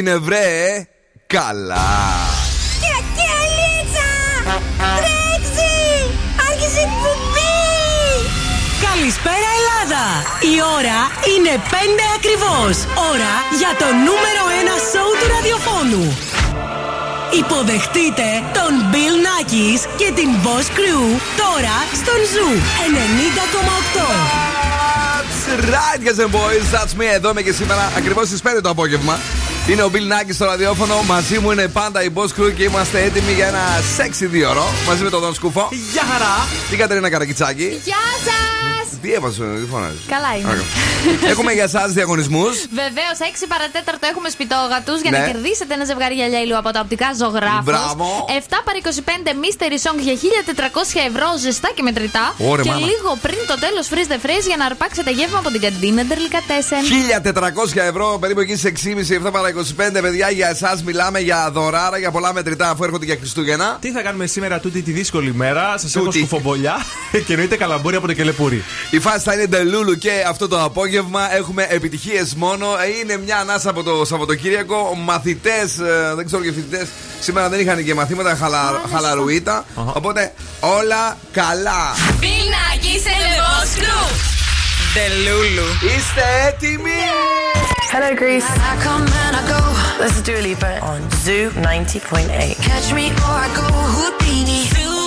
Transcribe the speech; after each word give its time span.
έγινε 0.00 0.16
βρε 0.16 0.86
Καλά 1.26 1.90
Καλησπέρα 8.88 9.50
Ελλάδα! 9.58 10.04
Η 10.52 10.56
ώρα 10.78 10.98
είναι 11.32 11.52
5 11.70 11.74
ακριβώς. 12.16 12.74
Ώρα 13.12 13.34
για 13.60 13.72
το 13.80 13.88
νούμερο 14.06 14.42
1 14.76 14.90
σόου 14.90 15.12
του 15.18 15.26
ραδιοφώνου. 15.34 16.04
Υποδεχτείτε 17.40 18.28
τον 18.58 18.72
Bill 18.92 19.16
Nakis 19.26 19.80
και 20.00 20.08
την 20.18 20.30
Boss 20.44 20.66
Crew 20.78 21.04
τώρα 21.42 21.76
στον 22.00 22.20
Zoo 22.32 22.50
90,8. 23.96 24.50
That's 25.20 25.42
right, 25.74 26.00
guys 26.06 26.18
and 26.24 26.32
boys. 26.40 26.64
That's 26.74 26.92
me. 27.00 27.06
Εδώ 27.12 27.30
είμαι 27.30 27.42
και 27.42 27.52
σήμερα 27.52 27.92
ακριβώς 27.96 28.26
στις 28.26 28.42
5 28.42 28.60
το 28.62 28.68
απόγευμα. 28.68 29.18
Είναι 29.68 29.82
ο 29.82 29.90
Bill 29.92 29.96
Nackis 29.96 30.34
στο 30.34 30.44
ραδιόφωνο. 30.44 31.02
Μαζί 31.02 31.38
μου 31.38 31.50
είναι 31.50 31.68
πάντα 31.68 32.02
η 32.02 32.08
Boss 32.14 32.40
Crew 32.40 32.52
και 32.56 32.62
είμαστε 32.62 33.02
έτοιμοι 33.02 33.32
για 33.32 33.46
ένα 33.46 33.64
sexy 33.98 34.26
δύο 34.30 34.50
ώρο. 34.50 34.66
Μαζί 34.86 35.02
με 35.02 35.10
τον 35.10 35.20
Δον 35.20 35.34
Σκούφο. 35.34 35.68
Γεια 35.92 36.02
χαρά! 36.02 36.46
Την 36.70 36.78
Κατερίνα 36.78 37.10
Καρακιτσάκη. 37.10 37.80
Γεια 37.84 37.96
σας! 38.24 38.59
Τι 39.02 39.08
έβαζε, 39.18 39.42
τι 39.62 39.66
φωνάζεις. 39.74 40.02
Καλά 40.14 40.30
είμαι. 40.38 40.54
Έχουμε 41.32 41.52
για 41.58 41.66
εσάς 41.70 41.88
διαγωνισμούς. 41.98 42.54
Βεβαίως, 42.82 43.16
6 43.30 43.46
παρατέταρτο 43.52 44.04
έχουμε 44.12 44.28
σπιτόγατους 44.36 44.98
για 45.04 45.10
Ναι. 45.10 45.18
να 45.18 45.26
κερδίσετε 45.30 45.72
ένα 45.78 45.84
ζευγάρι 45.90 46.14
γυαλιά 46.20 46.40
ήλιου 46.44 46.58
από 46.62 46.70
τα 46.74 46.80
οπτικά 46.84 47.08
ζωγράφους. 47.20 47.64
Μπράβο. 47.70 48.06
7 48.28 48.58
παρα 48.66 48.78
25 48.82 49.30
mystery 49.42 49.78
song 49.86 49.98
για 50.06 50.14
1400 50.22 50.98
ευρώ 51.10 51.28
ζεστά 51.44 51.68
και 51.76 51.82
μετρητά. 51.88 52.24
Ωρε, 52.50 52.62
και 52.62 52.68
μάνα. 52.72 52.86
λίγο 52.90 53.10
πριν 53.24 53.40
το 53.50 53.56
τέλος 53.64 53.84
freeze 53.92 54.08
the 54.12 54.18
phrase 54.24 54.46
για 54.50 54.58
να 54.60 54.64
αρπάξετε 54.70 55.10
γεύμα 55.18 55.38
από 55.42 55.50
την 55.54 55.60
καντίνα 55.66 56.02
Ντερλικατέσεν. 56.08 56.82
1400 56.90 57.80
ευρώ, 57.92 58.06
περίπου 58.22 58.40
εκεί 58.44 58.56
σε 58.62 58.68
6,5 58.68 59.14
7 59.26 59.30
παρα 59.36 59.48
25 59.48 60.00
παιδιά. 60.04 60.28
Για 60.30 60.48
εσάς 60.48 60.82
μιλάμε 60.88 61.18
για 61.28 61.50
δωράρα, 61.56 61.98
για 61.98 62.10
πολλά 62.10 62.32
μετρητά 62.32 62.66
αφού 62.70 62.84
έρχονται 62.84 63.04
για 63.04 63.16
Χριστούγεννα. 63.20 63.68
Τι 63.80 63.90
θα 63.96 64.00
κάνουμε 64.02 64.26
σήμερα 64.26 64.58
τούτη 64.60 64.82
τη 64.82 64.90
δύσκολη 64.90 65.32
μέρα. 65.34 65.74
Σα 65.78 65.86
έχω 65.98 66.06
Τούτη. 66.06 66.18
σκουφομπολιά 66.18 66.76
και 67.26 67.32
εννοείται 67.32 67.56
καλαμπούρι 67.56 67.96
από 67.96 68.06
το 68.06 68.12
κελεπούρι. 68.12 68.64
Η 68.90 68.98
φάση 69.00 69.18
θα 69.18 69.32
είναι 69.32 69.46
ντελούλου 69.46 69.98
και 69.98 70.10
αυτό 70.28 70.48
το 70.48 70.62
απόγευμα 70.64 71.34
έχουμε 71.34 71.66
επιτυχίες 71.70 72.34
μόνο. 72.34 72.66
Ε, 72.66 72.98
Είναι 73.00 73.16
μια 73.24 73.36
ανάσα 73.38 73.70
από 73.70 73.82
το 73.82 74.04
Σαββατοκύριακο. 74.04 74.94
Μαθητές, 74.96 75.74
δεν 76.16 76.26
ξέρω 76.26 76.42
και 76.42 76.52
φοιτητές, 76.52 76.88
σήμερα 77.20 77.48
δεν 77.48 77.60
είχαν 77.60 77.84
και 77.84 77.94
μαθήματα 77.94 78.36
χαλα, 78.36 78.80
χαλαρουίτα. 78.92 79.64
Οπότε 79.74 80.32
όλα 80.60 81.16
καλά. 81.32 81.94
Πινάκι 82.20 83.00
σε 83.04 83.10
λεβόσκρου! 83.22 84.00
Τελούλου. 84.94 85.68
Είστε 85.96 86.22
έτοιμοι! 86.46 86.90
Hello, 87.92 88.10
Greece. 88.20 88.48
I 88.70 88.74
come 88.86 89.06
and 89.24 89.34
I 89.40 89.42
go. 89.52 89.60
This 90.00 90.12
is 90.18 90.22
Dua 90.28 90.40
Lipa 90.46 90.72
on 90.90 91.00
Zoo 91.24 91.50
90.8. 91.50 92.54
Catch 92.68 92.88
me 92.96 93.06
or 93.26 93.36
I 93.44 93.48
go 93.58 93.66
Houdini. 93.96 94.60
I 94.74 94.99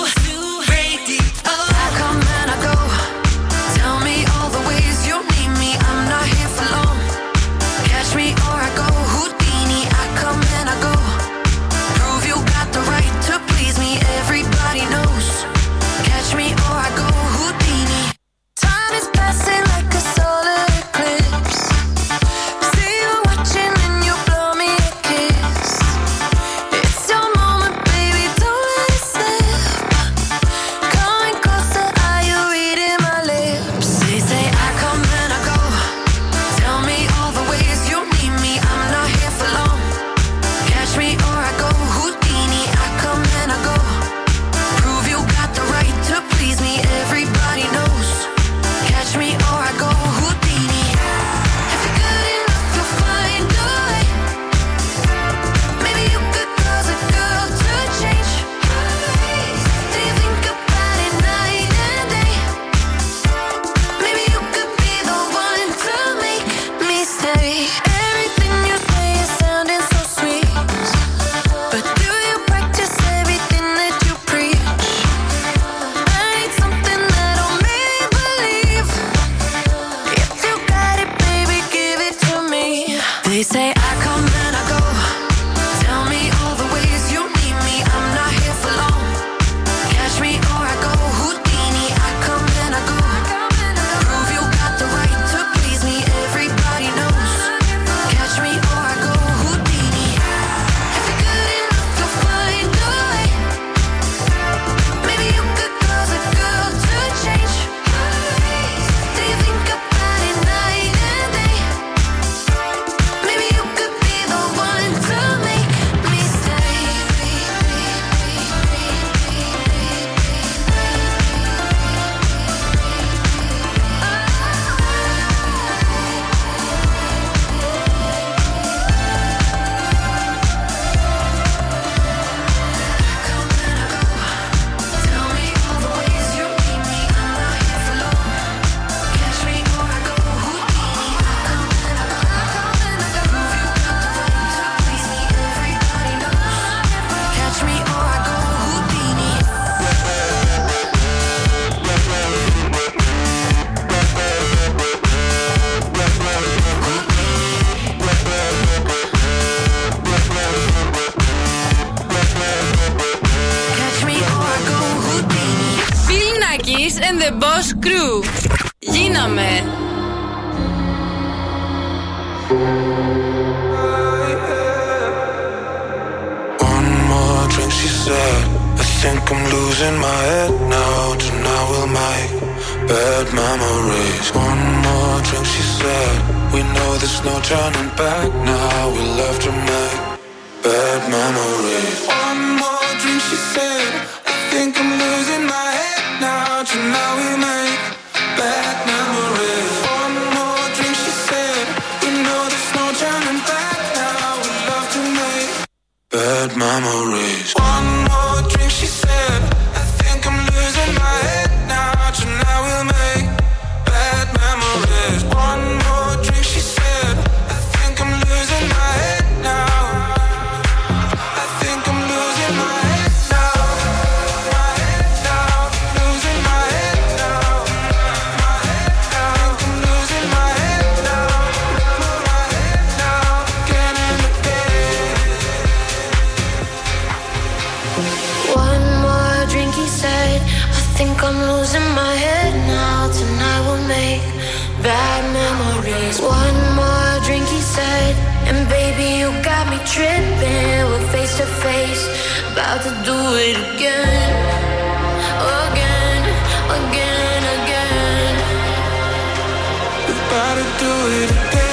do 260.84 260.90
it. 260.90 261.30
again, 261.30 261.63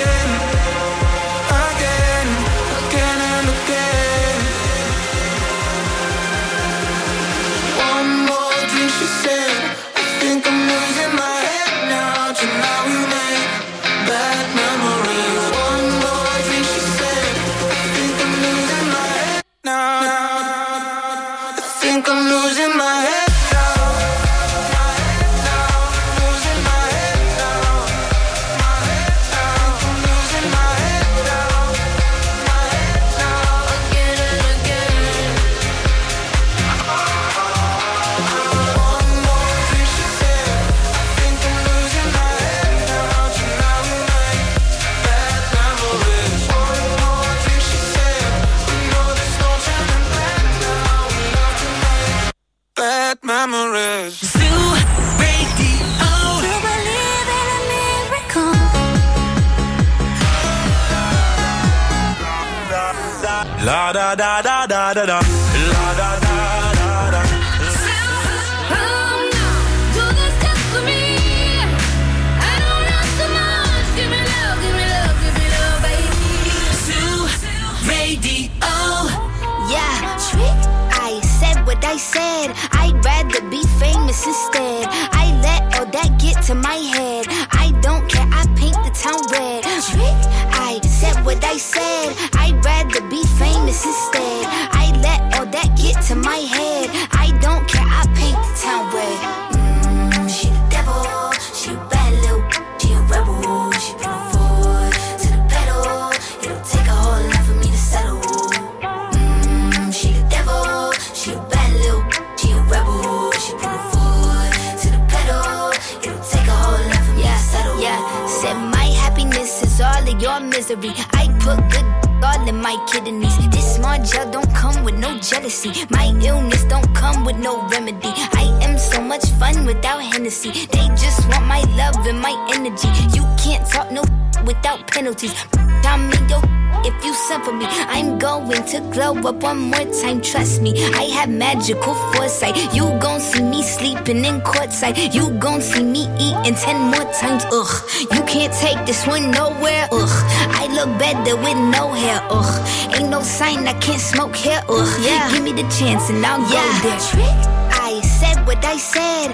magical 141.61 141.93
foresight. 141.93 142.57
You 142.73 142.85
gon' 142.99 143.19
see 143.19 143.43
me 143.43 143.61
sleeping 143.61 144.25
in 144.25 144.41
courtside. 144.41 145.13
You 145.13 145.29
gon' 145.37 145.61
see 145.61 145.83
me 145.83 146.09
eating 146.17 146.55
ten 146.55 146.89
more 146.89 147.05
times. 147.13 147.43
Ugh, 147.51 147.73
you 147.99 148.21
can't 148.25 148.51
take 148.53 148.83
this 148.87 149.05
one 149.05 149.29
nowhere. 149.29 149.87
Ugh, 149.91 150.15
I 150.61 150.65
look 150.73 150.89
better 150.97 151.35
with 151.35 151.57
no 151.57 151.93
hair. 151.93 152.19
Ugh, 152.31 152.53
ain't 152.95 153.09
no 153.09 153.21
sign 153.21 153.67
I 153.67 153.73
can't 153.79 154.01
smoke 154.01 154.35
hair. 154.35 154.63
Ugh, 154.69 155.05
yeah, 155.05 155.31
give 155.31 155.43
me 155.43 155.53
the 155.53 155.67
chance 155.69 156.09
and 156.09 156.25
I'll 156.25 156.41
go 156.41 156.61
there. 156.81 156.99
Trick. 157.11 157.61
I 157.73 158.01
said 158.01 158.45
what 158.47 158.63
I 158.65 158.77
said. 158.77 159.33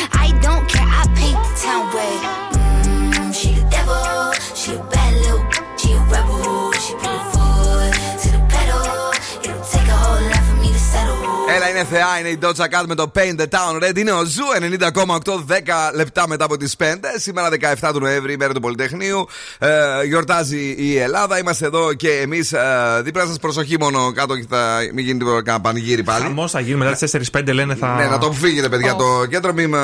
Είναι 11.81 11.97
θεά, 11.97 12.19
είναι 12.19 12.29
η 12.29 12.39
Doja 12.41 12.79
Cat 12.79 12.83
με 12.87 12.95
το 12.95 13.11
Paint 13.15 13.41
the 13.41 13.45
Town 13.49 13.83
Red. 13.83 13.97
Είναι 13.97 14.11
ο 14.11 14.23
Zoo 14.23 14.43
90,8 14.79 15.33
10 15.33 15.93
λεπτά 15.93 16.27
μετά 16.27 16.45
από 16.45 16.57
τις 16.57 16.75
5. 16.79 16.83
Σήμερα 17.15 17.49
17 17.81 17.91
του 17.93 17.99
Νοέμβρη, 17.99 18.33
ημέρα 18.33 18.53
του 18.53 18.59
Πολυτεχνείου. 18.59 19.27
Ε, 19.59 19.69
γιορτάζει 20.05 20.75
η 20.77 20.97
Ελλάδα. 20.97 21.39
Είμαστε 21.39 21.65
εδώ 21.65 21.93
και 21.93 22.09
εμείς 22.09 22.53
ε, 22.53 23.01
δίπλα 23.03 23.25
σας. 23.25 23.39
Προσοχή 23.39 23.79
μόνο 23.79 24.11
κάτω 24.11 24.37
και 24.37 24.45
θα 24.49 24.79
μην 24.93 25.05
γίνει 25.05 25.19
τίποτα 25.19 25.43
κανένα 25.43 25.63
πανηγύρι 25.63 26.03
πάλι. 26.03 26.23
Χαμός 26.23 26.51
θα 26.51 26.59
γίνει 26.59 26.77
μετά 26.77 26.91
τις 26.91 27.31
4-5 27.31 27.53
λένε 27.53 27.75
θα. 27.75 27.95
Ναι, 27.95 28.05
να 28.05 28.17
το 28.17 28.31
φύγετε, 28.31 28.69
παιδιά, 28.69 28.95
το 28.95 29.25
κέντρο. 29.25 29.53
Μην 29.53 29.73
ε, 29.73 29.77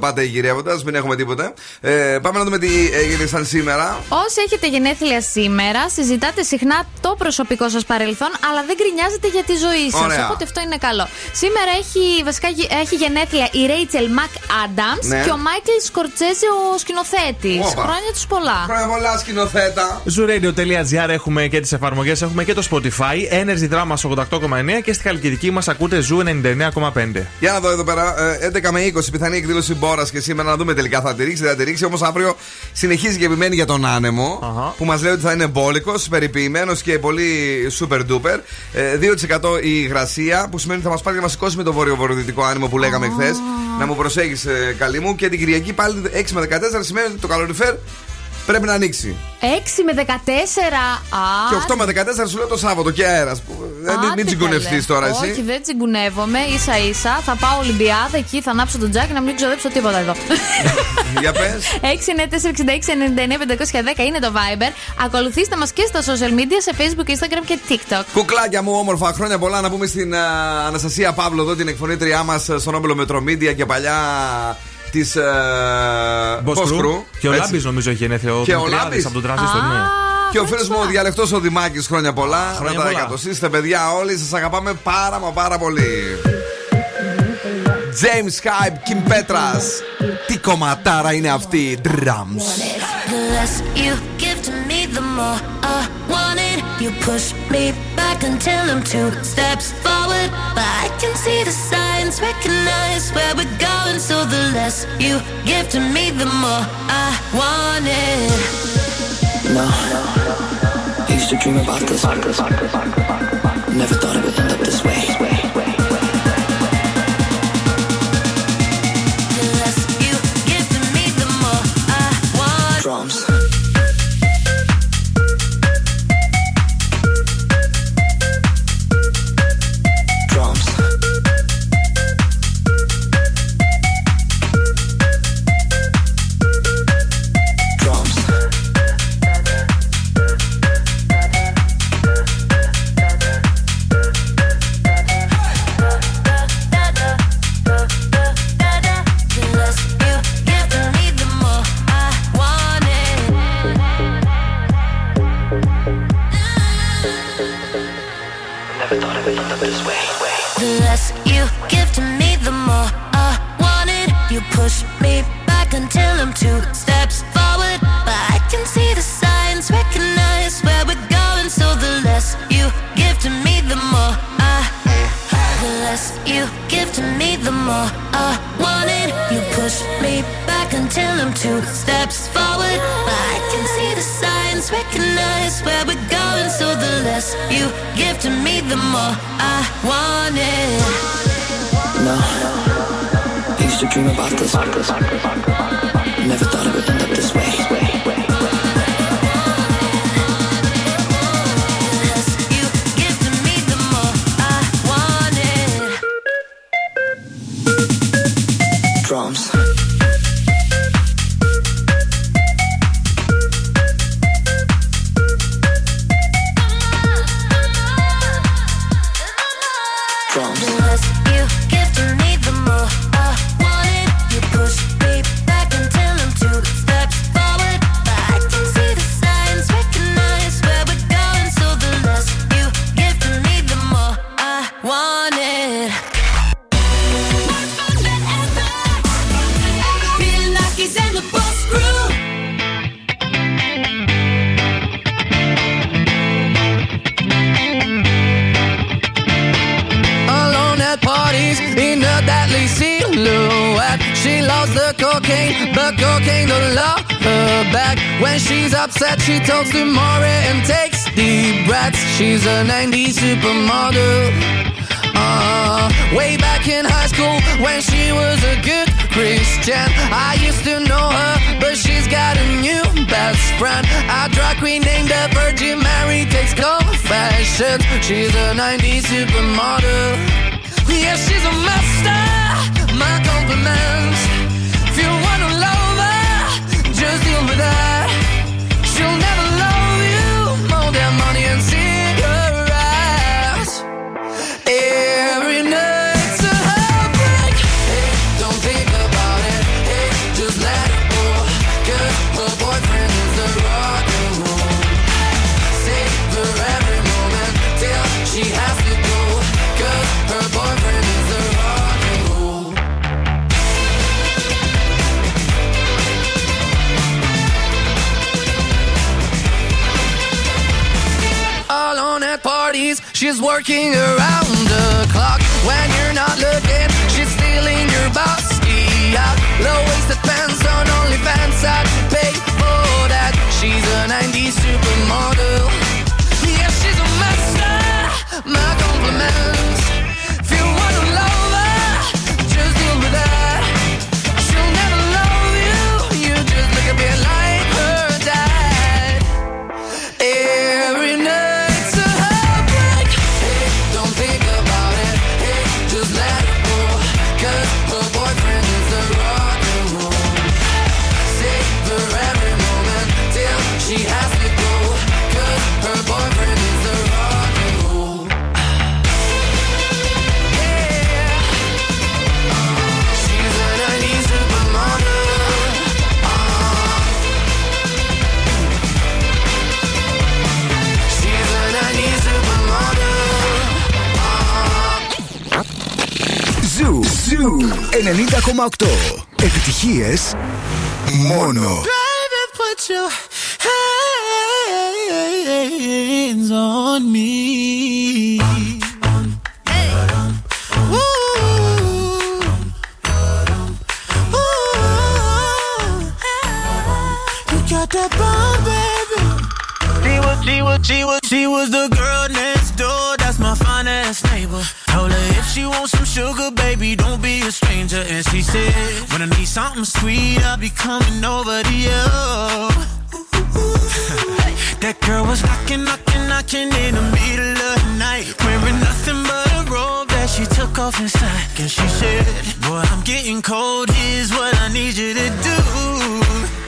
πάτε 0.00 0.22
γυρεύοντας, 0.22 0.80
μην 0.84 0.94
έχουμε 0.94 1.16
τίποτε. 1.16 1.52
Ε, 1.80 2.18
πάμε 2.22 2.38
να 2.38 2.44
δούμε 2.44 2.58
τι 2.58 2.68
έγινε 2.92 3.26
σαν 3.26 3.46
σήμερα. 3.46 3.98
Όσοι 4.08 4.40
έχετε 4.46 4.68
γενέθλια 4.68 5.20
σήμερα, 5.20 5.88
συζητάτε 5.88 6.42
συχνά 6.42 6.86
το 7.00 7.14
προσωπικό 7.18 7.68
σας 7.68 7.84
παρελθόν, 7.84 8.30
αλλά 8.50 8.64
δεν 8.66 8.76
γκρινιάζετε 8.76 9.28
για 9.28 9.44
τη 9.44 9.52
ζωή 9.52 9.90
σας. 9.90 10.00
Ωραία. 10.00 10.24
Οπότε 10.24 10.44
αυτό 10.44 10.60
είναι 10.60 10.76
καλό. 10.76 11.08
Σήμερα 11.44 11.64
σήμερα 11.64 11.78
έχει, 11.82 12.22
βασικά, 12.24 12.48
έχει 12.82 12.94
γενέθλια 12.94 13.48
η 13.52 13.66
Ρέιτσελ 13.66 14.06
Μακ 14.18 14.32
Άνταμ 14.64 14.96
Ναι. 15.02 15.22
και 15.24 15.30
ο 15.30 15.38
Μάικλ 15.46 15.76
Σκορτσέζε, 15.88 16.46
ο 16.74 16.78
σκηνοθέτης. 16.82 17.64
Όπα. 17.72 17.82
Χρόνια 17.86 18.12
τους 18.16 18.26
πολλά. 18.26 18.58
Χρόνια 18.68 18.86
πολλά 18.94 19.12
σκηνοθέτα. 19.18 19.86
Zooradio.gr 20.14 21.08
έχουμε 21.18 21.46
και 21.52 21.60
τις 21.60 21.72
εφαρμογές, 21.72 22.22
έχουμε 22.22 22.44
και 22.44 22.54
το 22.54 22.62
Spotify, 22.70 23.16
Energy 23.42 23.66
Drama 23.74 23.94
88,9 23.94 24.80
και 24.84 24.92
στη 24.92 25.02
Χαλκιδική 25.02 25.50
μας 25.50 25.68
ακούτε 25.68 25.96
Zoo 26.10 26.20
99,5. 26.24 27.26
Για 27.40 27.52
να 27.52 27.60
δω 27.60 27.70
εδώ 27.70 27.84
πέρα, 27.84 28.04
ε, 28.40 28.46
11 28.46 28.70
με 28.72 28.80
20 28.80 29.10
πιθανή 29.12 29.36
εκδήλωση 29.36 29.74
Μπόρας 29.74 30.10
και 30.10 30.20
σήμερα 30.20 30.48
να 30.48 30.56
δούμε 30.56 30.74
τελικά 30.74 31.00
θα 31.00 31.14
τη 31.14 31.24
ρίξει, 31.24 31.42
δεν 31.42 31.50
θα 31.50 31.56
τη 31.56 31.64
ρίξει. 31.64 31.84
Όμως 31.84 32.02
αύριο 32.02 32.36
συνεχίζει 32.72 33.18
και 33.18 33.24
επιμένει 33.24 33.54
για 33.54 33.66
τον 33.66 33.84
άνεμο 33.86 34.38
Αχα. 34.42 34.74
που 34.76 34.84
μας 34.84 35.02
λέει 35.02 35.12
ότι 35.12 35.22
θα 35.22 35.32
είναι 35.32 35.46
μπόλικος, 35.46 36.08
περιποιημένος 36.08 36.82
και 36.82 36.98
πολύ 36.98 37.28
super 37.80 38.00
duper. 38.10 38.38
Ε, 38.72 38.96
2% 38.96 39.58
η 39.62 39.70
υγρασία 39.84 40.48
που 40.50 40.58
σημαίνει 40.58 40.78
ότι 40.78 40.88
θα 40.88 40.92
μας 40.94 41.02
πάρει 41.02 41.16
και 41.16 41.22
να 41.22 41.26
μας 41.26 41.33
σηκώσει 41.34 41.56
με 41.56 41.62
το 41.62 41.72
βόρειο-βορειοδυτικό 41.72 42.42
άνεμο 42.42 42.68
που 42.68 42.78
λέγαμε 42.78 43.08
χθες. 43.08 43.36
Να 43.78 43.86
μου 43.86 43.96
προσέχεις, 43.96 44.46
καλή 44.78 45.00
μου. 45.00 45.14
Και 45.14 45.28
την 45.28 45.38
Κυριακή 45.38 45.72
πάλι 45.72 46.02
6 46.12 46.32
με 46.32 46.40
14 46.40 46.48
σημαίνει 46.80 47.06
ότι 47.06 47.18
το 47.18 47.26
καλοριφέρ 47.26 47.74
πρέπει 48.46 48.66
να 48.66 48.72
ανοίξει. 48.72 49.16
6 49.40 49.82
με 49.84 49.92
14. 49.92 50.04
Α, 51.10 51.18
Και 51.50 51.56
8 51.72 51.76
με 51.76 51.84
14 51.84 52.28
σου 52.30 52.36
λέω 52.36 52.46
το 52.46 52.56
Σάββατο 52.56 52.90
και 52.90 53.06
αέρας. 53.06 53.42
άντε, 53.88 53.98
Μην 54.00 54.08
καλέ. 54.08 54.24
τσιγκουνευτεί 54.24 54.84
τώρα 54.84 55.06
εσύ. 55.06 55.30
Όχι, 55.30 55.42
δεν 55.42 55.62
τσιγκουνεύομαι. 55.62 56.38
σα 56.64 56.78
ίσα 56.78 57.20
θα 57.24 57.34
πάω 57.36 57.58
Ολυμπιάδα 57.58 58.16
εκεί, 58.16 58.40
θα 58.40 58.50
ανάψω 58.50 58.78
τον 58.78 58.90
τζάκι 58.90 59.12
να 59.12 59.20
μην 59.20 59.36
ξοδέψω 59.36 59.68
τίποτα 59.68 59.98
εδώ. 59.98 60.12
Για 61.20 61.32
πες. 61.32 61.64
694-6699-510 61.80 61.86
είναι 64.06 64.18
το 64.18 64.32
Viber. 64.34 64.72
Ακολουθήστε 65.04 65.56
μας 65.56 65.72
και 65.72 65.82
στα 65.88 66.00
social 66.00 66.32
media 66.38 66.58
σε 66.58 66.72
Facebook, 66.78 67.08
Instagram 67.10 67.42
και 67.46 67.58
TikTok. 67.68 68.02
Κουκλάκια 68.12 68.62
μου, 68.62 68.72
όμορφα 68.72 69.12
χρόνια 69.12 69.38
πολλά 69.38 69.60
να 69.60 69.70
πούμε 69.70 69.86
στην 69.86 70.14
α, 70.14 70.18
Αναστασία 70.66 71.12
Παύλο 71.12 71.42
εδώ, 71.42 71.54
την 71.54 71.68
εκφωνήτριά 71.68 72.22
μας 72.22 72.48
στον 72.58 72.74
Όμπελο 72.74 72.94
Μετρομίδια 72.94 73.52
και 73.52 73.66
παλιά 73.66 73.96
της 74.94 75.16
Μποσκρού. 76.42 77.04
Και 77.20 77.28
ο 77.28 77.32
Έτσι. 77.32 77.44
Λάμπης 77.44 77.64
νομίζω 77.64 77.90
έχει 77.90 77.98
γενέθλια. 77.98 78.32
Και 78.32 78.54
ο 78.54 78.58
Δημητριάδης 78.58 78.82
Λάμπης. 78.82 79.04
από 79.04 79.14
τον 79.14 79.22
τρανζίστορ, 79.22 79.62
ναι. 79.62 79.82
Και 80.30 80.38
ο 80.38 80.44
φίλος 80.46 80.68
μου 80.68 80.76
ο 80.80 80.86
διαλεκτός 80.86 81.32
ο 81.32 81.40
Δημάκης 81.40 81.86
χρόνια 81.86 82.12
πολλά. 82.12 82.52
Χρόνια 82.56 82.78
να 82.78 82.84
τα 82.84 82.88
πολλά. 82.88 83.00
εκατοσύστε, 83.00 83.48
παιδιά, 83.48 83.92
όλοι 83.92 84.18
σας 84.18 84.32
αγαπάμε 84.32 84.72
πάρα 84.82 85.18
μα 85.18 85.30
πάρα 85.30 85.58
πολύ. 85.58 86.18
James 88.02 88.36
Hype, 88.46 88.78
Kim 88.86 89.12
Petras. 89.12 89.64
Τι 90.26 90.38
κομματάρα 90.38 91.12
είναι 91.12 91.28
αυτή, 91.28 91.78
drums. 91.84 92.44
The 93.10 93.20
less 93.34 93.54
you 93.84 93.94
give 94.22 94.38
to 94.48 94.52
me, 94.68 94.80
the 94.96 95.04
more 95.18 95.40
I 95.76 95.80
want 96.12 96.38
it. 96.52 96.58
You 96.82 96.90
push 97.08 97.26
me 97.54 97.64
back 98.00 98.18
until 98.30 98.62
I'm 98.72 98.82
two 98.94 99.08
steps 99.32 99.66
forward. 99.84 100.28
But 100.56 100.68
I 100.84 100.86
can 101.00 101.12
see 101.24 101.40
the 101.48 101.56
signs, 102.04 102.20
recognize 102.20 103.10
where 103.12 103.34
we're 103.34 103.58
going. 103.58 103.98
So 103.98 104.24
the 104.24 104.50
less 104.52 104.86
you 104.98 105.20
give 105.44 105.68
to 105.70 105.80
me, 105.80 106.10
the 106.10 106.26
more 106.26 106.64
I 106.88 107.18
want 107.34 107.86
it. 107.86 108.30
No. 109.52 109.66
I 111.08 111.12
used 111.12 111.30
to 111.30 111.36
dream 111.36 111.56
about 111.58 111.80
this. 111.82 112.04
Never 112.04 113.94
thought 113.94 114.16
it 114.16 114.24
would 114.24 114.38
end 114.38 114.53
supermodel. 279.80 280.16
Yeah, 280.88 281.16
she's 281.16 281.44
a 281.44 281.52
master. 281.66 282.94
My 282.96 283.22
compliments. 283.24 283.93
Working 323.56 323.94
around 323.94 324.50
the 324.66 325.08
clock 325.12 325.43
90,8. 387.93 389.23
Επιτυχίες 389.43 390.33
μόνο. 391.27 391.67
Baby, 391.69 392.41
put 392.59 392.79
your 392.93 393.09
hands 395.19 396.49
on 396.51 396.99
me. 397.11 397.31
Ooh. 400.91 401.01
Ooh. 404.35 404.79
You 407.51 407.59
got 407.71 407.87
that 407.95 408.11
bomb, 408.19 408.59
baby. 408.69 409.19
She 410.05 410.15
was, 410.25 410.37
she 410.47 410.57
was, 410.67 410.79
she 410.89 410.99
was, 411.09 411.19
she 411.31 411.41
was 411.53 411.67
the 411.77 411.85
girl 411.99 412.25
next 412.43 412.71
door. 412.81 413.07
That's 413.21 413.37
my 413.39 413.55
finest 413.55 414.19
neighbor. 414.31 414.63
Told 414.93 415.11
her 415.11 415.25
if 415.39 415.45
she 415.53 415.63
wants 415.73 415.91
some 415.92 415.92
sugar, 416.14 416.50
baby, 416.52 416.94
don't 416.94 417.20
be 417.20 417.40
a 417.40 417.50
stranger. 417.50 418.04
And 418.08 418.24
she 418.26 418.40
said, 418.40 418.72
when 419.10 419.22
I 419.22 419.26
need 419.36 419.48
something 419.48 419.84
sweet, 419.84 420.38
I'll 420.46 420.56
be 420.56 420.70
coming 420.70 421.24
over 421.24 421.60
to 421.60 421.74
you. 421.74 421.90
that 424.84 424.96
girl 425.04 425.26
was 425.26 425.42
knocking, 425.42 425.82
knocking, 425.82 426.28
knocking 426.28 426.70
in 426.84 426.94
the 426.94 427.02
middle 427.18 427.58
of 427.70 427.82
the 427.82 427.94
night, 427.98 428.32
wearing 428.44 428.78
nothing 428.78 429.24
but 429.24 429.50
a 429.58 429.64
robe 429.74 430.06
that 430.14 430.30
she 430.30 430.46
took 430.46 430.78
off 430.78 431.00
inside. 431.00 431.48
And 431.58 431.68
she 431.68 431.88
said, 431.88 432.24
Boy, 432.62 432.84
I'm 432.92 433.02
getting 433.02 433.42
cold. 433.42 433.90
Here's 433.90 434.30
what 434.30 434.54
I 434.60 434.68
need 434.72 434.96
you 434.96 435.14
to 435.14 435.30
do. 435.42 436.63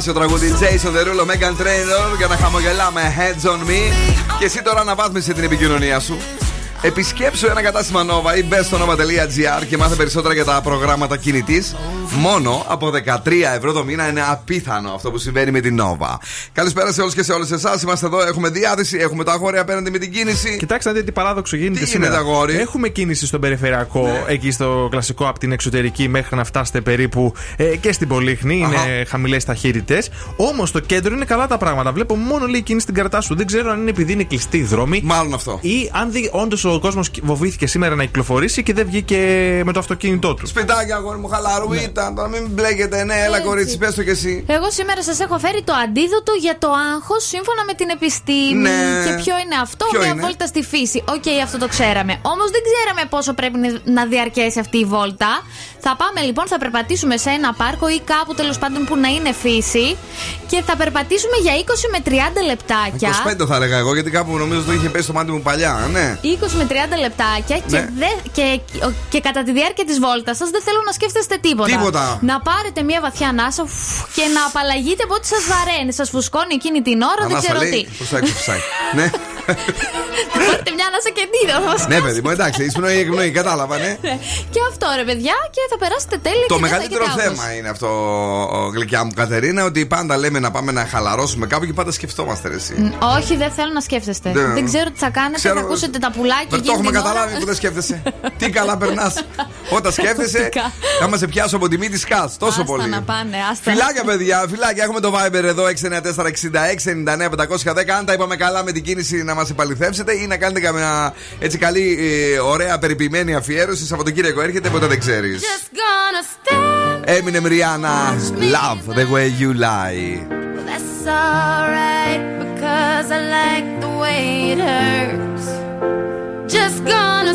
Θαυμάσιο 0.00 0.12
τραγούδι. 0.12 0.54
Jason 0.60 0.96
Derulo, 0.96 1.24
Megan 1.26 1.62
Trainor 1.62 2.16
για 2.16 2.26
να 2.26 2.36
χαμογελάμε. 2.36 3.14
Heads 3.18 3.48
on 3.48 3.68
me. 3.68 3.92
Και 4.38 4.44
εσύ 4.44 4.62
τώρα 4.62 4.80
αναβάθμισε 4.80 5.32
την 5.32 5.44
επικοινωνία 5.44 6.00
σου. 6.00 6.16
Επισκέψου 6.82 7.46
ένα 7.46 7.62
κατάστημα 7.62 8.04
Nova 8.04 8.38
ή 8.38 8.44
μπες 8.44 8.66
στο 8.66 8.76
nova.gr 8.76 9.66
και 9.68 9.76
μάθε 9.76 9.94
περισσότερα 9.94 10.34
για 10.34 10.44
τα 10.44 10.60
προγράμματα 10.60 11.16
κινητής. 11.16 11.74
Μόνο 12.16 12.64
από 12.68 12.90
13 13.26 13.30
ευρώ 13.56 13.72
το 13.72 13.84
μήνα 13.84 14.08
είναι 14.08 14.22
απίθανο 14.30 14.90
αυτό 14.92 15.10
που 15.10 15.18
συμβαίνει 15.18 15.50
με 15.50 15.60
την 15.60 15.80
Nova. 15.80 16.16
Καλησπέρα 16.52 16.92
σε 16.92 17.00
όλους 17.00 17.14
και 17.14 17.22
σε 17.22 17.32
όλες 17.32 17.50
εσάς. 17.50 17.82
Είμαστε 17.82 18.06
εδώ, 18.06 18.26
έχουμε 18.26 18.48
διάθεση, 18.48 18.96
έχουμε 19.00 19.24
τα 19.24 19.32
αγόρια 19.32 19.60
απέναντι 19.60 19.90
με 19.90 19.98
την 19.98 20.12
κίνηση. 20.12 20.56
Κοιτάξτε 20.56 20.88
να 20.88 20.94
δείτε 20.94 21.06
τι 21.06 21.12
παράδοξο 21.12 21.56
γίνεται 21.56 21.80
Τι 21.80 21.86
σήμερα. 21.86 22.10
γίνεται, 22.14 22.30
αγόρι; 22.30 22.52
Ναι. 22.54 22.60
Έχουμε 22.60 22.88
κίνηση 22.88 23.26
στον 23.26 23.40
περιφερειακό, 23.40 24.24
εκεί 24.26 24.50
στο 24.50 24.88
κλασικό 24.90 25.28
από 25.28 25.38
την 25.38 25.52
εξωτερική 25.52 26.08
μέχρι 26.08 26.36
να 26.36 26.44
φτάσετε 26.44 26.80
περίπου 26.80 27.32
ε, 27.56 27.64
και 27.76 27.92
στην 27.92 28.08
Πολύχνη. 28.08 28.56
Είναι 28.56 29.04
χαμηλές 29.04 29.44
ταχύτητες. 29.44 30.10
Όμως 30.36 30.68
στο 30.68 30.80
κέντρο 30.80 31.14
είναι 31.14 31.24
καλά 31.24 31.46
τα 31.46 31.58
πράγματα. 31.58 31.92
Βλέπω 31.92 32.14
μόνο 32.14 32.46
λίγη 32.46 32.62
κίνηση 32.62 32.82
στην 32.82 32.94
Καρατάσου. 32.94 33.34
Δεν 33.34 33.46
ξέρω 33.46 33.70
αν 33.70 33.80
είναι 33.80 33.90
επειδή 33.90 34.12
είναι 34.12 34.24
κλειστοί 34.24 34.56
οι 34.56 34.62
δρόμοι. 34.62 35.00
Μάλλον 35.04 35.34
αυτό. 35.34 35.58
Ή 35.62 35.90
αν 35.92 36.10
όντως 36.30 36.64
ο 36.64 36.78
κόσμος 36.80 37.10
φοβήθηκε 37.26 37.66
σήμερα 37.66 37.94
να 37.94 38.04
κυκλοφορήσει 38.04 38.62
και 38.62 38.72
δεν 38.72 38.86
βγήκε 38.86 39.16
με 39.64 39.72
το 39.72 39.78
αυτοκίνητό 39.78 40.34
του. 40.34 40.46
Σπιτάκια, 40.46 40.96
αγόρι 40.96 41.18
μου, 41.18 41.28
χαλαρού 41.28 41.68
Ναι. 41.98 42.02
ήταν. 42.02 42.14
Τώρα 42.14 42.28
μην 42.28 42.44
μπλέκετε. 42.54 42.96
Ναι, 43.04 43.14
έλα, 43.26 43.36
Έτσι. 43.36 43.48
κορίτσι, 43.48 43.78
πες 43.78 43.94
το 43.94 44.02
κι 44.02 44.10
εσύ. 44.18 44.44
Εγώ 44.56 44.70
σήμερα 44.78 45.02
σας 45.02 45.18
έχω 45.20 45.36
φέρει 45.38 45.62
το 45.68 45.74
αντίδοτο 45.84 46.32
για 46.44 46.56
το 46.58 46.68
άγχος 46.94 47.22
σύμφωνα 47.32 47.62
με 47.68 47.74
την 47.80 47.88
επιστήμη. 47.96 48.62
Ναι. 48.68 49.02
Και 49.06 49.12
ποιο 49.22 49.34
είναι 49.42 49.56
αυτό, 49.66 49.84
Ποιο 49.90 50.00
μια 50.00 50.08
είναι; 50.12 50.22
βόλτα 50.24 50.46
στη 50.52 50.62
φύση. 50.72 50.98
Οκ, 51.14 51.26
αυτό 51.46 51.58
το 51.64 51.68
ξέραμε. 51.74 52.12
Όμως 52.32 52.48
δεν 52.54 52.62
ξέραμε 52.68 53.02
πόσο 53.14 53.30
πρέπει 53.40 53.58
να 53.96 54.02
διαρκέσει 54.12 54.58
αυτή 54.64 54.78
η 54.78 54.86
βόλτα. 54.94 55.30
Θα 55.80 55.92
πάμε 56.02 56.20
λοιπόν, 56.28 56.44
θα 56.52 56.58
περπατήσουμε 56.58 57.16
σε 57.24 57.30
ένα 57.38 57.50
πάρκο 57.62 57.86
ή 57.88 58.00
κάπου 58.12 58.32
τέλος 58.40 58.58
πάντων 58.58 58.80
που 58.88 58.96
να 59.04 59.08
είναι 59.16 59.32
φύση 59.44 59.86
και 60.50 60.58
θα 60.66 60.74
περπατήσουμε 60.76 61.36
για 61.44 61.52
20 61.56 61.58
με 61.94 61.98
30 62.08 62.10
λεπτάκια. 62.50 63.10
25 63.42 63.46
θα 63.50 63.56
έλεγα 63.56 63.76
εγώ, 63.82 63.94
γιατί 63.94 64.10
κάπου 64.10 64.36
νομίζω 64.36 64.62
το 64.62 64.72
είχε 64.72 64.88
πέσει 64.88 65.04
στο 65.04 65.12
μάτι 65.12 65.30
μου 65.30 65.42
παλιά, 65.48 65.88
ναι. 65.92 66.18
20 66.22 66.52
με 66.60 66.66
30 66.68 66.74
λεπτάκια 67.00 67.56
και, 67.70 67.76
Ναι. 67.76 67.88
δε, 68.00 68.10
και, 68.36 68.46
και 69.12 69.20
κατά 69.20 69.42
τη 69.42 69.52
διάρκεια 69.52 69.84
της 69.84 69.98
βόλτας 69.98 70.36
σας 70.36 70.50
δεν 70.50 70.62
θέλω 70.62 70.80
να 70.86 70.92
σκέφτεστε 70.92 71.36
τίποτα. 71.46 71.68
Τίποτα. 71.70 71.87
Να 72.20 72.40
πάρετε 72.40 72.82
μια 72.82 73.00
βαθιά 73.00 73.28
ανάσα 73.28 73.64
φου, 73.66 74.06
και 74.14 74.22
να 74.34 74.44
απαλλαγείτε 74.44 75.02
από 75.02 75.14
ό,τι 75.14 75.26
σας 75.26 75.42
βαραίνει. 75.52 75.92
Σας 75.92 76.08
φουσκώνει 76.10 76.54
εκείνη 76.54 76.82
την 76.82 77.02
ώρα, 77.02 77.22
δεν 77.28 77.38
ξέρω 77.42 77.58
τι. 77.58 77.80
Προς 77.96 78.08
τα 78.08 78.16
έξω 78.18 78.34
φυσάει. 78.34 78.60
Ναι, 78.98 79.10
Πάρτε 80.46 80.70
μια 80.76 80.86
ανάσα 80.90 81.10
και 81.16 81.24
τι 81.32 81.40
θα 81.50 81.60
μας 81.60 81.86
ναι, 81.88 82.00
παιδί 82.00 82.20
μου, 82.24 82.30
εντάξει, 82.30 82.64
ήσουν 82.64 82.84
η 82.84 82.98
εκπνοή, 82.98 83.30
κατάλαβα, 83.30 83.76
ναι. 83.78 83.96
Ναι. 84.02 84.18
Και 84.50 84.60
αυτό 84.70 84.86
ρε 84.96 85.04
παιδιά 85.04 85.32
και 85.54 85.60
θα 85.70 85.78
περάσετε 85.78 86.16
τέλεια 86.26 86.46
Το 86.48 86.54
και 86.54 86.60
δεν 86.60 86.68
θα 86.70 86.74
μεγαλύτερο 86.74 87.04
έχετε 87.04 87.22
άγχος. 87.22 87.38
θέμα 87.38 87.52
είναι 87.54 87.68
αυτό, 87.68 87.88
ο, 88.58 88.70
γλυκιά 88.74 89.04
μου 89.04 89.12
Κατερίνα, 89.14 89.64
ότι 89.64 89.86
πάντα 89.86 90.16
λέμε 90.16 90.38
να 90.38 90.50
πάμε 90.50 90.72
να 90.72 90.86
χαλαρώσουμε 90.86 91.46
κάπου 91.46 91.64
και 91.64 91.72
πάντα 91.72 91.92
σκεφτόμαστε 91.92 92.48
ρε, 92.48 92.54
εσύ. 92.54 92.74
Μ, 92.78 92.90
Όχι, 93.16 93.36
δεν 93.36 93.50
θέλω 93.50 93.72
να 93.72 93.80
σκέφτεστε. 93.80 94.30
Δεν- 94.32 94.54
Δεν 94.54 94.64
ξέρω 94.64 94.90
τι 94.90 94.98
θα 94.98 95.10
κάνετε. 95.10 95.34
Ξέρω- 95.36 95.54
Θα 95.58 95.60
ακούσετε 95.64 95.98
τα 95.98 96.10
πουλάκια 96.10 96.46
Δεν 96.48 96.50
το 96.50 96.56
εκείνη 96.56 96.72
έχουμε 96.74 96.90
την 96.90 97.00
ώρα. 97.00 97.08
καταλάβει 97.08 97.38
που 97.40 97.46
δεν 97.46 97.54
σκέφτεσαι. 97.54 98.02
Τι 98.38 98.50
καλά 98.50 98.76
περνάς. 98.76 99.14
Όταν 99.78 99.92
σκέφτεσαι, 99.92 100.48
Πραγματικά. 100.52 100.72
θα 101.00 101.08
μα 101.08 101.16
πιάσω 101.30 101.56
από 101.56 101.68
τη 101.68 101.77
μύτη 101.78 101.98
σκάτ. 101.98 102.30
Τόσο 102.38 102.50
Άστα 102.60 102.64
πολύ. 102.64 102.88
να 102.88 103.02
πάνε, 103.02 103.36
άστα. 103.50 103.70
Φιλάκια, 103.70 104.04
παιδιά, 104.04 104.44
φιλάκια. 104.50 104.84
Έχουμε 104.84 105.00
το 105.00 105.12
Viber 105.14 105.42
εδώ 105.44 105.66
694-6699-510. 105.66 107.90
Αν 107.98 108.04
τα 108.04 108.12
είπαμε 108.12 108.36
καλά 108.36 108.64
με 108.64 108.72
την 108.72 108.82
κίνηση 108.82 109.22
να 109.22 109.34
μας 109.34 109.50
επαληθεύσετε 109.50 110.12
ή 110.12 110.26
να 110.26 110.36
κάνετε 110.36 110.60
καμιά 110.60 111.14
έτσι 111.38 111.58
καλή, 111.58 111.98
ε, 112.34 112.38
ωραία, 112.38 112.78
περιποιημένη 112.78 113.34
αφιέρωση. 113.34 113.86
Σαββατοκύριακο 113.86 114.40
έρχεται, 114.40 114.68
ποτέ 114.68 114.86
δεν 114.86 115.00
ξέρεις. 115.00 115.40
Just 115.42 115.76
gonna 115.76 116.52
stand. 116.52 117.02
Έμεινε 117.04 117.40
Rihanna, 117.44 118.16
Love 118.38 118.94
the 118.94 119.06
way 119.14 119.28
you 119.40 119.50
lie. 119.54 120.26
That's 120.68 121.06
alright 121.06 122.22
because 122.42 123.08
I 123.18 123.20
like 123.38 123.68
the 123.84 123.92
way 124.02 124.20
it 124.52 124.60
hurts. 124.68 125.46
Just 126.56 126.78
gonna 126.94 127.34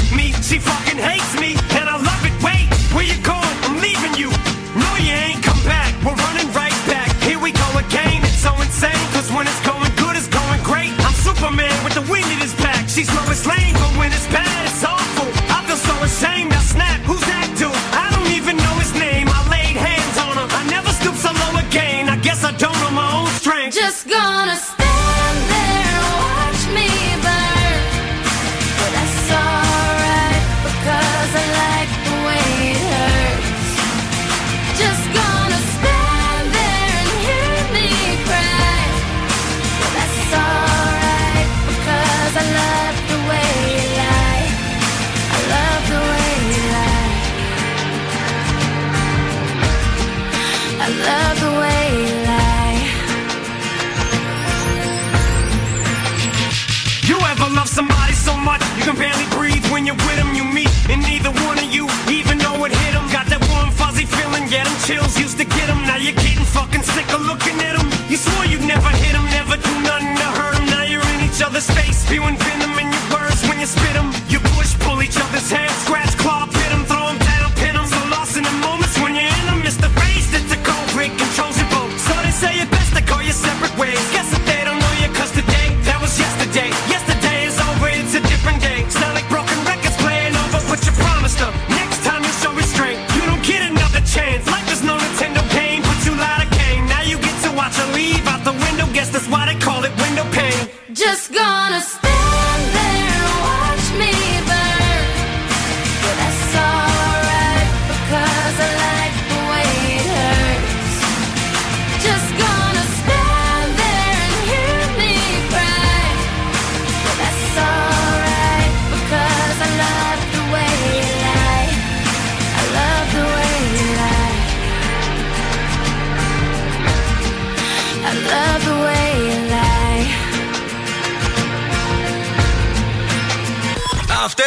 She 0.51 0.59
fucking 0.59 0.99
hates 0.99 1.31
me, 1.39 1.55
and 1.79 1.87
I 1.87 1.95
love 1.95 2.23
it. 2.27 2.35
Wait, 2.43 2.67
where 2.91 3.07
you 3.07 3.15
going? 3.23 3.55
I'm 3.63 3.79
leaving 3.79 4.19
you. 4.19 4.27
No, 4.75 4.89
you 4.99 5.15
ain't 5.15 5.39
come 5.39 5.63
back. 5.63 5.95
We're 6.03 6.11
running 6.11 6.51
right 6.51 6.75
back. 6.91 7.07
Here 7.23 7.39
we 7.39 7.55
go 7.55 7.69
again. 7.79 8.19
It's 8.19 8.43
so 8.43 8.51
insane. 8.59 8.99
Cause 9.15 9.31
when 9.31 9.47
it's 9.47 9.63
going 9.63 9.87
good, 9.95 10.19
it's 10.19 10.27
going 10.27 10.59
great. 10.67 10.91
I'm 11.07 11.15
Superman 11.15 11.71
with 11.87 11.95
the 11.95 12.03
wind 12.11 12.27
in 12.35 12.43
his 12.43 12.53
back. 12.55 12.83
She's 12.89 13.07
Lois 13.15 13.30
looking 67.31 67.57
at 67.63 67.79
them. 67.79 67.87
You 68.11 68.17
swore 68.17 68.45
you'd 68.45 68.67
never 68.67 68.91
hit 69.03 69.13
them, 69.15 69.25
never 69.31 69.55
do 69.55 69.73
nothing 69.87 70.15
to 70.19 70.27
hurt 70.35 70.55
them. 70.55 70.65
Now 70.67 70.83
you're 70.83 71.07
in 71.15 71.19
each 71.23 71.39
other's 71.41 71.69
face, 71.71 72.03
spewing 72.03 72.35
venom 72.35 72.75
in 72.75 72.87
your 72.91 73.05
words 73.15 73.41
when 73.47 73.57
you 73.59 73.65
spit 73.65 73.95
them. 73.95 74.11
You 74.27 74.39
push, 74.55 74.75
pull 74.83 75.01
each 75.01 75.15
other's 75.15 75.49
hair, 75.49 75.69
scratch, 75.83 76.10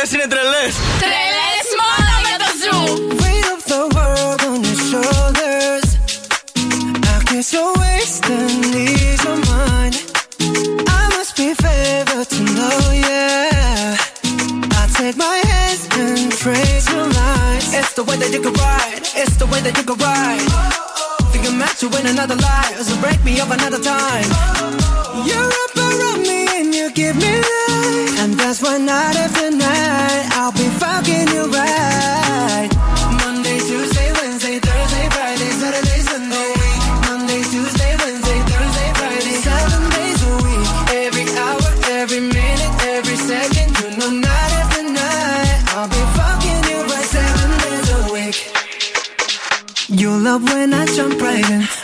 Αυτές 0.04 0.12
είναι 0.12 0.28
τρελές. 0.34 0.73
Τρελές 1.06 1.67
μόνο 1.82 2.13
με 2.25 2.34
το 2.41 2.49
ζου. 2.62 2.80
Weight 3.21 3.47
of 3.56 3.62
the 3.71 3.82
world 3.95 4.39
on 4.49 4.60
your 4.67 4.80
shoulders. 4.89 5.88
I 7.13 7.17
guess 7.28 7.47
you're 7.54 7.75
wasting 7.84 8.58
ease 8.86 9.25
of 9.32 9.39
mine. 9.52 9.95
I 10.99 11.04
must 11.15 11.34
be 11.39 11.47
favored 11.65 12.28
to 12.36 12.41
know, 12.58 12.80
yeah. 13.06 14.82
I 14.82 14.84
take 14.99 15.17
my 15.28 15.38
hands 15.52 15.82
and 16.02 16.19
trace 16.41 16.86
your 16.93 17.08
lines. 17.19 17.67
It's 17.80 17.93
the 17.99 18.04
way 18.08 18.17
that 18.21 18.32
you 18.36 18.41
can 18.45 18.56
ride. 18.67 19.04
It's 19.21 19.36
the 19.41 19.47
way 19.52 19.60
that 19.65 19.73
you 19.80 19.86
can 19.89 19.97
ride. 20.08 20.47
Think 21.32 21.43
I'm 21.49 21.56
meant 21.62 21.78
to 21.84 21.88
win 21.93 22.06
another 22.13 22.38
life, 22.49 22.75
so 22.88 22.93
break 23.06 23.19
me 23.28 23.34
up 23.43 23.49
another 23.58 23.82
time. 23.93 24.28
You're 25.28 25.52
up 25.63 25.73
around 25.88 26.21
me 26.30 26.39
and 26.42 26.42
you 26.74 26.90
give 26.90 27.16
me 27.16 27.30
life, 27.30 28.18
and 28.22 28.34
that's 28.34 28.60
why 28.60 28.76
night 28.78 29.16
after 29.16 29.50
night 29.50 30.26
I'll 30.34 30.50
be 30.52 30.68
fucking 30.82 31.28
you 31.34 31.44
right. 31.54 32.68
Monday, 33.22 33.58
Tuesday, 33.60 34.10
Wednesday, 34.18 34.58
Thursday, 34.58 35.06
Friday, 35.14 35.50
Saturday, 35.60 36.00
Sunday. 36.10 36.50
Monday, 37.06 37.42
Tuesday, 37.52 37.92
Wednesday, 38.02 38.40
Thursday, 38.50 38.90
Friday, 38.98 39.37
seven 39.46 39.82
days 39.96 40.20
a 40.26 40.34
week. 40.44 40.66
Every 41.04 41.26
hour, 41.38 41.70
every 42.00 42.20
minute, 42.20 42.74
every 42.94 43.16
second, 43.16 43.70
you 43.78 43.88
know, 43.98 44.10
night 44.10 44.52
after 44.62 44.82
night 44.82 45.58
I'll 45.78 45.88
be 45.88 46.02
fucking 46.18 46.60
you 46.70 46.78
right, 46.90 47.08
seven 47.16 47.50
days 47.64 47.88
a 47.98 48.00
week. 48.14 48.38
You 50.00 50.10
love 50.10 50.42
when 50.42 50.74
I 50.74 50.87
jump 50.87 51.20
right 51.20 51.48
in. 51.50 51.84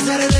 Saturday, 0.00 0.39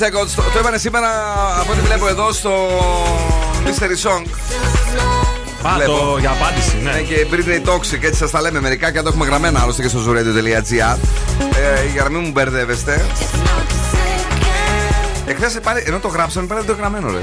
Seconds. 0.00 0.30
Το, 0.36 0.42
το 0.42 0.58
έβανε 0.58 0.78
σήμερα 0.78 1.08
από 1.60 1.72
ό,τι 1.72 1.80
βλέπω 1.80 2.08
εδώ 2.08 2.32
στο 2.32 2.50
Mystery 3.64 4.08
Song. 4.08 4.24
Α, 5.66 5.74
Βλέπω. 5.74 5.92
το 5.92 6.16
για 6.18 6.30
απάντηση, 6.30 6.76
ναι. 6.82 6.90
Ναι, 6.90 7.00
και 7.00 7.26
Britney 7.30 7.70
Toxic, 7.70 8.02
έτσι 8.02 8.18
σας 8.18 8.30
τα 8.30 8.40
λέμε 8.40 8.60
μερικά 8.60 8.92
και 8.92 9.00
το 9.02 9.08
έχουμε 9.08 9.26
γραμμένα 9.26 9.60
άλλωστε 9.60 9.82
και 9.82 9.88
στο 9.88 9.98
zooradio.gr. 10.06 10.96
Ε, 11.56 11.86
για 11.92 12.02
να 12.02 12.10
μην 12.10 12.20
μου 12.24 12.30
μπερδεύεστε. 12.30 13.04
Εχθές 15.30 15.60
πάλι, 15.62 15.82
ενώ 15.86 15.98
το 15.98 16.08
γράψαμε, 16.08 16.46
πάλι 16.46 16.64
το 16.64 16.72
γραμμένο, 16.72 17.10
ρε. 17.10 17.22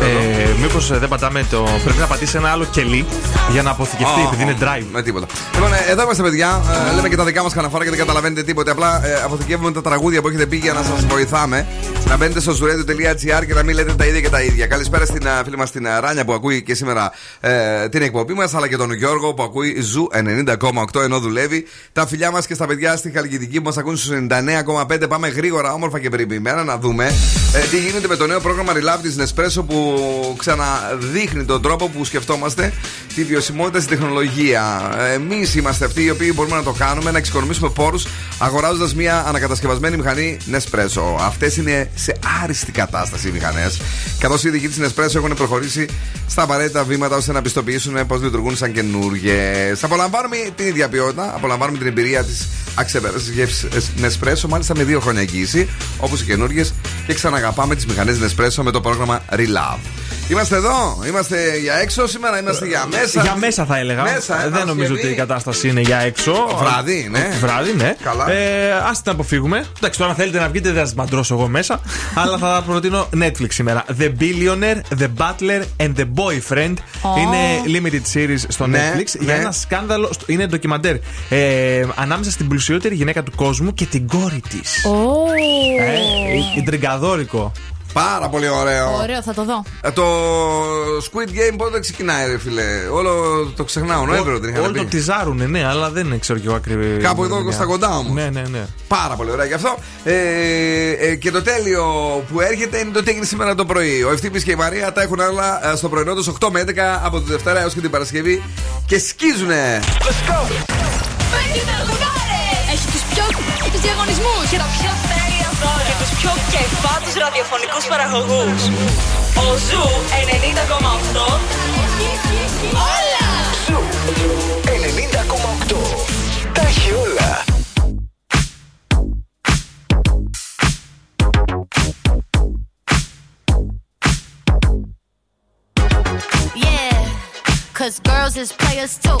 Ε, 0.00 0.60
Μήπως 0.60 0.98
δεν 0.98 1.08
πατάμε 1.08 1.46
το. 1.50 1.68
Πρέπει 1.84 1.98
να 1.98 2.06
πατήσει 2.06 2.36
ένα 2.36 2.48
άλλο 2.48 2.64
κελί 2.64 3.06
για 3.52 3.62
να 3.62 3.70
αποθηκευτεί, 3.70 4.20
Α, 4.20 4.24
επειδή 4.26 4.42
είναι 4.42 4.56
drive. 4.60 4.86
Με 4.92 5.02
τίποτα. 5.02 5.26
Λοιπόν, 5.54 5.72
ε, 5.72 5.90
εδώ 5.90 6.02
είμαστε, 6.02 6.22
παιδιά. 6.22 6.62
Ε, 6.90 6.94
λέμε 6.94 7.08
και 7.08 7.16
τα 7.16 7.24
δικά 7.24 7.42
μας 7.42 7.54
καναφορά 7.54 7.84
και 7.84 7.90
δεν 7.90 7.98
καταλαβαίνετε 7.98 8.42
τίποτα. 8.42 8.72
Απλά 8.72 9.06
ε, 9.06 9.22
αποθηκεύουμε 9.24 9.72
τα 9.72 9.82
τραγούδια 9.82 10.20
που 10.20 10.28
έχετε 10.28 10.46
πει 10.46 10.56
για 10.56 10.72
να 10.72 10.82
σας 10.82 11.06
βοηθάμε. 11.06 11.66
Να 12.08 12.16
μπαίνετε 12.16 12.40
στο 12.40 12.52
zooradio.gr 12.52 13.46
και 13.46 13.54
να 13.54 13.62
μην 13.62 13.74
λέτε 13.74 13.94
τα 13.94 14.06
ίδια 14.06 14.20
και 14.20 14.28
τα 14.28 14.42
ίδια. 14.42 14.66
Καλησπέρα 14.66 15.04
στην 15.04 15.26
ε, 15.26 15.30
φίλη 15.44 15.56
μας 15.56 15.70
την 15.70 15.86
ε, 15.86 15.98
Ράνια 15.98 16.24
που 16.24 16.32
ακούει 16.32 16.62
και 16.62 16.74
σήμερα 16.74 17.12
ε, 17.40 17.88
την 17.88 18.02
εκπομπή 18.02 18.34
μας, 18.34 18.54
αλλά 18.54 18.68
και 18.68 18.76
τον 18.76 18.92
Γιώργο 18.92 19.34
που 19.34 19.42
ακούει 19.42 19.80
Zoo 19.80 20.08
90,8 20.12 21.02
ενώ 21.02 21.18
δουλεύει. 21.18 21.66
Τα 21.92 22.06
φιλιά 22.06 22.30
μας 22.30 22.46
και 22.46 22.54
στα 22.54 22.66
παιδιά 22.66 22.96
στη 22.96 23.10
Χαλκιδική 23.10 23.58
που 23.58 23.64
μας 23.64 23.76
ακούν 23.76 23.96
στους 23.96 24.16
99,5. 24.28 25.08
Πάμε 25.08 25.28
γρήγορα, 25.28 25.72
όμορφα 25.72 25.98
και 25.98 26.08
περιποιημένα 26.08 26.64
να 26.64 26.78
δούμε 26.78 27.12
ε, 27.52 27.58
τι 27.70 27.78
γίνεται 27.78 28.08
με 28.08 28.16
το 28.16 28.26
νέο 28.26 28.40
πρόγραμμα 28.40 28.72
Relove 28.72 29.00
της 29.02 29.16
Nespresso 29.18 29.64
που 29.66 30.34
ξαναδείχνει 30.38 31.44
τον 31.44 31.62
τρόπο 31.62 31.88
που 31.88 32.04
σκεφτόμαστε 32.04 32.72
τη 33.14 33.24
βιωσιμότητα 33.24 33.80
στην 33.80 33.98
τεχνολογία. 33.98 34.92
Εμείς 35.14 35.54
είμαστε 35.54 35.84
αυτοί 35.84 36.02
οι 36.02 36.10
οποίοι 36.10 36.32
μπορούμε 36.34 36.56
να 36.56 36.62
το 36.62 36.72
κάνουμε, 36.72 37.10
να 37.10 37.18
εξοικονομήσουμε 37.18 37.70
πόρους 37.70 38.06
αγοράζοντας 38.38 38.94
μια 38.94 39.24
ανακατασκευασμένη 39.26 39.96
μηχανή 39.96 40.36
Nespresso. 40.52 41.02
Αυτές 41.20 41.56
είναι 41.56 41.90
σε 41.94 42.16
άριστη 42.42 42.72
κατάσταση 42.72 43.28
οι 43.28 43.30
μηχανές, 43.30 43.80
καθώς 44.18 44.44
οι 44.44 44.48
ειδικοί 44.48 44.68
της 44.68 44.78
Nespresso 44.80 45.14
έχουν 45.14 45.34
προχωρήσει 45.34 45.86
στα 46.28 46.42
απαραίτητα 46.42 46.84
βήματα 46.84 47.16
ώστε 47.16 47.32
να 47.32 47.42
πιστοποιήσουν 47.42 48.06
πώς 48.06 48.22
λειτουργούν 48.22 48.56
σαν 48.56 48.72
καινούργιες. 48.72 49.84
Απολαμβάνουμε 49.84 50.36
την 50.56 50.66
ίδια 50.66 50.88
ποιότητα, 50.88 51.32
απολαμβάνουμε 51.34 51.78
την 51.78 51.86
εμπειρία 51.86 52.24
της 52.24 52.48
αξεπέραστη 52.74 53.32
γεύσης 53.32 53.90
Nespresso, 54.02 54.48
μάλιστα 54.48 54.76
με 54.76 54.84
δύο 54.84 55.00
χρόνια 55.00 55.20
εγγύηση, 55.20 55.68
όπως 55.98 56.20
οι 56.20 56.24
καινούργιες, 56.24 56.74
και 57.06 57.12
ξαναγαπάμε 57.30 57.74
τις 57.74 57.86
μηχανές 57.86 58.16
Nespresso 58.22 58.62
με 58.62 58.70
το 58.70 58.80
πρόγραμμα 58.80 59.20
Relove. 59.30 59.78
Είμαστε 60.28 60.56
εδώ, 60.56 60.98
είμαστε 61.06 61.58
για 61.62 61.74
έξω 61.74 62.06
σήμερα, 62.06 62.38
είμαστε 62.40 62.66
για 62.66 62.86
μέσα. 62.90 63.22
Για 63.22 63.36
μέσα 63.36 63.64
θα 63.64 63.78
έλεγα. 63.78 64.02
Μέσα, 64.02 64.34
ε, 64.44 64.48
δεν 64.48 64.50
νομίζω 64.66 64.74
Παρασκευή. 64.74 65.00
ότι 65.00 65.08
η 65.08 65.14
κατάσταση 65.14 65.68
είναι 65.68 65.80
για 65.80 65.98
έξω. 65.98 66.32
Βράδυ, 66.58 67.08
ναι. 67.10 67.28
Βράδυ, 67.40 67.72
ναι. 67.76 67.96
Καλά. 68.02 68.30
Ε, 68.30 68.72
Α 68.72 68.90
την 69.02 69.12
αποφύγουμε. 69.12 69.64
Εντάξει, 69.76 69.98
τώρα 69.98 70.14
θέλετε 70.14 70.38
να 70.38 70.48
βγείτε, 70.48 70.68
δεν 70.68 70.78
θα 70.78 70.84
σας 70.86 70.94
μαντρώσω 70.94 71.34
εγώ 71.34 71.48
μέσα. 71.48 71.80
αλλά 72.22 72.38
θα 72.38 72.62
προτείνω 72.66 73.08
Netflix 73.22 73.46
σήμερα. 73.48 73.84
The 74.00 74.12
Billionaire, 74.20 74.98
The 75.00 75.06
Butler 75.18 75.62
and 75.80 75.92
The 75.96 76.04
Boyfriend. 76.14 76.74
Ω. 77.02 77.08
Είναι 77.20 77.78
limited 77.78 78.16
series 78.16 78.44
στο 78.48 78.66
Ναι, 78.66 78.92
Netflix 78.94 79.20
για 79.20 79.34
ναι. 79.34 79.40
ένα 79.40 79.52
σκάνδαλο. 79.52 80.08
στο- 80.12 80.24
Είναι 80.26 80.46
ντοκιμαντέρ. 80.46 80.96
Ε, 81.28 81.84
ανάμεσα 81.94 82.30
στην 82.30 82.48
πλουσιότερη 82.48 82.94
γυναίκα 82.94 83.22
του 83.22 83.32
κόσμου 83.36 83.74
και 83.74 83.84
την 83.86 84.06
κόρη 84.06 84.42
της. 84.48 84.84
Ω. 84.84 84.90
Ε, 86.58 86.60
Ιντριγκαδόρικο. 87.20 87.52
Πάρα 87.92 88.28
πολύ 88.28 88.48
ωραίο. 88.48 88.96
Ωραίο, 89.02 89.22
θα 89.22 89.34
το 89.34 89.44
δω. 89.44 89.64
Ε, 89.80 89.90
Το 89.90 90.04
Squid 91.04 91.28
Game 91.28 91.54
πότε 91.56 91.80
ξεκινάει, 91.80 92.26
ρε 92.26 92.38
φίλε; 92.38 92.64
Όλο 92.92 93.12
το 93.56 93.64
ξεχνάω. 93.64 94.04
Νοέμβριο 94.06 94.40
την 94.40 94.48
είχατε 94.48 94.64
Όλοι 94.64 94.76
το 94.76 94.82
πει. 94.82 94.88
τυζάρουνε, 94.88 95.46
ναι, 95.46 95.66
αλλά 95.66 95.90
δεν 95.90 96.18
ξέρω 96.20 96.38
κι 96.38 96.46
εγώ 96.46 96.54
ακριβώ. 96.56 97.02
Κάπου 97.02 97.24
εδώ 97.24 97.52
στα 97.52 97.64
κοντά 97.64 97.96
όμως. 97.96 98.12
Ναι, 98.12 98.28
ναι, 98.32 98.42
ναι. 98.50 98.66
Πάρα 98.88 99.14
πολύ 99.14 99.30
ωραία 99.30 99.44
γι' 99.46 99.52
αυτό. 99.54 99.76
Ε, 100.04 100.14
ε, 100.90 101.14
και 101.14 101.30
το 101.30 101.42
τέλειο 101.42 101.84
που 102.32 102.40
έρχεται 102.40 102.78
είναι 102.78 102.90
το 102.90 103.02
τι 103.02 103.10
έγινε 103.10 103.24
σήμερα 103.26 103.54
το 103.54 103.64
πρωί. 103.64 104.02
Ο 104.02 104.10
Ευθύμη 104.10 104.42
και 104.42 104.50
η 104.50 104.54
Μαρία 104.56 104.92
τα 104.92 105.02
έχουν 105.02 105.18
όλα 105.18 105.70
ε, 105.72 105.76
στο 105.76 105.88
πρωινό 105.88 106.14
τους 106.14 106.30
8 106.40 106.48
με 106.50 106.64
11 106.66 106.70
από 107.02 107.20
τη 107.20 107.30
Δευτέρα 107.30 107.60
έως 107.60 107.74
και 107.74 107.80
την 107.80 107.90
Παρασκευή 107.90 108.42
και 108.86 108.98
σκίζουνε. 108.98 109.80
Έχει 112.72 112.86
τους 112.86 113.02
πιο 113.14 113.24
τους 113.72 113.80
διαγωνισμούς 113.80 114.48
και 114.50 114.56
τα 114.56 114.66
πιο 114.80 114.90
τέλεια 115.56 115.72
δώρα 115.72 115.82
και 115.88 115.94
τους 115.98 116.10
πιο 116.18 116.32
κεφάτους 116.50 117.14
ραδιοφωνικούς 117.14 117.84
παραγωγούς. 117.86 118.62
Ο 119.36 119.56
Ζου 119.68 119.84
90,8 120.10 121.40
Όλα! 122.94 123.28
Ζου 123.66 123.80
90,8. 124.64 125.76
Τα 126.52 126.60
έχει 126.60 126.92
όλα. 126.92 127.44
Yeah, 136.64 136.98
cause 137.78 138.00
girls 138.00 138.36
is 138.42 138.50
players 138.52 138.94
too. 139.04 139.20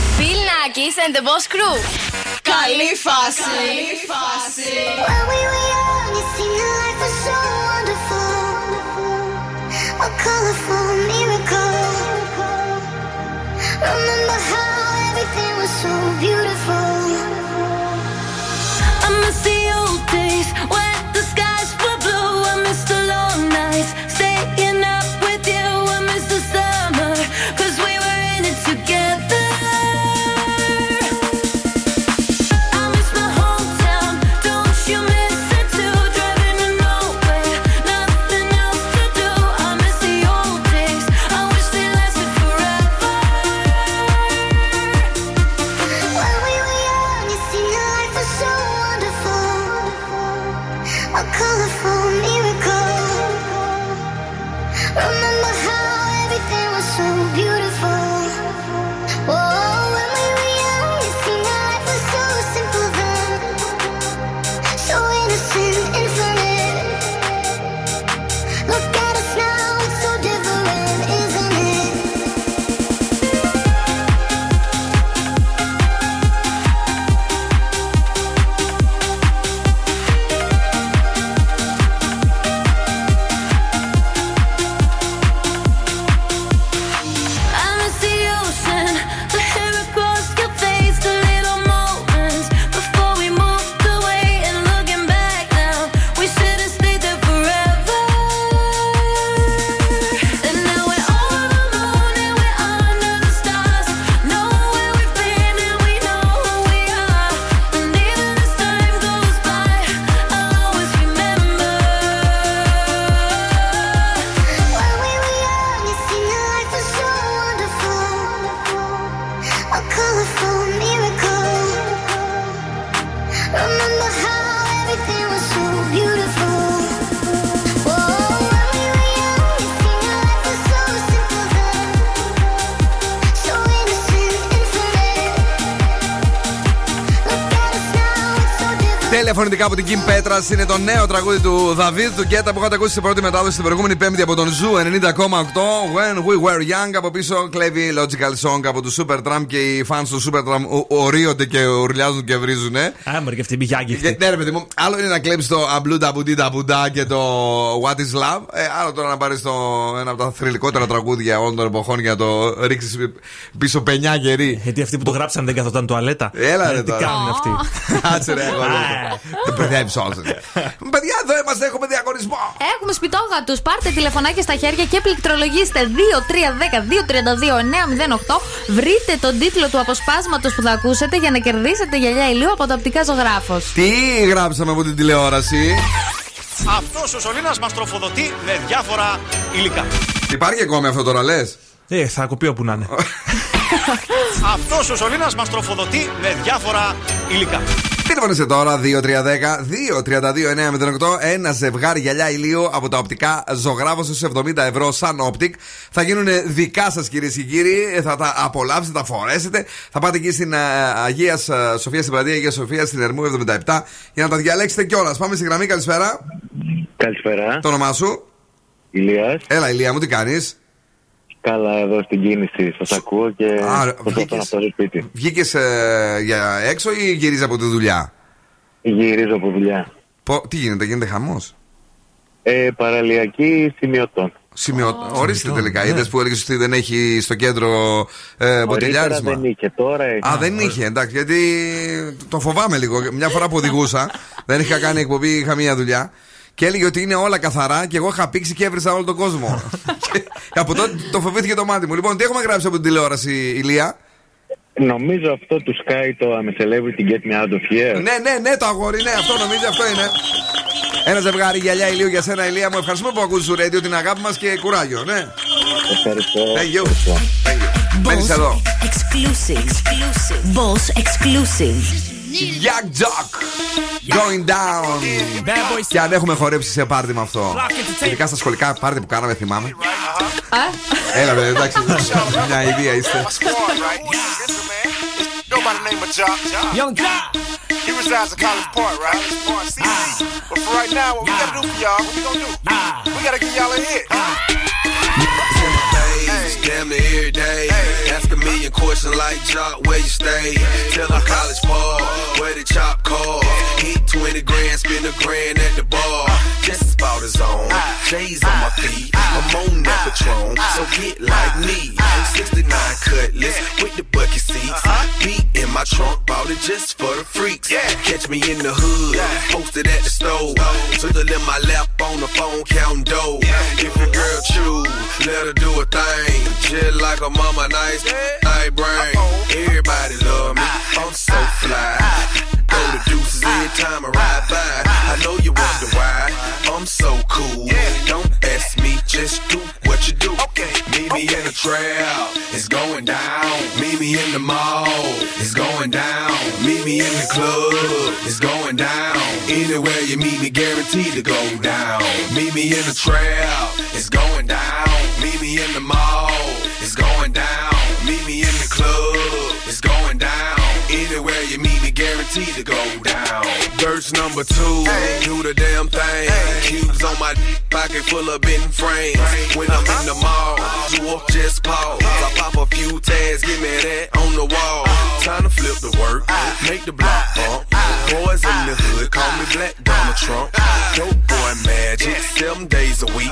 Bill 0.20 0.40
Nackis 0.50 0.96
and 1.04 1.12
the 1.16 1.22
Boss 1.28 1.44
Crew. 1.52 1.76
Καλή 2.52 2.90
φάση. 3.04 3.50
Καλή 3.56 3.90
φάση. 4.10 4.72
When 5.08 5.22
we 5.30 5.40
were 5.50 5.64
young, 5.76 6.10
it 6.20 6.28
seemed 6.34 6.58
that 6.60 6.72
life 6.82 7.00
was 7.04 7.16
so 7.26 7.36
wonderful. 7.70 8.32
A 10.06 10.08
colorful 10.24 10.88
miracle. 11.10 11.74
Remember 13.94 14.38
how 14.52 14.80
everything 15.08 15.52
was 15.60 15.72
so 15.82 15.92
beautiful. 16.24 16.89
Τέλεια 139.51 139.65
φωνητικά 139.65 139.65
από 139.65 139.75
την 139.75 139.85
Kim 139.87 140.13
Petras 140.13 140.43
είναι 140.51 140.65
το 140.65 140.77
νέο 140.77 141.07
τραγούδι 141.07 141.39
του 141.39 141.73
Δαβίδ 141.73 142.15
του 142.15 142.21
Γκέτα 142.23 142.53
που 142.53 142.59
είχατε 142.59 142.75
ακούσει 142.75 142.89
στην 142.91 143.01
πρώτη 143.03 143.21
μετάδοση 143.21 143.55
την 143.55 143.63
προηγούμενη 143.63 143.95
Πέμπτη 143.95 144.21
από 144.21 144.35
τον 144.35 144.47
Zoo 144.47 144.69
90,8. 144.77 145.15
When 145.95 146.17
we 146.17 146.47
were 146.47 146.59
young. 146.61 146.93
Από 146.95 147.11
πίσω 147.11 147.49
κλέβει 147.49 147.93
Logical 147.97 148.49
Song 148.49 148.59
από 148.65 148.81
τους 148.81 148.99
Supertramp 149.01 149.45
και 149.47 149.57
οι 149.57 149.85
fans 149.89 150.03
του 150.09 150.21
Supertramp 150.23 150.85
ο- 150.89 151.03
ωρύονται 151.03 151.45
και 151.45 151.65
ουρλιάζουν 151.65 152.23
και 152.23 152.37
βρίζουν. 152.37 152.75
Άμερ 153.03 153.33
και 153.35 153.41
αυτή 153.41 153.53
η 153.53 153.57
μπιγιάγκη. 153.59 154.15
Ναι, 154.19 154.29
ρε 154.29 154.37
παιδί 154.37 154.51
μου, 154.51 154.67
άλλο 154.75 154.99
είναι 154.99 155.07
να 155.07 155.19
κλέψεις 155.19 155.47
το 155.49 155.67
Αμπλού 155.75 155.97
Ταμπουντί 155.97 156.33
Ταμπουντά 156.35 156.89
και 156.89 157.05
το 157.05 157.19
What 157.81 157.95
is 157.95 158.19
Love. 158.21 158.41
Ε, 158.53 158.61
άλλο 158.81 158.91
τώρα 158.93 159.09
να 159.09 159.17
πάρεις 159.17 159.41
ένα 160.01 160.11
από 160.11 160.23
τα 160.23 160.31
θρυλικότερα 160.35 160.87
τραγούδια 160.87 161.39
όλων 161.39 161.55
των 161.55 161.65
εποχών 161.65 162.01
και 162.01 162.07
να 162.09 162.15
το 162.15 162.53
ρίξεις 162.67 162.97
πίσω 163.57 163.81
πενιά 163.81 164.15
γερή. 164.15 164.59
Γιατί 164.63 164.81
αυτοί 164.81 164.97
που 164.97 165.03
το 165.03 165.11
γράψαν 165.11 165.45
δεν 165.45 165.55
καθόταν 165.55 165.87
τουαλέτα. 165.87 166.31
Έλα, 166.33 166.69
Ε, 166.69 166.73
ρε, 166.73 166.83
Τι 166.83 166.91
τώρα. 166.91 167.01
κάνουν 167.05 167.29
αυτοί; 167.29 167.49
Κάτσε 168.01 168.33
ρε, 168.33 168.43
εγώ. 168.43 168.63
Δεν 169.45 169.53
μπερδεύεις 169.57 169.95
όλους. 169.95 170.17
Παιδιά, 170.93 171.15
εδώ 171.23 171.33
είμαστε, 171.41 171.65
έχουμε 171.65 171.87
διαγωνισμό. 171.87 172.37
Έχουμε 172.75 172.93
σπιτόγατους. 172.99 173.59
Πάρτε 173.67 173.89
τηλεφωνάκια 173.89 174.41
στα 174.47 174.55
χέρια 174.61 174.85
και 174.91 175.01
πληκτρολογήστε 175.01 175.79
2-3-10-2-32-908. 175.97 178.35
Βρείτε 178.77 179.13
τον 179.21 179.39
τίτλο 179.39 179.67
του 179.71 179.79
αποσπάσματος 179.79 180.55
που 180.55 180.61
θα 180.61 180.71
ακούσετε 180.71 181.15
για 181.17 181.31
να 181.31 181.37
κερδίσετε 181.39 181.97
γυαλιά 181.97 182.29
ηλίου 182.29 182.51
από 182.51 182.67
το 182.67 182.73
οπτικά 182.73 183.03
ζωγράφος. 183.03 183.71
Τι 183.73 183.89
γράψαμε 184.31 184.71
από 184.71 184.83
την 184.83 184.95
τηλεόραση; 184.95 185.75
Αυτός 186.77 187.13
ο 187.13 187.19
σωλήνας 187.19 187.59
μας 187.59 187.73
τροφοδοτεί 187.73 188.33
με 188.45 188.59
διάφορα 188.67 189.19
υλικά. 189.55 189.85
Υπάρχει 190.31 190.61
ακόμη 190.63 190.87
αυτό 190.87 191.03
τώρα, 191.03 191.23
λες; 191.23 191.57
Ε, 191.87 192.07
θα 192.07 192.25
κοπεί 192.25 192.47
όπου 192.47 192.63
να 192.63 192.73
είναι. 192.73 192.87
Αυτός 194.53 194.89
ο 194.89 194.95
σωλήνας 194.95 195.35
μας 195.35 195.49
τροφοδοτεί 195.49 196.09
με 196.21 196.37
διάφορα 196.43 196.95
υλικά. 197.31 197.61
Τηλεφωνήστε 198.13 198.45
τώρα 198.45 198.79
2-3-10-2-32-908. 198.81 201.17
Ένα 201.19 201.51
ζευγάρι 201.51 201.99
γυαλιά 201.99 202.31
ηλίου 202.31 202.65
από 202.65 202.89
τα 202.89 202.97
οπτικά 202.97 203.43
ζωγράφος 203.53 204.05
στους 204.05 204.21
70 204.35 204.57
ευρώ 204.57 204.91
σαν 204.91 205.17
optic. 205.31 205.49
Θα 205.91 206.01
γίνουν 206.01 206.27
δικά 206.45 206.91
σας 206.91 207.09
κυρίες 207.09 207.35
και 207.35 207.41
κύριοι. 207.41 207.83
Ε, 207.95 208.01
Θα 208.01 208.15
τα 208.15 208.33
απολαύσετε, 208.37 208.99
τα 208.99 209.05
φορέσετε. 209.05 209.65
Θα 209.91 209.99
πάτε 209.99 210.17
εκεί 210.17 210.31
στην 210.31 210.53
ε, 210.53 210.57
Αγία 211.05 211.33
ε, 211.33 211.37
Σοφία 211.77 212.01
στην 212.01 212.13
πλατεία 212.13 212.33
Αγία 212.33 212.51
Σοφία 212.51 212.85
στην 212.85 213.01
Ερμού 213.01 213.23
77 213.23 213.27
για 214.13 214.23
να 214.23 214.29
τα 214.29 214.37
διαλέξετε 214.37 214.83
κιόλας. 214.83 215.17
Πάμε 215.17 215.35
στη 215.35 215.45
γραμμή, 215.45 215.65
καλησπέρα. 215.65 216.19
Καλησπέρα. 216.97 217.59
Το 217.61 217.67
όνομά 217.67 217.93
σου; 217.93 218.23
Ηλίας. 218.91 219.41
Έλα, 219.47 219.69
Ηλία 219.69 219.93
μου, 219.93 219.99
τι 219.99 220.07
κάνεις; 220.07 220.60
Καλά 221.41 221.77
εδώ 221.79 222.01
στην 222.03 222.21
κίνηση. 222.21 222.73
Σας 222.77 222.91
ακούω 222.91 223.31
και 223.31 223.45
Α, 223.45 223.93
προσπαθώ 223.93 224.35
να 224.35 224.43
φτάσω 224.43 224.69
σπίτι. 224.71 225.09
Βγήκες 225.13 225.55
για 226.23 226.57
έξω 226.69 226.91
ή 226.91 227.11
γυρίζεις 227.13 227.43
από 227.43 227.57
τη 227.57 227.65
δουλειά; 227.65 228.13
Γυρίζω 228.81 229.35
από 229.35 229.51
δουλειά. 229.51 229.91
Πο- 230.23 230.47
τι 230.47 230.55
γίνεται, 230.57 230.85
γίνεται 230.85 231.05
χαμός; 231.05 231.55
Ε, 232.43 232.69
παραλιακή 232.77 233.73
σημειωτών. 233.77 234.33
Σημειώ... 234.53 234.95
Ορίστε 235.13 235.51
τελικά. 235.51 235.83
ναι. 235.83 235.89
Είδες 235.89 236.09
που 236.09 236.19
έλεγες 236.19 236.43
ότι 236.43 236.55
δεν 236.55 236.73
έχει 236.73 237.19
στο 237.21 237.35
κέντρο 237.35 237.69
ε, 238.37 238.45
Νωρίτερα 238.45 238.65
μποτιλιάρισμα; 238.65 239.31
δεν 239.31 239.43
είχε, 239.43 239.69
τώρα 239.75 240.03
έχει. 240.03 240.19
Α, 240.27 240.37
δεν 240.39 240.59
είχε, 240.59 240.85
εντάξει, 240.85 241.15
γιατί 241.15 241.37
το 242.29 242.39
φοβάμαι 242.39 242.77
λίγο. 242.77 242.99
Μια 243.13 243.29
φορά 243.29 243.49
που 243.49 243.55
οδηγούσα, 243.55 244.11
δεν 244.45 244.59
είχα 244.59 244.79
κάνει 244.79 244.99
εκπομπή, 244.99 245.29
είχα 245.37 245.55
μία 245.55 245.75
δουλειά. 245.75 246.11
Και 246.53 246.65
έλεγε 246.65 246.85
ότι 246.85 247.01
είναι 247.01 247.15
όλα 247.15 247.37
καθαρά 247.37 247.85
και 247.85 247.97
εγώ 247.97 248.07
είχα 248.07 248.29
πήξει 248.29 248.53
και 248.53 248.65
έβρισα 248.65 248.93
όλο 248.93 249.03
τον 249.03 249.15
κόσμο. 249.15 249.61
και 250.53 250.59
από 250.59 250.75
τότε 250.75 250.91
το 251.11 251.19
φοβήθηκε 251.19 251.53
το 251.53 251.65
μάτι 251.65 251.87
μου. 251.87 251.95
Λοιπόν, 251.95 252.17
τι 252.17 252.23
έχουμε 252.23 252.41
γράψει 252.41 252.67
από 252.67 252.75
την 252.75 252.85
τηλεόραση, 252.85 253.31
Ηλία; 253.31 253.97
Νομίζω 254.73 255.31
αυτό 255.31 255.57
του 255.57 255.73
Sky 255.85 256.11
το 256.17 256.37
I'm 256.37 256.47
a 256.47 256.61
celebrity 256.61 257.03
get 257.11 257.23
me 257.29 257.33
out 257.41 257.51
of 257.53 257.63
here. 257.71 258.01
Ναι, 258.01 258.17
ναι, 258.21 258.39
ναι, 258.41 258.57
το 258.57 258.65
αγόρι, 258.65 259.01
ναι, 259.03 259.11
αυτό 259.11 259.37
νομίζει, 259.37 259.65
αυτό 259.65 259.87
είναι. 259.87 260.09
Ένα 261.05 261.19
ζευγάρι 261.19 261.57
γυαλιά 261.57 261.87
ηλίου 261.89 262.07
για 262.07 262.21
σένα, 262.21 262.47
Ηλία 262.47 262.69
μου. 262.71 262.77
Ευχαριστούμε 262.77 263.11
που 263.13 263.21
ακούς 263.21 263.43
στο 263.43 263.53
radio 263.53 263.81
την 263.81 263.95
αγάπη 263.95 264.21
μας 264.21 264.37
και 264.37 264.57
κουράγιο, 264.61 265.03
ναι. 265.03 265.27
Ευχαριστώ. 265.91 266.43
Thank 266.55 266.75
you. 266.75 266.83
Thank 266.83 267.61
you. 267.61 268.05
Μένεις 268.05 268.29
εδώ. 268.29 268.61
Exclusive. 268.81 269.69
Boss 270.55 271.01
exclusive. 271.01 272.20
Young 272.31 272.87
Jock 272.99 273.29
Going 274.07 274.45
down 274.45 275.01
Και 275.87 275.99
αν 275.99 276.11
έχουμε 276.11 276.33
χορέψει 276.33 276.71
σε 276.71 276.85
πάρτι 276.85 277.13
με 277.13 277.21
αυτό 277.21 277.55
Ειδικά 278.05 278.27
στα 278.27 278.35
σχολικά 278.35 278.73
πάρτι 278.73 278.99
που 278.99 279.05
κάναμε 279.05 279.33
θυμάμαι 279.33 279.75
Έλα 281.13 281.33
βέβαια 281.33 281.49
εντάξει 281.49 281.77
Μια 282.47 282.63
ιδέα 282.63 282.93
είστε 282.93 283.25
Go 285.53 285.59
by 285.67 285.73
the 285.73 285.83
name 285.89 286.01
of 286.01 286.11
Jock. 286.19 286.37
Young 286.79 286.95
Jock. 286.95 287.35
He 287.85 287.91
resides 288.01 288.31
in 288.33 288.39
College 288.39 288.69
Park, 288.77 288.95
right? 289.07 289.21
Park 289.49 289.67
C. 289.75 289.81
But 290.49 290.59
for 290.63 290.73
right 290.79 290.93
now, 291.01 291.09
what 291.15 291.25
we 291.27 291.31
gotta 291.41 291.55
do 291.59 291.67
for 291.67 291.79
y'all, 291.83 291.99
what 292.05 292.15
we 292.15 292.21
gonna 292.27 292.39
do? 292.39 293.11
We 293.15 293.21
gotta 293.27 293.41
give 293.43 293.53
y'all 293.57 293.73
a 293.73 293.79
hit. 293.89 294.05
Damn 296.59 296.89
near 296.89 296.99
every 296.99 297.31
day. 297.31 297.69
Ask 298.11 298.31
a 298.31 298.35
million 298.35 298.71
questions 298.71 299.15
like 299.15 299.41
Jock, 299.45 299.85
where 299.87 299.97
you 299.97 300.03
stay? 300.03 300.55
Tell 300.91 301.07
them 301.07 301.21
college 301.21 301.61
ball, 301.63 302.01
where 302.39 302.53
the 302.53 302.63
chop 302.63 303.03
call. 303.03 303.41
Hit 303.77 304.05
20 304.07 304.41
grand, 304.41 304.79
spend 304.79 305.05
a 305.05 305.13
grand 305.23 305.59
at 305.59 305.75
the 305.75 305.83
bar. 305.83 306.27
Just 306.61 306.95
about 306.95 307.21
his 307.21 307.39
own. 307.39 307.69
J's 308.05 308.43
on 308.43 308.57
my 308.59 308.69
feet. 308.69 309.11
I'm 309.15 309.55
on 309.55 309.83
that 309.83 310.11
Patron, 310.11 310.57
so 310.75 310.83
get 310.99 311.21
like 311.21 311.55
me. 311.65 311.95
69 312.35 312.67
cutlass 313.01 313.81
with 313.81 313.95
the 313.95 314.03
bucket 314.03 314.41
seats. 314.41 314.81
Beat 315.23 315.45
in 315.55 315.71
my 315.71 315.83
trunk, 315.85 316.25
bought 316.25 316.49
it 316.49 316.59
just 316.59 316.97
for 316.97 317.15
the 317.15 317.23
freaks. 317.23 317.69
Catch 317.69 318.29
me 318.29 318.37
in 318.51 318.59
the 318.59 318.73
hood, 318.73 319.17
posted 319.51 319.87
at 319.87 320.03
the 320.03 320.09
stove. 320.09 320.55
Twiddle 320.99 321.31
in 321.31 321.45
my 321.45 321.59
lap 321.67 321.89
on 322.01 322.19
the 322.19 322.27
phone, 322.27 322.63
counting 322.65 323.03
dough. 323.03 323.39
If 323.41 323.95
your 323.95 324.11
girl 324.11 324.41
choose, 324.53 325.25
let 325.25 325.47
her 325.47 325.53
do 325.53 325.81
a 325.81 325.85
thing. 325.85 326.40
Just 326.61 327.01
like 327.01 327.21
a 327.21 327.29
mama, 327.29 327.67
nice, 327.69 328.03
night 328.43 328.75
brain. 328.75 329.15
Everybody 329.55 330.15
love 330.25 330.55
me, 330.55 330.63
I'm 330.97 331.13
so 331.13 331.33
fly. 331.59 331.97
Throw 332.69 332.87
the 332.95 333.01
deuces 333.09 333.43
every 333.43 333.69
time 333.83 334.05
I 334.05 334.09
ride 334.09 334.45
by. 334.49 334.83
I 335.11 335.19
know 335.23 335.37
you 335.43 335.51
wonder 335.51 335.89
why 335.97 336.31
I'm 336.73 336.85
so 336.85 337.19
cool. 337.29 337.67
Don't 338.07 338.31
ask 338.45 338.79
me, 338.79 338.97
just 339.05 339.41
do 339.49 339.59
what 339.85 340.07
you 340.07 340.13
do. 340.13 340.31
Meet 340.91 341.13
me 341.13 341.21
in 341.21 341.43
the 341.43 341.51
trail, 341.51 342.29
it's 342.51 342.67
going 342.67 343.05
down. 343.05 343.45
Meet 343.79 343.99
me 343.99 344.13
in 344.13 344.31
the 344.31 344.39
mall, 344.39 344.85
it's 345.39 345.53
going 345.53 345.91
down. 345.91 346.31
Meet 346.65 346.85
me 346.85 346.99
in 346.99 347.11
the 347.11 347.27
club, 347.31 348.15
it's 348.23 348.39
going 348.39 348.75
down. 348.75 349.17
Anywhere 349.49 350.01
you 350.01 350.17
meet 350.17 350.39
me, 350.41 350.49
guaranteed 350.49 351.13
to 351.13 351.21
go 351.21 351.57
down. 351.57 352.01
Meet 352.33 352.53
me 352.53 352.63
in 352.63 352.85
the 352.85 352.93
trail, 352.95 353.69
it's 353.93 354.09
going 354.09 354.47
down. 354.47 354.70
Me 355.51 355.61
in 355.61 355.73
the 355.73 355.81
mall, 355.81 356.29
it's 356.79 356.95
going 356.95 357.33
down. 357.33 357.73
Meet 358.05 358.25
me 358.25 358.39
in 358.39 358.55
the 358.63 358.69
club, 358.69 359.17
it's 359.67 359.81
going 359.81 360.17
down. 360.17 360.57
Anywhere 360.89 361.43
you 361.43 361.57
meet 361.57 361.67
me, 361.67 361.70
guaranteed 362.33 362.55
to 362.55 362.63
go 362.63 363.03
down. 363.03 363.43
Verse 363.77 364.13
number 364.13 364.43
two, 364.43 364.85
do 365.23 365.43
the 365.43 365.53
damn 365.55 365.87
thing. 365.87 366.29
Cubes 366.61 367.03
on 367.03 367.17
my 367.19 367.33
pocket 367.69 368.03
full 368.03 368.29
of 368.29 368.41
bent 368.41 368.73
frames. 368.73 369.19
When 369.55 369.69
I'm 369.69 369.85
in 369.99 370.05
the 370.05 370.17
mall, 370.21 370.57
you 370.91 371.19
just 371.29 371.63
pause. 371.63 371.99
I 372.01 372.33
pop 372.35 372.55
a 372.55 372.75
few 372.75 372.99
tags, 372.99 373.43
give 373.43 373.59
me 373.61 373.69
that 373.69 374.09
on 374.17 374.33
the 374.33 374.45
wall. 374.45 374.85
Time 375.21 375.43
to 375.43 375.49
flip 375.49 375.77
the 375.79 375.95
work, 375.99 376.27
make 376.69 376.85
the 376.85 376.93
block 376.93 377.35
bump. 377.35 377.67
Boys 378.11 378.43
in 378.43 378.59
the 378.67 378.75
hood 378.75 379.11
call 379.11 379.31
me 379.39 379.45
Black 379.53 379.75
Donald 379.83 380.17
Trump. 380.17 380.51
Dope 380.95 381.15
boy 381.27 381.53
magic, 381.65 382.17
seven 382.17 382.67
days 382.67 383.03
a 383.03 383.07
week. 383.17 383.31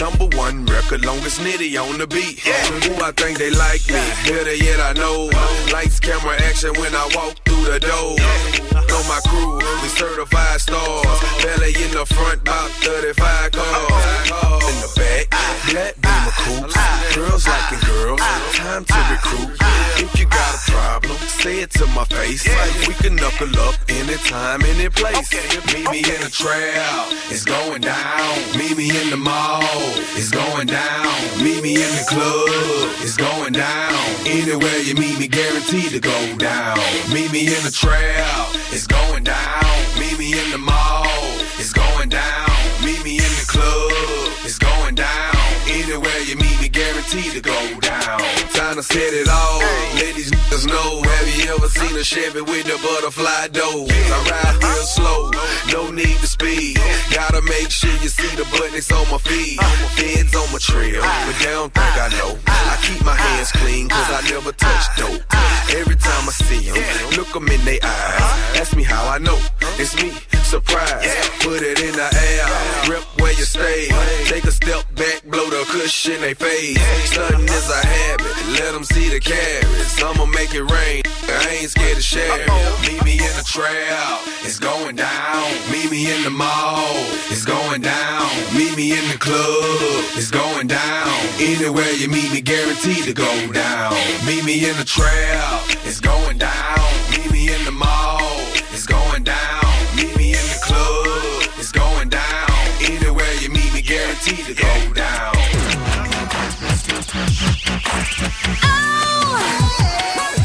Number 0.00 0.28
one 0.36 0.66
record, 0.66 1.04
longest 1.04 1.40
nitty 1.40 1.80
on 1.80 1.98
the 1.98 2.06
beat. 2.06 2.40
Who 2.84 3.02
I 3.02 3.12
think 3.12 3.38
they 3.38 3.50
like 3.50 3.86
me, 3.88 4.02
better 4.28 4.54
yet 4.54 4.80
I 4.80 4.92
know. 4.92 5.30
Lights, 5.72 6.00
camera, 6.00 6.36
action 6.42 6.72
when 6.74 6.94
I 6.94 7.08
walk 7.14 7.36
through 7.44 7.72
the 7.72 7.80
door. 7.80 8.16
Know 8.88 9.02
my 9.08 9.20
crew, 9.28 9.58
we 9.82 9.88
certified 9.88 10.60
stars. 10.60 11.20
Belly 11.42 11.74
in 11.82 11.90
the 11.92 12.06
front, 12.06 12.40
about 12.42 12.70
35 12.82 13.52
cars. 13.52 14.64
In 14.68 14.76
the 14.80 14.90
back, 14.96 15.26
black 15.70 15.94
beamer 16.00 16.34
coops. 16.42 16.76
Girls 17.14 17.46
liking 17.46 17.80
girls, 17.86 18.20
time 18.54 18.84
to 18.84 18.98
recruit. 19.10 19.56
If 20.00 20.18
you 20.20 20.26
got 20.26 20.54
a 20.54 20.70
problem, 20.70 21.16
say 21.42 21.60
it 21.60 21.70
to 21.72 21.86
my 21.88 22.04
face. 22.04 22.46
We 22.86 22.94
can 22.94 23.16
knuckle 23.16 23.50
up 23.60 23.74
anytime, 23.88 24.62
any 24.62 24.88
place. 24.88 25.32
Meet 25.74 25.90
me 25.90 25.98
in 25.98 26.20
the 26.22 26.30
trail, 26.30 27.10
it's 27.30 27.44
going 27.44 27.80
down. 27.80 28.38
Meet 28.56 28.76
me 28.76 28.90
in 28.90 29.10
the 29.10 29.16
mall, 29.16 29.62
it's 30.14 30.30
going 30.30 30.68
down. 30.68 31.06
Meet 31.42 31.62
me 31.62 31.74
in 31.74 31.90
the 31.98 32.06
club, 32.06 32.94
it's 33.02 33.16
going 33.16 33.52
down. 33.52 33.98
Anywhere 34.26 34.78
you 34.78 34.94
meet 34.94 35.18
me, 35.18 35.26
guaranteed 35.26 35.90
to 35.90 36.00
go 36.00 36.36
down. 36.36 36.78
Meet 37.12 37.32
me 37.32 37.46
in 37.46 37.62
the 37.64 37.72
trail, 37.72 38.27
it's 38.72 38.86
going 38.86 39.24
down. 39.24 39.64
Meet 39.98 40.18
me 40.18 40.32
in 40.32 40.50
the 40.50 40.58
mall, 40.58 41.06
it's 41.58 41.72
going 41.72 42.08
down. 42.08 42.50
Meet 42.84 43.02
me 43.04 43.16
in 43.18 43.32
the 43.40 43.46
club, 43.46 43.92
it's 44.44 44.58
going 44.58 44.94
down. 44.94 45.34
Anywhere 45.68 46.20
you 46.20 46.36
meet 46.36 46.60
me, 46.60 46.68
guaranteed 46.68 47.32
to 47.32 47.40
go 47.40 47.80
down. 47.80 48.37
To 48.68 48.82
set 48.82 49.14
it 49.14 49.26
off. 49.28 49.62
Let 49.96 50.14
these 50.14 50.30
niggas 50.30 50.68
know. 50.68 51.02
Have 51.02 51.28
you 51.34 51.50
ever 51.52 51.68
seen 51.68 51.96
a 51.96 52.04
Chevy 52.04 52.42
with 52.42 52.66
the 52.66 52.76
butterfly 52.84 53.48
doors? 53.48 53.90
I 53.90 54.18
ride 54.28 54.62
real 54.62 54.84
slow, 54.84 55.30
no 55.72 55.90
need 55.90 56.18
to 56.20 56.26
speed. 56.28 56.76
Gotta 57.10 57.40
make 57.42 57.70
sure 57.70 57.90
you 58.04 58.08
see 58.08 58.28
the 58.36 58.44
buttons 58.52 58.92
on 58.92 59.08
my 59.10 59.18
feet. 59.18 59.58
Feds 59.96 60.36
on 60.36 60.52
my 60.52 60.58
trail, 60.58 61.00
but 61.00 61.36
they 61.40 61.50
don't 61.50 61.72
think 61.72 61.94
I 61.96 62.08
know. 62.20 62.38
I 62.46 62.78
keep 62.82 63.02
my 63.04 63.16
hands 63.16 63.50
clean, 63.52 63.88
cause 63.88 64.10
I 64.12 64.20
never 64.30 64.52
touch 64.52 64.84
dope. 64.96 65.24
Every 65.74 65.96
time 65.96 66.28
I 66.28 66.32
see 66.32 66.70
them, 66.70 66.84
look 67.16 67.32
them 67.32 67.48
in 67.48 67.64
their 67.64 67.80
eyes. 67.82 68.60
Ask 68.60 68.76
me 68.76 68.84
how 68.84 69.08
I 69.08 69.18
know. 69.18 69.38
It's 69.80 69.96
me, 69.96 70.12
surprise. 70.48 71.12
Put 71.44 71.60
it 71.60 71.78
in 71.84 71.92
the 71.92 72.08
air, 72.08 72.48
rip 72.88 73.04
where 73.20 73.32
you 73.32 73.44
stay. 73.44 73.88
Take 74.24 74.44
a 74.44 74.50
step 74.50 74.82
back, 74.94 75.20
blow 75.24 75.44
the 75.50 75.62
cushion 75.68 76.20
they 76.22 76.32
face. 76.32 76.80
Sudden 77.12 77.44
is 77.44 77.68
a 77.68 77.86
habit, 77.86 78.34
let 78.58 78.72
them 78.72 78.84
see 78.84 79.08
the 79.10 79.20
carrots. 79.20 80.02
I'ma 80.02 80.24
make 80.24 80.54
it 80.54 80.64
rain. 80.64 81.02
I 81.28 81.60
ain't 81.60 81.70
scared 81.70 81.96
to 81.96 82.02
share. 82.02 82.46
Meet 82.80 83.04
me 83.04 83.14
in 83.20 83.34
the 83.36 83.44
trail, 83.44 84.08
it's 84.46 84.58
going 84.58 84.96
down. 84.96 85.44
Meet 85.70 85.90
me 85.90 86.10
in 86.14 86.24
the 86.24 86.30
mall, 86.30 86.96
it's 87.28 87.44
going 87.44 87.82
down. 87.82 88.24
Meet 88.56 88.74
me 88.76 88.96
in 88.98 89.04
the 89.12 89.18
club, 89.18 90.00
it's 90.16 90.30
going 90.30 90.66
down. 90.66 91.12
Anywhere 91.38 91.92
you 91.92 92.08
meet 92.08 92.32
me, 92.32 92.40
guaranteed 92.40 93.04
to 93.04 93.12
go 93.12 93.30
down. 93.52 93.92
Meet 94.26 94.44
me 94.44 94.68
in 94.68 94.76
the 94.78 94.84
trail, 94.84 95.60
it's 95.84 96.00
going 96.00 96.38
down. 96.38 96.80
Meet 97.12 97.30
me 97.30 97.52
in 97.54 97.64
the 97.66 97.72
mall, 97.72 97.97
guaranteed 104.28 104.56
to 104.56 104.62
go 104.62 104.94
down. 104.94 105.34
Zoo. 108.60 110.37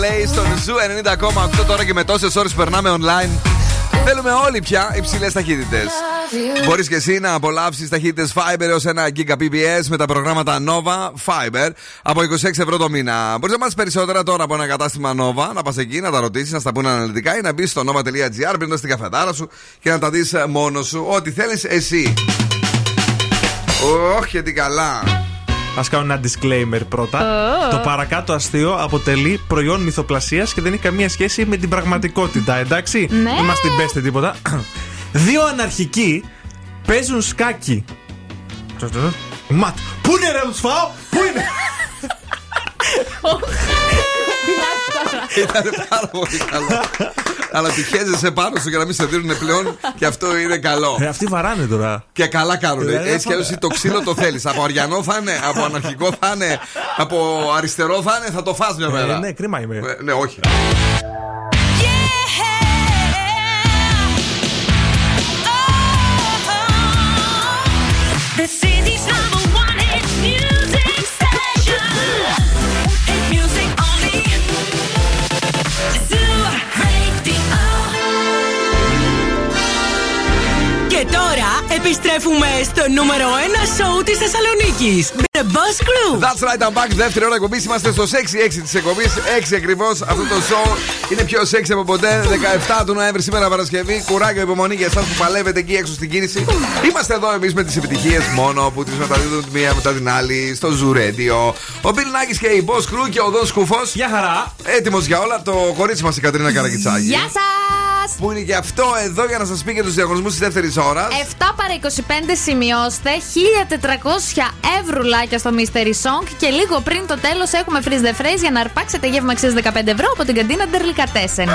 Playmen 0.00 0.10
Hadley 0.10 0.26
στον 0.26 0.58
Zoo 0.64 0.74
90,8 1.60 1.64
τώρα 1.66 1.84
και 1.84 1.92
με 1.92 2.04
τόσες 2.04 2.36
ώρες 2.36 2.52
περνάμε 2.52 2.96
online. 3.00 3.30
Θέλουμε 4.04 4.30
όλοι 4.46 4.60
πια 4.60 4.94
υψηλές 4.96 5.32
ταχύτητες. 5.32 5.86
Μπορείς 6.66 6.88
και 6.88 6.94
εσύ 6.94 7.18
να 7.18 7.34
απολαύσεις 7.34 7.88
ταχύτητες 7.88 8.32
Fiber 8.34 8.60
έως 8.60 8.84
1 8.86 9.08
Gbps 9.16 9.86
με 9.88 9.96
τα 9.96 10.04
προγράμματα 10.04 10.58
Nova 10.66 11.12
Fiber 11.26 11.70
από 12.02 12.20
26 12.22 12.44
ευρώ 12.44 12.76
το 12.76 12.88
μήνα. 12.88 13.38
Μπορείς 13.38 13.52
να 13.52 13.58
μάθεις 13.58 13.74
περισσότερα 13.74 14.22
τώρα 14.22 14.44
από 14.44 14.54
ένα 14.54 14.66
κατάστημα 14.66 15.14
Nova, 15.16 15.54
να 15.54 15.62
πας 15.62 15.76
εκεί, 15.76 16.00
να 16.00 16.10
τα 16.10 16.20
ρωτήσεις, 16.20 16.52
να 16.52 16.58
στα 16.58 16.72
πούνε 16.72 16.88
αναλυτικά 16.88 17.36
ή 17.36 17.40
να 17.40 17.52
μπεις 17.52 17.70
στο 17.70 17.82
nova.gr, 17.86 18.54
μπαίνοντας 18.58 18.76
στην 18.76 18.88
καφετάρα 18.88 19.32
σου 19.32 19.48
και 19.80 19.90
να 19.90 19.98
τα 19.98 20.10
δεις 20.10 20.34
μόνος 20.48 20.86
σου. 20.86 21.06
Ό,τι 21.08 21.30
θέλεις 21.30 21.64
εσύ. 21.64 22.14
Όχι, 24.18 24.42
τι 24.42 24.52
καλά. 24.52 25.02
Α 25.78 25.82
κάνω 25.90 26.12
ένα 26.12 26.20
disclaimer 26.24 26.80
πρώτα. 26.88 27.20
Oh. 27.20 27.70
Το 27.70 27.76
παρακάτω 27.76 28.32
αστείο 28.32 28.72
αποτελεί 28.72 29.40
προϊόν 29.46 29.82
μυθοπλασίας 29.82 30.54
και 30.54 30.60
δεν 30.60 30.72
έχει 30.72 30.82
καμία 30.82 31.08
σχέση 31.08 31.44
με 31.44 31.56
την 31.56 31.68
πραγματικότητα, 31.68 32.56
εντάξει; 32.56 33.08
Ναι. 33.10 33.16
Μην 33.16 33.44
μα 33.44 33.52
την 33.52 33.76
πέστε 33.76 34.00
τίποτα. 34.00 34.34
Δύο 35.12 35.44
αναρχικοί 35.44 36.24
παίζουν 36.86 37.22
σκάκι. 37.22 37.84
Ματ. 39.48 39.76
Πού 40.02 40.16
είναι 40.16 40.32
ρε, 40.32 40.40
τους 40.48 40.60
φάω! 40.60 40.88
Πού 41.10 41.16
είναι! 41.16 41.44
Ήταν 45.36 45.62
πάρα 45.88 46.06
πολύ 46.06 46.36
καλό. 46.50 46.80
Αλλά 47.52 47.68
τυχαίζεσαι 47.70 48.30
πάνω 48.30 48.60
σου 48.60 48.68
για 48.68 48.78
να 48.78 48.84
μην 48.84 48.94
σε 48.94 49.04
δίνουν 49.04 49.38
πλέον 49.38 49.78
και 49.96 50.06
αυτό 50.06 50.36
είναι 50.36 50.58
καλό. 50.58 50.98
Ε, 51.00 51.06
αυτοί 51.06 51.26
βαράνε 51.26 51.66
τώρα. 51.66 52.04
Και 52.12 52.26
καλά 52.26 52.56
κάνουν. 52.56 52.88
Ε, 52.88 53.02
Έτσι 53.12 53.26
κι 53.26 53.32
αλλιώ 53.32 53.46
το 53.58 53.68
ξύλο 53.68 54.02
το 54.02 54.14
θέλεις. 54.14 54.46
Από 54.46 54.62
αριανό 54.62 55.02
θα 55.02 55.18
είναι, 55.20 55.40
από 55.48 55.64
αναρχικό 55.64 56.08
θα 56.20 56.32
είναι, 56.34 56.58
από 56.96 57.42
αριστερό 57.56 58.02
θα 58.02 58.16
είναι, 58.20 58.30
θα 58.34 58.42
το 58.42 58.54
φας 58.54 58.76
μια 58.76 58.90
μέρα. 58.90 59.14
Ε, 59.14 59.18
ναι, 59.18 59.32
κρίμα 59.32 59.60
είμαι. 59.60 59.76
Ε, 59.76 60.02
ναι, 60.02 60.12
όχι. 60.12 60.40
The 68.36 68.46
city's 68.46 68.58
number 68.58 68.69
Τώρα 81.04 81.50
επιστρέφουμε 81.78 82.46
στο 82.64 82.82
νούμερο 82.96 83.26
1 83.26 83.66
σοου 83.76 84.02
της 84.02 84.18
Θεσσαλονίκης. 84.22 85.12
The 85.38 85.44
Boss 85.54 85.76
Crew. 85.88 86.12
That's 86.24 86.42
right, 86.48 86.60
I'm 86.66 86.74
back. 86.78 86.90
Δεύτερη 86.94 87.24
ώρα 87.24 87.34
εκπομπής. 87.34 87.64
Είμαστε 87.64 87.92
στο 87.92 88.06
6-6 88.06 88.62
της 88.62 88.74
εκπομπής. 88.74 89.12
6 89.38 89.56
ακριβώς. 89.56 90.02
Αυτό 90.02 90.22
το 90.22 90.38
show 90.50 90.76
είναι 91.12 91.22
πιο 91.22 91.44
σεξ 91.44 91.70
από 91.70 91.84
ποτέ. 91.84 92.22
17 92.80 92.84
του 92.86 92.94
Νοέμβρη 92.94 93.22
σήμερα 93.22 93.48
Παρασκευή. 93.48 94.04
Κουράγιο, 94.06 94.42
υπομονή 94.42 94.74
για 94.74 94.86
εσάς 94.86 95.04
που 95.04 95.14
παλεύετε 95.18 95.58
εκεί 95.58 95.74
έξω 95.74 95.92
στην 95.92 96.10
κίνηση. 96.10 96.44
Είμαστε 96.88 97.14
εδώ 97.14 97.32
εμείς 97.32 97.54
με 97.54 97.64
τις 97.64 97.76
επιτυχίες 97.76 98.22
μόνο 98.34 98.70
που 98.74 98.84
τις 98.84 98.94
μεταδίδουν 98.94 99.44
τη 99.44 99.50
μία 99.58 99.74
μετά 99.74 99.92
την 99.92 100.08
άλλη 100.08 100.54
στο 100.56 100.68
Zoo 100.68 100.96
Radio. 100.96 101.54
Ο 101.82 101.90
Bill 101.94 102.10
Nackis 102.14 102.36
και 102.40 102.46
η 102.46 102.64
Boss 102.68 102.84
Crew 102.90 103.10
και 103.10 103.20
ο 103.20 103.30
Δον 103.30 103.46
Σκούφο. 103.46 103.80
Γεια 103.92 104.08
χαρά. 104.08 104.54
Έτοιμος 104.64 105.06
για 105.06 105.20
όλα. 105.20 105.42
Το 105.42 105.74
κορίτσι 105.76 106.02
μας 106.02 106.16
η 106.16 106.20
Κατρίνα 106.20 106.52
Καρακιτσάκη. 106.52 107.04
Γεια 107.04 107.18
σας! 107.18 107.79
Που 108.18 108.30
είναι 108.30 108.40
και 108.40 108.54
αυτό 108.54 108.84
εδώ 109.04 109.26
για 109.26 109.38
να 109.38 109.44
σας 109.44 109.62
πει 109.62 109.72
για 109.72 109.82
τους 109.82 109.94
διαγωνισμούς 109.94 110.30
της 110.30 110.40
δεύτερης 110.40 110.76
ώρας. 110.76 111.08
7 111.38 111.54
παρα 111.56 111.74
25 111.74 112.36
σημειώστε 112.44 113.10
1400 114.40 114.54
ευρουλάκια 114.80 115.38
στο 115.38 115.50
Mystery 115.56 115.94
Song 116.04 116.26
και 116.38 116.48
λίγο 116.48 116.80
πριν 116.80 117.06
το 117.06 117.18
τέλος 117.18 117.52
έχουμε 117.52 117.80
freeze 117.84 118.04
the 118.06 118.20
phrase 118.20 118.40
για 118.40 118.50
να 118.50 118.60
αρπάξετε 118.60 119.06
γεύμα 119.08 119.32
αξίας 119.32 119.52
15 119.52 119.86
ευρώ 119.86 120.06
από 120.12 120.24
την 120.24 120.34
καντίνα 120.34 120.66
Ντερλικατέσεν. 120.66 121.48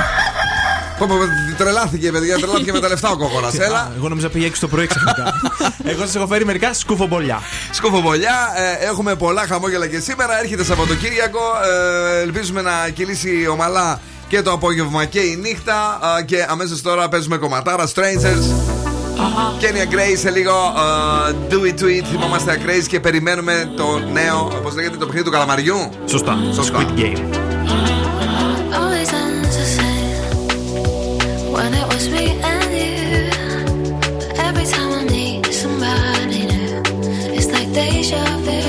Πω, 1.00 1.06
πω, 1.10 1.16
πω, 1.16 1.56
τρελάθηκε, 1.58 2.12
παιδιά, 2.12 2.38
τρελάθηκε 2.38 2.72
με 2.72 2.80
τα 2.80 2.88
λεφτά 2.88 3.10
ο 3.10 3.18
κόκορα. 3.18 3.50
Έλα. 3.60 3.92
Εγώ 3.98 4.10
νόμιζα 4.10 4.30
πήγε 4.30 4.48
6 4.48 4.54
το 4.60 4.68
πρωί 4.68 4.88
ξαφνικά. 4.88 5.34
Εγώ 5.92 6.00
σας 6.02 6.16
έχω 6.16 6.28
φέρει 6.28 6.46
μερικά 6.46 6.74
σκουφομπολιά. 6.74 7.42
Σκουφομπολιά, 7.72 8.54
ε, 8.56 8.86
έχουμε 8.86 9.16
πολλά 9.16 9.46
χαμόγελα 9.48 9.88
και 9.88 10.00
σήμερα. 10.00 10.40
Έρχεται 10.40 10.64
Σαββατοκύριακο. 10.64 11.40
Ε, 12.18 12.22
ελπίζουμε 12.22 12.62
να 12.62 12.90
κυλήσει 12.90 13.48
ομαλά 13.48 14.00
και 14.28 14.42
το 14.42 14.52
απόγευμα 14.52 15.06
και 15.06 15.20
η 15.20 15.36
νύχτα. 15.42 16.00
ε, 16.20 16.24
και 16.24 16.46
αμέσως 16.50 16.82
τώρα 16.82 17.10
παίζουμε 17.10 17.38
κομματάρα 17.38 17.88
Strangers. 17.88 18.46
Κένια 19.60 19.86
Grace 19.90 20.18
σε 20.18 20.30
λίγο 20.30 20.52
ε, 21.30 21.36
Do 21.50 21.54
It 21.54 21.82
To 21.82 21.86
It. 21.86 22.04
Θυμόμαστε 22.12 22.62
Grace 22.66 22.86
και 22.88 23.00
περιμένουμε 23.00 23.72
το 23.76 24.00
νέο, 24.14 24.52
όπως 24.60 24.76
λέγεται, 24.76 24.98
το 24.98 25.06
παιχνίδι 25.06 25.26
του 25.26 25.32
καλαμαριού. 25.32 25.90
Σωστά. 26.06 26.38
Σωστά. 26.54 26.78
Squid 26.80 27.00
Game. 27.00 27.18
Always 28.78 29.12
ends 29.24 29.56
the 29.62 29.68
same 29.78 30.24
when 31.56 31.72
it 31.82 31.88
was 31.94 32.06
me 32.14 32.26
and 32.52 32.70
you. 32.80 32.94
But 34.20 34.34
every 34.48 34.66
time 34.74 34.92
I 35.00 35.04
meet 35.14 35.46
somebody 35.64 36.42
new, 36.52 36.74
it's 37.38 37.50
like 37.56 37.70
deja 37.78 38.24
vu. 38.46 38.65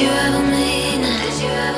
You 0.00 0.06
ever 0.06 0.42
mean? 0.42 1.02
And 1.02 1.77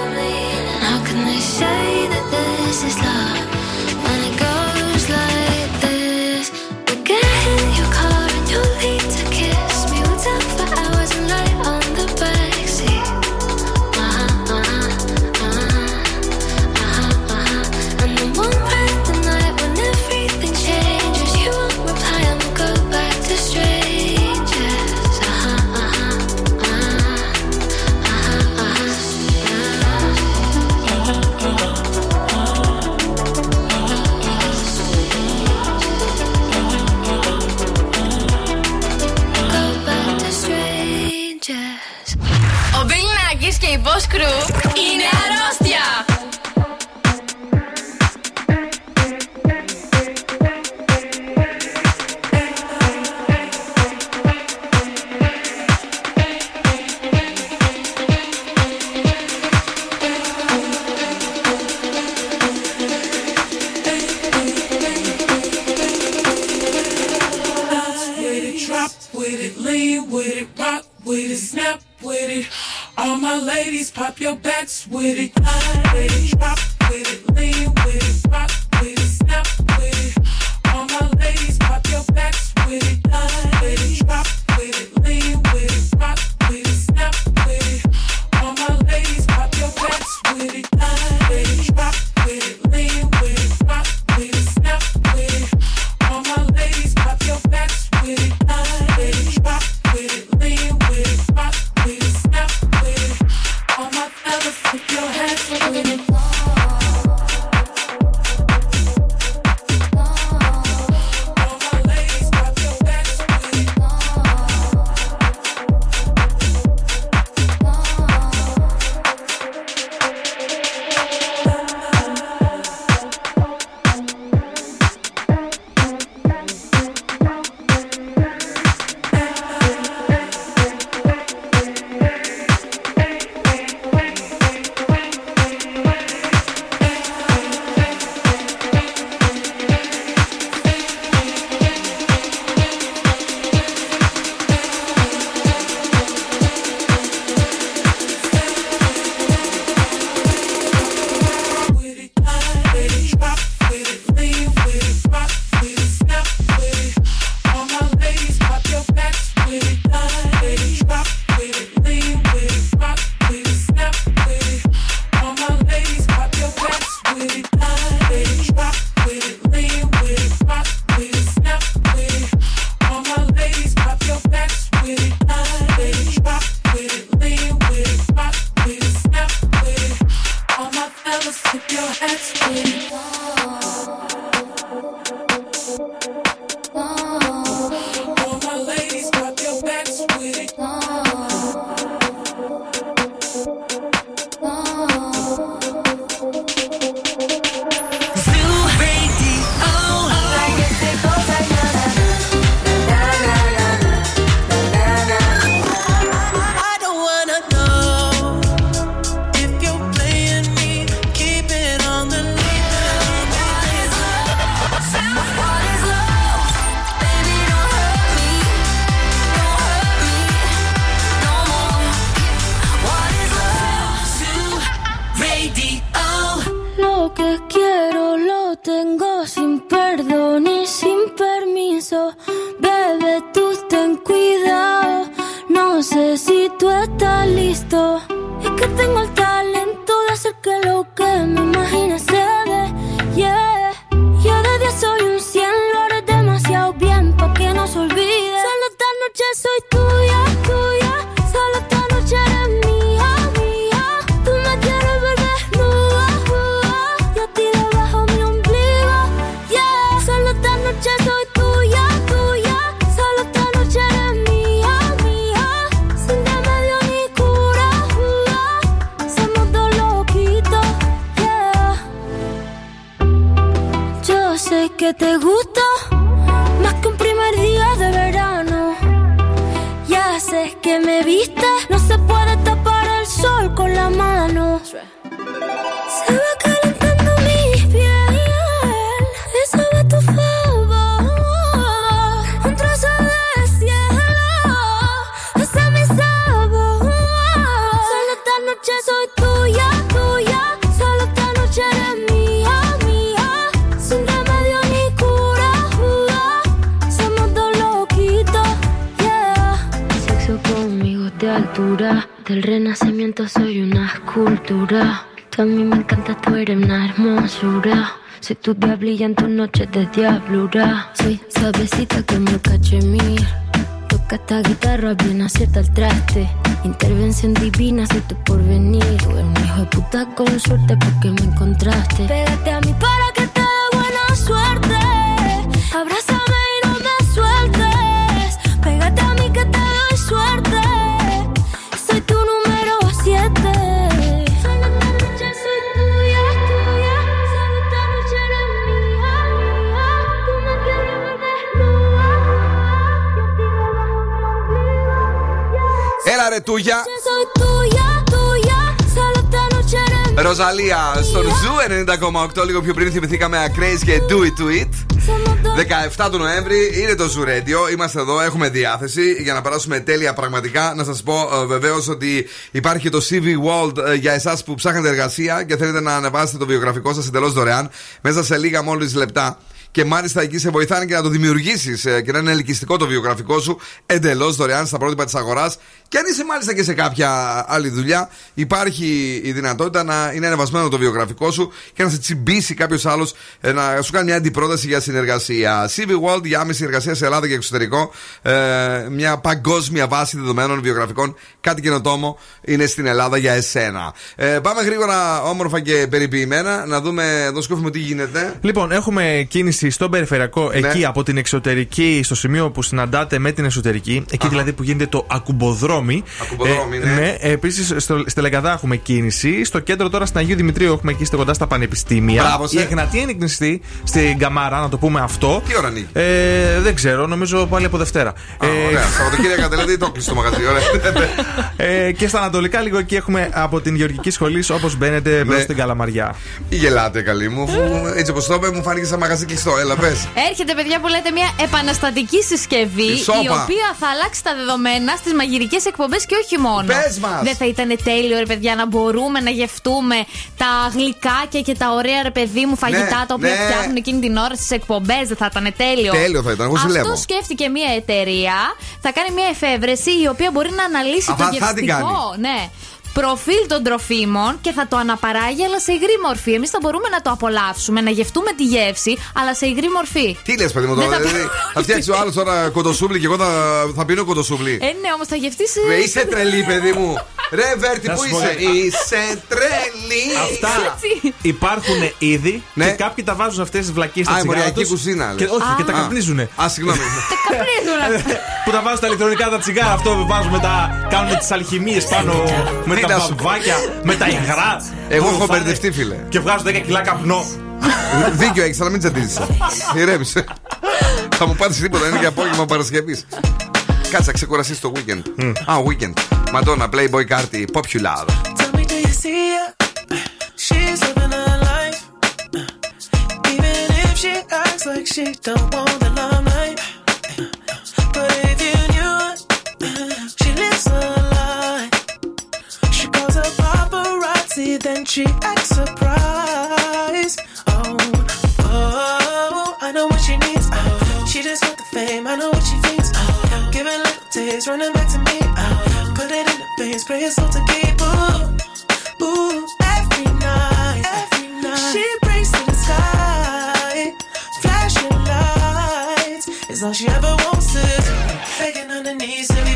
ladies, 73.64 73.90
pop 73.90 74.18
your 74.18 74.36
backs 74.36 74.86
with 74.86 75.18
it. 75.18 75.32
With 75.92 76.30
drop 76.38 76.69
tu 318.43 318.55
diablilla 318.55 319.07
en 319.07 319.14
tus 319.14 319.28
noches 319.28 319.70
de 319.72 319.86
diablura. 319.86 320.91
Soy 320.95 321.20
suavecita 321.28 322.03
como 322.03 322.38
cachemir. 322.41 323.26
Toca 323.88 324.16
esta 324.16 324.41
guitarra 324.43 324.95
bien 324.95 325.22
acierta 325.22 325.61
el 325.61 325.70
traste. 325.72 326.28
Intervención 326.64 327.34
divina, 327.34 327.86
soy 327.86 328.01
tu 328.03 328.14
porvenir. 328.24 328.97
Tú 328.99 329.11
eres 329.11 329.24
un 329.24 329.45
hijo 329.45 329.61
de 329.61 329.66
puta 329.66 330.07
con 330.14 330.41
suerte 330.41 330.76
porque 330.76 331.11
me 331.11 331.32
encontraste. 331.32 332.05
Pégate 332.07 332.51
a 332.51 332.61
mí 332.61 332.74
para 332.80 333.12
que 333.14 333.26
te 333.26 333.41
dé 333.41 333.76
buena 333.76 334.16
suerte. 334.16 334.89
Eres 356.33 356.45
mía. 356.47 356.85
Rosalía 360.14 361.01
στον 361.03 361.22
Zoo 361.22 361.84
90,8. 362.39 362.47
Λίγο 362.47 362.61
πιο 362.61 362.74
πριν 362.74 362.93
θυμηθήκαμε 362.93 363.53
Acraze 363.57 363.84
και 363.85 364.01
Do 364.09 364.12
It 364.12 364.43
To 364.43 364.62
It. 364.62 364.68
17 365.97 366.11
του 366.11 366.18
Νοέμβρη 366.18 366.81
είναι 366.83 366.95
το 366.95 367.05
Zoo 367.05 367.28
Radio. 367.28 367.72
Είμαστε 367.72 368.01
εδώ, 368.01 368.20
έχουμε 368.20 368.49
διάθεση 368.49 369.12
για 369.22 369.33
να 369.33 369.41
περάσουμε 369.41 369.81
τέλεια 369.81 370.12
πραγματικά. 370.12 370.72
Να 370.76 370.85
σας 370.85 371.03
πω 371.03 371.28
βεβαίως 371.47 371.89
ότι 371.89 372.26
υπάρχει 372.51 372.83
και 372.83 372.91
το 372.91 373.01
CV 373.11 373.24
World 373.24 373.76
ε, 373.87 373.95
για 373.95 374.12
εσάς 374.12 374.45
που 374.45 374.55
ψάχνετε 374.55 374.89
εργασία 374.89 375.43
και 375.43 375.57
θέλετε 375.57 375.81
να 375.81 375.97
ανεβάσετε 375.97 376.39
το 376.39 376.47
βιογραφικό 376.47 376.95
σας 376.95 377.07
εντελώς 377.07 377.33
δωρεάν 377.33 377.70
μέσα 378.01 378.24
σε 378.24 378.39
λίγα 378.39 378.62
μόλις 378.62 378.95
λεπτά. 378.95 379.39
Και 379.70 379.85
μάλιστα 379.85 380.20
εκεί 380.20 380.39
σε 380.39 380.51
βοηθάνε 380.51 380.85
και 380.85 380.95
να 380.95 381.03
το 381.03 381.09
δημιουργήσεις 381.09 381.87
και 382.05 382.12
να 382.12 382.18
είναι 382.18 382.31
ελκυστικό 382.31 382.76
το 382.76 382.87
βιογραφικό 382.87 383.41
σου 383.41 383.59
εντελώς 383.87 384.37
δωρεάν 384.37 384.66
στα 384.66 384.78
πρότυπα 384.78 385.05
της 385.05 385.14
αγοράς. 385.14 385.59
Και 385.91 385.99
αν 385.99 386.05
είσαι 386.11 386.24
μάλιστα 386.24 386.55
και 386.55 386.62
σε 386.62 386.74
κάποια 386.74 387.45
άλλη 387.49 387.68
δουλειά, 387.68 388.11
υπάρχει 388.34 389.20
η 389.24 389.32
δυνατότητα 389.32 389.84
να 389.84 390.12
είναι 390.14 390.26
ανεβασμένο 390.26 390.68
το 390.68 390.78
βιογραφικό 390.78 391.30
σου 391.30 391.53
και 391.72 391.82
να 391.82 391.91
σε 391.91 391.99
τσιμπήσει 391.99 392.55
κάποιος 392.55 392.86
άλλος 392.86 393.14
να 393.55 393.82
σου 393.82 393.93
κάνει 393.93 394.05
μια 394.05 394.16
αντιπρόταση 394.16 394.66
για 394.66 394.80
συνεργασία. 394.80 395.70
CV 395.76 395.88
World 395.88 396.24
για 396.24 396.41
άμεση 396.41 396.64
εργασία 396.64 396.95
σε 396.95 397.05
Ελλάδα 397.05 397.28
και 397.28 397.34
εξωτερικό. 397.34 397.91
Ε, 398.22 398.32
μια 398.91 399.18
παγκόσμια 399.18 399.86
βάση 399.86 400.16
δεδομένων 400.18 400.62
βιογραφικών. 400.62 401.16
Κάτι 401.41 401.62
καινοτόμο 401.62 402.18
είναι 402.45 402.66
στην 402.66 402.86
Ελλάδα 402.86 403.16
για 403.16 403.32
εσένα. 403.32 403.95
Ε, 404.16 404.38
πάμε 404.43 404.62
γρήγορα, 404.62 405.22
όμορφα 405.22 405.61
και 405.61 405.86
περιποιημένα, 405.91 406.66
να 406.66 406.80
δούμε 406.80 407.22
εδώ 407.24 407.41
σκόφουμε 407.41 407.70
τι 407.70 407.78
γίνεται. 407.78 408.38
Λοιπόν, 408.41 408.72
έχουμε 408.72 409.26
κίνηση 409.28 409.70
στον 409.70 409.91
περιφερειακό, 409.91 410.51
εκεί 410.53 410.84
από 410.84 411.03
την 411.03 411.16
εξωτερική, 411.16 412.01
στο 412.05 412.14
σημείο 412.14 412.51
που 412.51 412.62
συναντάτε 412.62 413.18
με 413.18 413.32
την 413.32 413.45
εσωτερική, 413.45 414.05
εκεί 414.11 414.28
δηλαδή 414.28 414.53
που 414.53 414.62
γίνεται 414.62 414.86
το 414.86 415.07
ακουμποδρόμι. 415.81 416.05
Ακουμποδρόμι, 416.22 416.78
ναι. 416.78 417.01
ναι. 417.01 417.16
Επίσης, 417.20 417.74
στη 418.07 418.20
Λεγκαδά 418.20 418.53
έχουμε 418.53 418.76
κίνηση. 418.76 419.45
Στο 419.45 419.59
κέντρο 419.59 419.89
τώρα 419.89 420.07
στην 420.07 420.18
Αγίου 420.18 420.37
Δημητρίου 420.37 420.72
έχουμε 420.72 420.93
εκεί 420.93 421.03
είστε 421.03 421.16
κοντά 421.16 421.35
στα 421.35 421.47
πανεπιστήμια. 421.47 422.22
Μπράβο, 422.22 422.47
σε. 422.47 422.59
Η 422.59 422.62
Εγνατία 422.62 423.01
είναι 423.01 423.12
κλειστή 423.12 423.61
στην 423.85 424.18
Καμάρα, 424.18 424.61
να 424.61 424.68
το 424.68 424.78
πούμε 424.78 425.01
αυτό. 425.01 425.43
Τι 425.49 425.57
ώρα 425.57 425.66
ανοίγει; 425.66 425.89
Ε, 425.93 426.61
δεν 426.61 426.74
ξέρω, 426.74 427.07
νομίζω 427.07 427.47
πάλι 427.47 427.64
από 427.64 427.76
Δευτέρα. 427.78 428.09
Α, 428.11 428.14
ωραία. 428.68 428.83
Σαββατοκύριακα 428.83 429.49
δηλαδή 429.49 429.76
το 429.76 429.91
κλειστό 429.91 430.14
μαγαζί, 430.14 430.47
ωραία. 430.47 430.62
Ε, 431.57 431.93
και 431.93 432.09
στα 432.09 432.18
Ανατολικά 432.18 432.61
λίγο 432.61 432.78
εκεί 432.78 432.95
έχουμε 432.97 433.31
από 433.33 433.61
την 433.61 433.74
Γεωργική 433.74 434.11
Σχολή 434.11 434.45
όπως 434.53 434.76
μπαίνετε 434.76 435.24
προς 435.26 435.45
την 435.45 435.57
Καλαμαριά. 435.57 436.14
Γελάτε, 436.49 437.03
καλή 437.03 437.28
μου, 437.28 437.43
αφού 437.43 437.61
έτσι 437.97 438.11
όπως 438.11 438.26
το 438.26 438.35
είπε, 438.35 438.51
μου 438.51 438.62
φάνηκε 438.62 438.87
σαν 438.87 438.99
μαγαζί 438.99 439.24
κλειστό. 439.24 439.57
Έλα, 439.59 439.76
πες. 439.76 440.09
Έρχεται, 440.31 440.55
παιδιά, 440.55 440.81
που 440.81 440.89
λέτε 440.89 441.11
μια 441.11 441.31
επαναστατική 441.43 442.22
συσκευή 442.22 442.83
Η 442.93 442.97
σόπα. 442.97 443.18
η 443.18 443.28
οποία 443.28 443.66
θα 443.81 443.87
αλλάξει 443.89 444.22
τα 444.24 444.33
δεδομένα 444.39 444.97
στις 444.97 445.12
μαγειρικές 445.12 445.64
εκπομπές 445.72 446.02
και 446.06 446.14
όχι 446.24 446.38
μόνο. 446.38 446.66
Πες 446.66 446.98
μας. 446.98 447.22
Δεν 447.22 447.36
θα 447.36 447.46
ήταν 447.46 447.68
τέλειο, 447.84 448.18
ρε 448.18 448.26
παιδιά, 448.32 448.54
να 448.54 448.66
μπορούμε 448.66 449.20
να 449.20 449.30
γευτούμε 449.30 449.96
τα 450.36 450.46
γλυκάκια 450.74 451.40
και 451.40 451.54
τα 451.54 451.68
ωραία, 451.78 452.02
ρε 452.02 452.10
παιδί 452.10 452.46
μου, 452.46 452.56
φαγητά 452.56 452.98
Ναι, 453.00 453.06
τα 453.08 453.14
οποία 453.18 453.28
ναι. 453.34 453.44
φτιάχνουν 453.44 453.76
εκείνη 453.76 454.00
την 454.00 454.16
ώρα 454.16 454.34
στις 454.34 454.50
εκπομπές. 454.50 455.04
Δεν 455.10 455.16
θα 455.16 455.28
ήταν 455.30 455.46
τέλειο. 455.56 455.92
Τέλειο 455.92 456.22
θα 456.22 456.32
ήταν, 456.32 456.46
εγώ 456.46 456.54
Αυτό 456.54 456.68
ζηλεύω. 456.68 456.96
σκέφτηκε 456.96 457.48
μια 457.48 457.70
εταιρεία. 457.76 458.34
Θα 458.80 458.92
κάνει 458.92 459.10
μια 459.18 459.26
εφεύρεση 459.30 459.90
η 460.02 460.06
οποία 460.08 460.30
μπορεί 460.30 460.50
να 460.50 460.64
αναλύσει 460.64 461.10
Α, 461.10 461.14
το 461.18 461.22
θα- 461.24 461.46
θα 461.46 461.52
την 461.54 461.64
γευστικό. 461.64 462.14
Ναι. 462.18 462.38
Προφίλ 462.93 463.47
των 463.49 463.62
τροφίμων 463.62 464.38
και 464.41 464.53
θα 464.53 464.66
το 464.68 464.76
αναπαράγει, 464.76 465.45
αλλά 465.45 465.61
σε 465.61 465.72
υγρή 465.72 465.97
μορφή. 466.07 466.32
Εμείς 466.32 466.51
θα 466.51 466.59
μπορούμε 466.62 466.88
να 466.88 467.01
το 467.03 467.11
απολαύσουμε, 467.11 467.80
να 467.80 467.91
γευτούμε 467.91 468.30
τη 468.32 468.45
γεύση, 468.45 468.99
αλλά 469.14 469.34
σε 469.34 469.47
υγρή 469.47 469.68
μορφή. 469.70 470.16
Τι 470.24 470.36
λες, 470.38 470.53
παιδί 470.53 470.66
μου 470.66 470.74
Δεν 470.74 470.84
τώρα, 470.84 470.97
θα- 470.97 471.03
δηλαδή, 471.03 471.24
θα 471.55 471.62
φτιάξεις 471.62 471.88
ο 471.88 471.97
άλλος 472.01 472.14
τώρα 472.14 472.49
κοντοσούβλι 472.49 472.99
και 473.01 473.07
εγώ 473.07 473.16
θα, 473.16 473.30
θα 473.76 473.84
πίνω 473.84 474.05
κοντοσούβλι. 474.05 474.59
Ε, 474.62 474.64
ναι, 474.66 474.88
όμως 474.95 475.07
θα 475.07 475.16
γευτείς. 475.16 475.53
Ρε, 475.68 475.74
είσαι 475.76 476.05
τρελή, 476.07 476.45
παιδί 476.45 476.72
μου. 476.72 476.95
Ρε, 477.32 477.55
Βέρτη, 477.59 477.86
Να 477.86 477.95
πού 477.95 478.03
σου 478.03 478.11
πω, 478.11 478.16
είσαι; 478.18 478.28
ε, 478.28 478.57
Είσαι 478.66 479.22
τρελή. 479.28 480.05
Αυτά 480.24 480.78
υπάρχουν 481.22 481.80
ήδη 481.99 482.43
και 482.55 482.64
κάποιοι 482.70 483.05
τα 483.05 483.14
βάζουν 483.14 483.43
αυτές 483.43 483.61
τις 483.61 483.72
βλακίες 483.72 484.07
στα 484.07 484.14
Ναι. 484.14 484.18
Α, 484.20 484.22
η 484.22 484.26
τσιγάρα 484.26 484.41
μοριακή 484.45 484.61
τους 484.61 484.70
κουζίνα, 484.70 485.14
Και, 485.16 485.24
λες. 485.24 485.32
όχι, 485.32 485.55
και 485.57 485.62
τα 485.62 485.72
Α. 485.72 485.80
καπνίζουνε. 485.80 486.28
Α, 486.43 486.49
συγγνώμη. 486.49 486.78
που 488.45 488.51
τα 488.51 488.61
βάζουν 488.62 488.76
στα 488.76 488.86
ηλεκτρονικά 488.86 489.28
τα 489.28 489.38
τσιγάρα 489.38 489.72
αυτό 489.72 489.91
που 489.91 490.07
βάζουν 490.07 490.30
μετά. 490.30 490.86
Κάνουν 490.91 491.18
τις 491.18 491.30
αλχημίες 491.30 491.84
πάνω 491.84 492.12
με 492.64 492.80
Τι 492.81 492.87
τα 492.87 492.95
να 492.97 493.01
σου 493.01 493.14
πω. 493.14 493.22
βαμβάκια, 493.22 493.57
με 493.83 493.95
τα 493.95 494.09
υγρά. 494.09 494.57
Εγώ 494.89 495.09
Που 495.09 495.14
έχω 495.14 495.24
φάνε 495.24 495.39
μπερδευτεί, 495.39 495.70
φίλε. 495.72 495.97
Και 496.09 496.20
βγάζουν 496.20 496.47
10 496.47 496.62
κιλά 496.66 496.81
καπνό. 496.81 497.24
Δίκιο 498.12 498.43
έχεις, 498.43 498.61
αλλά 498.61 498.70
μην 498.70 498.78
τσαντίζει. 498.78 499.18
Ηρέμησε. 499.76 500.24
Θα 501.16 501.26
μου 501.26 501.35
πάρεις 501.35 501.57
τίποτα, 501.57 501.87
είναι 501.89 501.99
και 501.99 502.07
απόγευμα 502.07 502.47
Παρασκευής. 502.47 503.07
Κάτσε 503.91 504.07
να 504.07 504.12
ξεκουραστείς 504.12 504.61
το 504.61 504.72
weekend. 504.76 505.03
Α, 505.45 505.55
weekend. 505.66 505.93
Madonna, 506.35 506.68
Playboy 506.74 507.05
Carti, 507.12 507.45
Popular. 507.53 508.05
Tell 508.39 508.53
me, 508.57 508.64
do 508.72 508.76
you 508.87 508.93
see 509.03 509.22
her? 509.37 509.49
She's 510.47 510.81
living 510.87 511.12
her 511.18 511.37
life. 511.53 511.81
Even 513.33 513.57
if 513.85 513.93
she 514.03 514.14
acts 514.45 514.64
like 514.70 514.87
she 514.95 515.05
don't 515.26 515.49
want 515.55 515.76
the 515.83 515.91
limelight. 515.99 516.59
But 517.95 518.11
if 518.31 518.39
you 518.47 518.57
knew 518.74 518.93
her, 519.03 519.12
she 520.20 520.31
lives 520.43 520.66
a 520.78 520.81
party, 524.31 524.57
then 524.57 524.85
she 524.85 525.05
acts 525.22 525.49
surprised. 525.49 527.20
Oh, 527.47 527.76
oh, 528.41 529.57
I 529.61 529.72
know 529.72 529.87
what 529.87 530.01
she 530.01 530.16
needs. 530.16 530.49
Oh, 530.53 531.07
she 531.11 531.22
just 531.22 531.45
want 531.45 531.57
the 531.57 531.64
fame, 531.64 532.07
I 532.07 532.16
know 532.16 532.31
what 532.31 532.43
she 532.43 532.57
thinks. 532.59 532.91
Oh, 532.95 533.51
giving 533.53 533.78
little 533.78 534.09
days, 534.12 534.47
running 534.47 534.72
back 534.72 534.89
to 534.93 534.99
me. 534.99 535.18
Oh, 535.22 535.93
put 535.97 536.11
it 536.11 536.26
in 536.26 536.39
the 536.41 536.47
veins, 536.59 536.85
pray 536.85 537.01
it's 537.01 537.18
all 537.18 537.28
to 537.28 537.41
keep. 537.49 537.81
Ooh, 537.81 539.05
ooh, 539.05 539.47
every 539.62 540.05
night, 540.18 540.83
every 540.85 541.28
night. 541.41 541.72
She 541.72 541.85
breaks 542.03 542.31
to 542.31 542.45
the 542.47 542.55
sky, 542.55 543.95
flashing 544.43 545.05
lights. 545.11 546.28
It's 546.49 546.62
all 546.62 546.72
she 546.72 546.89
ever 546.89 547.14
wants 547.24 547.55
is 547.55 547.89
begging 548.39 548.70
on 548.70 548.85
her 548.85 548.95
knees 548.95 549.28
to 549.28 549.45
me. 549.45 549.49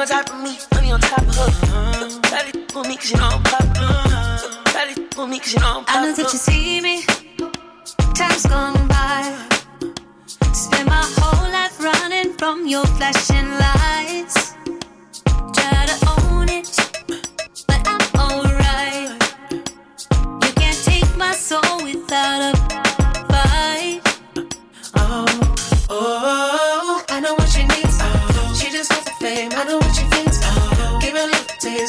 On 0.00 0.06
top 0.06 0.30
of 0.30 0.42
me, 0.42 0.56
money 0.72 0.92
on 0.92 1.00
top 1.00 1.20
of 1.20 1.36
her. 1.36 2.20
Try 2.22 2.50
to 2.50 2.78
with 2.78 2.88
me 2.88 2.96
cause 2.96 3.10
you 3.10 3.18
know 3.18 3.28
I'm 3.32 3.42
popular. 3.42 5.12
To 5.12 5.20
with 5.20 5.28
me 5.28 5.38
cause 5.38 5.52
you 5.52 5.60
know 5.60 5.78
I'm 5.78 5.84
I 5.88 6.04
know 6.06 6.14
that 6.14 6.32
you 6.32 6.38
see 6.38 6.80
me. 6.80 7.02
Time's 8.14 8.46
gone 8.46 8.88
by. 8.88 9.22
Spend 10.54 10.88
my 10.88 11.04
whole 11.18 11.50
life 11.52 11.78
running 11.82 12.32
from 12.34 12.66
your 12.66 12.86
flashing 12.96 13.50
lights. 13.64 14.54
Try 15.52 15.84
to 15.90 15.96
own 16.16 16.48
it, 16.48 16.74
but 17.66 17.80
I'm 17.84 18.00
alright. 18.18 19.10
You 19.52 20.52
can't 20.54 20.82
take 20.82 21.16
my 21.18 21.32
soul 21.32 21.84
without 21.84 22.54
a 22.54 22.56
fight. 23.28 24.00
Oh, 24.96 25.26
oh, 25.90 25.90
oh. 25.90 26.49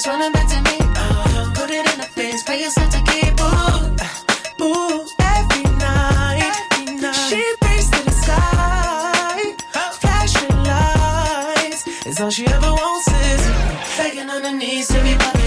Little 0.05 0.07
taste, 0.07 0.07
running 0.07 0.31
back 0.31 0.47
to 0.49 0.61
me. 0.69 0.77
Oh, 0.95 1.51
put 1.55 1.69
it 1.69 1.93
in 1.93 1.99
her 1.99 2.07
face, 2.07 2.43
pay 2.43 2.61
yourself 2.61 2.89
to 2.91 3.01
keep. 3.11 3.39
Ooh, 3.39 4.63
ooh, 4.63 5.07
every 5.19 5.63
night, 5.77 6.41
every 6.71 6.95
night. 6.95 7.29
She 7.29 7.43
prays 7.61 7.89
to 7.89 8.03
the 8.03 8.11
sky, 8.11 9.55
flashing 9.99 10.63
lights. 10.63 11.87
It's 12.05 12.19
all 12.19 12.29
she 12.29 12.45
ever 12.47 12.71
wants 12.71 13.07
is 13.07 13.97
begging 13.97 14.29
on 14.29 14.43
her 14.43 14.51
knees 14.51 14.87
to 14.87 15.01
be 15.03 15.15
popular. 15.15 15.40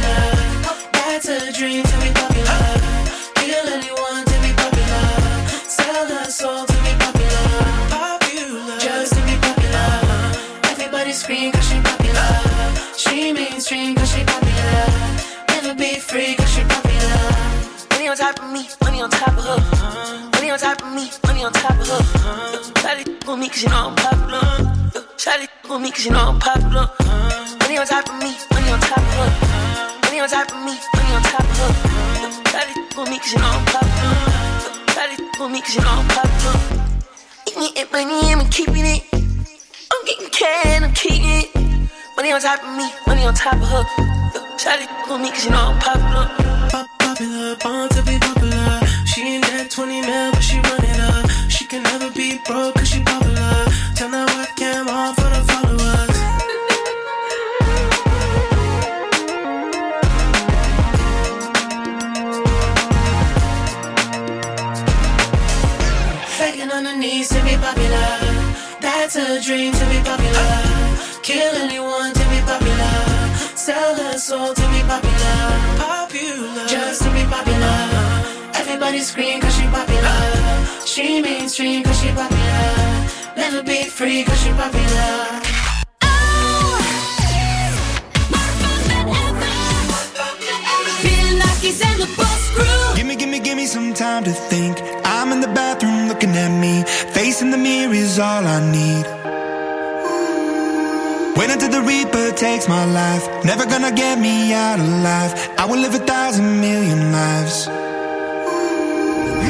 Cause 26.05 26.11
you 26.11 26.13
know 26.13 26.29
I'm 26.29 26.39
popular. 26.39 26.89
Money 27.61 27.79
on 27.79 27.87
top 27.87 28.09
of 28.09 28.19
me, 28.21 28.37
money 28.53 28.71
on 28.71 28.81
top 28.81 28.99
of 28.99 29.15
her. 29.17 29.31
Money 30.05 30.21
on 30.21 30.29
top 30.29 30.51
of 30.53 30.61
me, 30.61 30.77
money 30.97 31.15
on 31.17 31.23
top 31.23 31.41
of 31.41 31.57
her. 31.57 31.73
Try 32.45 32.65
to 32.65 33.01
with 33.01 33.11
me 33.11 33.19
cause 33.19 33.33
you 33.33 33.39
know 33.39 33.49
I'm 33.49 33.65
popular. 33.65 34.17
Try 34.93 35.17
to 35.17 35.43
with 35.43 35.53
me 35.53 35.61
cause 35.63 35.75
you 35.75 35.81
know 35.81 35.97
I'm 35.97 36.09
popular. 36.09 36.57
Eating 37.49 37.83
it, 37.83 37.93
money, 37.93 38.33
I'm 38.33 38.49
keeping 38.51 38.85
it. 38.85 39.03
I'm 39.93 40.05
getting 40.05 40.29
cash, 40.29 40.83
I'm 40.83 40.93
keeping 40.93 41.25
it. 41.25 41.91
Money 42.17 42.33
on 42.33 42.41
top 42.41 42.63
of 42.63 42.77
me, 42.77 42.91
money 43.07 43.25
on 43.25 43.35
top 43.35 43.55
of 43.55 43.69
her. 43.69 43.85
To 44.59 45.13
with 45.13 45.21
me 45.23 45.31
cause 45.31 45.45
you 45.47 45.53
know 45.53 45.73
I'm 45.73 45.79
popular. 45.81 46.29
Pop 46.69 46.87
popular, 46.99 47.57
born 47.57 47.89
to 47.89 48.03
be 48.03 48.19
popular. 48.19 48.81
She 49.07 49.23
ain't 49.23 49.45
that 49.45 49.71
20 49.71 50.01
mil, 50.03 50.33
but 50.33 50.43
she 50.43 50.57
run 50.57 50.85
it 50.85 51.01
up. 51.01 51.31
She 51.49 51.65
can 51.65 51.83
never 51.83 52.11
be 52.11 52.39
broke 52.45 52.75
cause 52.75 52.89
she 52.89 53.01
popular. 53.03 53.65
Turn 53.97 54.11
that 54.11 54.24
Begging 67.05 67.17
on 67.17 67.21
her 67.21 67.21
knees 67.21 67.29
to 67.29 67.41
be 67.45 67.57
popular. 67.57 68.13
That's 68.81 69.17
a 69.17 69.41
dream 69.41 69.73
to 69.73 69.85
be 69.93 69.99
popular. 70.11 70.53
Kill 71.23 71.55
anyone 71.57 72.13
to 72.13 72.25
be 72.33 72.41
popular. 72.41 72.95
Sell 73.57 73.95
her 73.97 74.19
soul 74.19 74.55
to 74.55 74.67
be 74.73 74.81
popular. 74.93 75.39
Popular, 75.79 76.67
just 76.67 77.03
to 77.03 77.11
be 77.11 77.25
popular. 77.25 77.79
Everybody 78.55 79.01
scream 79.01 79.41
cause 79.41 79.55
she 79.57 79.67
popular. 79.67 80.19
She 80.87 81.21
mainstream 81.21 81.83
cause 81.85 82.01
she 82.01 82.09
popular. 82.09 83.07
Never 83.37 83.63
be 83.63 83.85
free 83.85 84.25
cause 84.25 84.41
she 84.43 84.51
popular. 84.51 85.41
Feeling 91.05 91.39
like 91.45 91.65
in 91.65 91.99
the 92.01 92.09
bus 92.17 92.51
crew. 92.55 92.97
Gimme, 92.97 93.17
gimme, 93.17 93.41
gimme 93.41 93.67
some 93.67 93.93
time 93.93 94.25
to 94.25 94.33
think. 94.33 94.81
I'm 95.05 95.33
in 95.33 95.41
the 95.41 95.49
bathroom 95.49 95.93
looking 96.35 96.53
at 96.53 96.61
me. 96.61 96.82
Facing 97.12 97.51
the 97.51 97.59
mirror 97.59 97.95
is 97.95 98.18
all 98.18 98.47
I 98.47 98.61
need. 98.70 99.07
Wait 101.37 101.51
until 101.51 101.70
the 101.70 101.82
Reaper 101.82 102.32
takes 102.32 102.68
my 102.68 102.85
life. 102.85 103.26
Never 103.45 103.66
gonna 103.66 103.93
get 103.93 104.18
me 104.18 104.53
out 104.53 104.78
alive. 104.78 105.32
I 105.59 105.66
will 105.66 105.78
live 105.78 105.95
a 105.95 105.99
thousand 105.99 106.61
million 106.61 107.12
lives. 107.12 107.66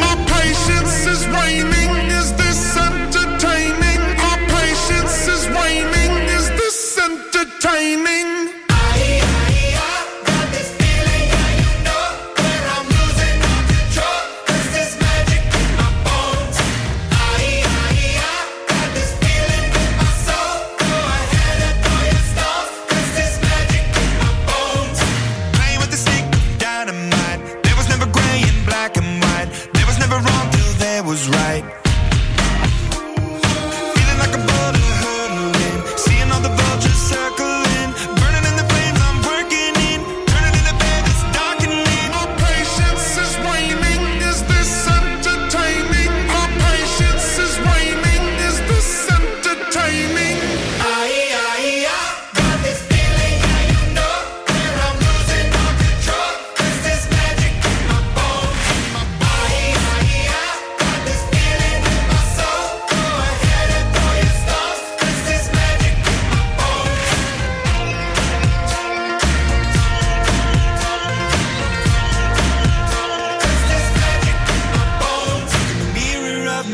My 0.03 0.15
patience 0.37 1.07
is 1.07 1.27
waning. 1.29 1.93
Is 2.21 2.33
this 2.43 2.77
entertaining? 2.77 4.01
Our 4.29 4.39
patience 4.59 5.29
is 5.29 5.43
waning. 5.49 6.13
Is 6.37 6.49
this 6.61 6.99
entertaining? 6.99 8.64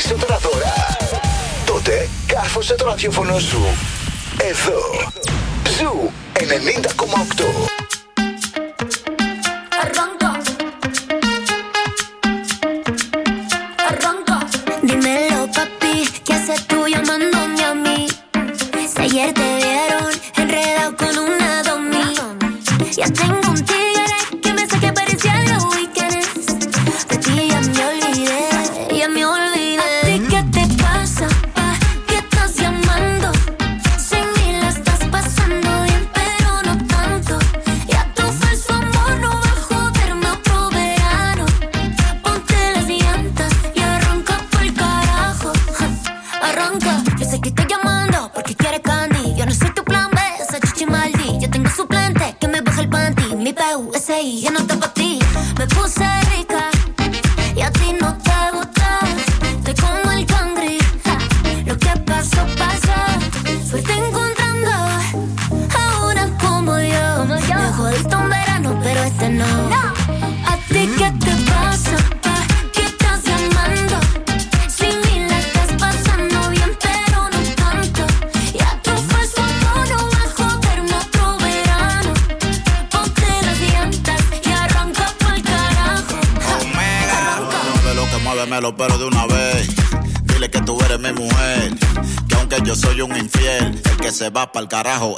περισσότερα 0.00 0.38
δώρα. 0.38 0.74
Τότε 1.66 2.08
κάρφωσε 2.26 2.74
το 2.74 2.84
ραδιόφωνο 2.84 3.38
σου. 3.38 3.60
Εδώ. 4.38 5.10
Zoo 5.78 6.10
90,8. 6.34 7.79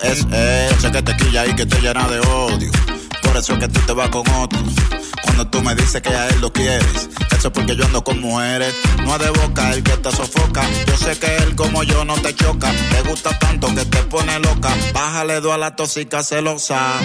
Es 0.03 0.27
él. 0.33 0.75
Sé 0.81 0.91
que 0.91 1.03
te 1.03 1.17
quilla 1.17 1.47
y 1.47 1.55
que 1.55 1.65
te 1.65 1.81
llena 1.81 2.09
de 2.09 2.19
odio. 2.19 2.71
Por 3.23 3.37
eso 3.37 3.53
es 3.53 3.59
que 3.61 3.69
tú 3.69 3.81
te 3.87 3.93
vas 3.93 4.09
con 4.09 4.29
otro. 4.31 4.59
Cuando 5.23 5.47
tú 5.47 5.63
me 5.63 5.75
dices 5.75 6.03
que 6.03 6.09
a 6.09 6.29
él 6.29 6.41
lo 6.41 6.53
quieres, 6.53 7.09
eso 7.37 7.49
es 7.49 7.55
porque 7.55 7.77
yo 7.77 7.85
ando 7.85 8.03
con 8.03 8.21
mujeres. 8.21 8.75
No 9.05 9.15
es 9.15 9.23
de 9.23 9.31
boca 9.31 9.73
el 9.73 9.83
que 9.83 9.97
te 9.97 10.11
sofoca. 10.11 10.63
Yo 10.87 10.97
sé 10.97 11.17
que 11.19 11.37
él 11.37 11.55
como 11.55 11.85
yo 11.85 12.05
no 12.05 12.15
te 12.15 12.35
choca. 12.35 12.73
Te 12.91 13.09
gusta 13.09 13.39
tanto 13.39 13.69
que 13.75 13.85
te 13.85 14.03
pone 14.05 14.39
loca. 14.41 14.71
Bájale 14.93 15.41
dos 15.41 15.53
a 15.53 15.59
la 15.59 15.77
tóxica 15.77 16.23
celosa. 16.25 16.99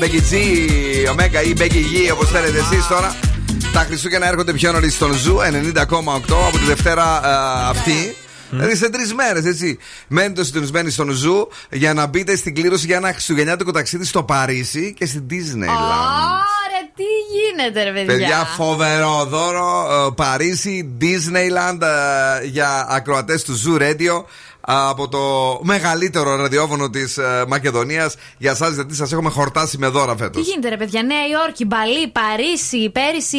Becky 0.00 0.20
G, 0.30 0.34
Omega 1.12 1.46
ή 1.46 1.54
Becky 1.58 2.08
G, 2.08 2.12
όπως 2.12 2.28
θέλετε 2.30 2.58
εσείς 2.58 2.86
τώρα. 2.86 3.14
Τα 3.72 3.80
Χριστούγεννα 3.80 4.26
έρχονται 4.28 4.52
πιο 4.52 4.72
νωρίς 4.72 4.94
στον 4.94 5.12
Zoo 5.12 5.36
90,8 5.36 5.86
από 6.46 6.58
τη 6.58 6.64
Δευτέρα 6.64 7.20
ε, 7.24 7.68
αυτή. 7.68 8.14
Δηλαδή 8.50 8.76
σε 8.76 8.90
τρεις 8.90 9.14
μέρες, 9.14 9.44
έτσι. 9.44 9.78
Μένετε 10.08 10.44
συντονισμένοι 10.44 10.90
στον 10.90 11.10
Zoo 11.10 11.48
για 11.70 11.94
να 11.94 12.06
μπείτε 12.06 12.36
στην 12.36 12.54
κλήρωση 12.54 12.86
για 12.86 12.96
ένα 12.96 13.12
χριστουγεννιάτικο 13.12 13.70
ταξίδι 13.70 14.04
στο 14.04 14.22
Παρίσι 14.22 14.94
και 14.98 15.06
στην 15.06 15.22
Disneyland. 15.30 15.84
Ωραία, 15.84 16.84
τι 16.96 17.02
γίνεται, 17.32 17.82
ρε 17.82 17.92
παιδιά; 17.92 18.06
Παιδιά, 18.14 18.44
φοβερό 18.56 19.24
δώρο. 19.24 19.86
ε, 20.06 20.10
Παρίσι, 20.16 20.96
Disneyland 21.00 21.80
ε, 21.82 22.46
για 22.46 22.86
ακροατές 22.90 23.42
του 23.42 23.60
Zoo 23.62 23.80
Radio. 23.80 24.24
Ε, 24.68 24.72
Από 24.88 25.08
το 25.08 25.18
μεγαλύτερο 25.62 26.36
ραδιόφωνο 26.36 26.90
της 26.90 27.18
Μακεδονίας 27.48 28.14
για 28.38 28.50
εσάς, 28.50 28.74
γιατί 28.74 28.94
σας 28.94 29.12
έχουμε 29.12 29.30
χορτάσει 29.30 29.78
με 29.78 29.86
δώρα 29.88 30.16
φέτος. 30.16 30.42
Τι 30.44 30.50
γίνεται, 30.50 30.68
ρε 30.68 30.76
παιδιά. 30.76 31.02
Νέα 31.02 31.26
Υόρκη, 31.32 31.64
Μπαλί, 31.64 32.08
Παρίσι, 32.08 32.90
πέρυσι. 32.90 33.38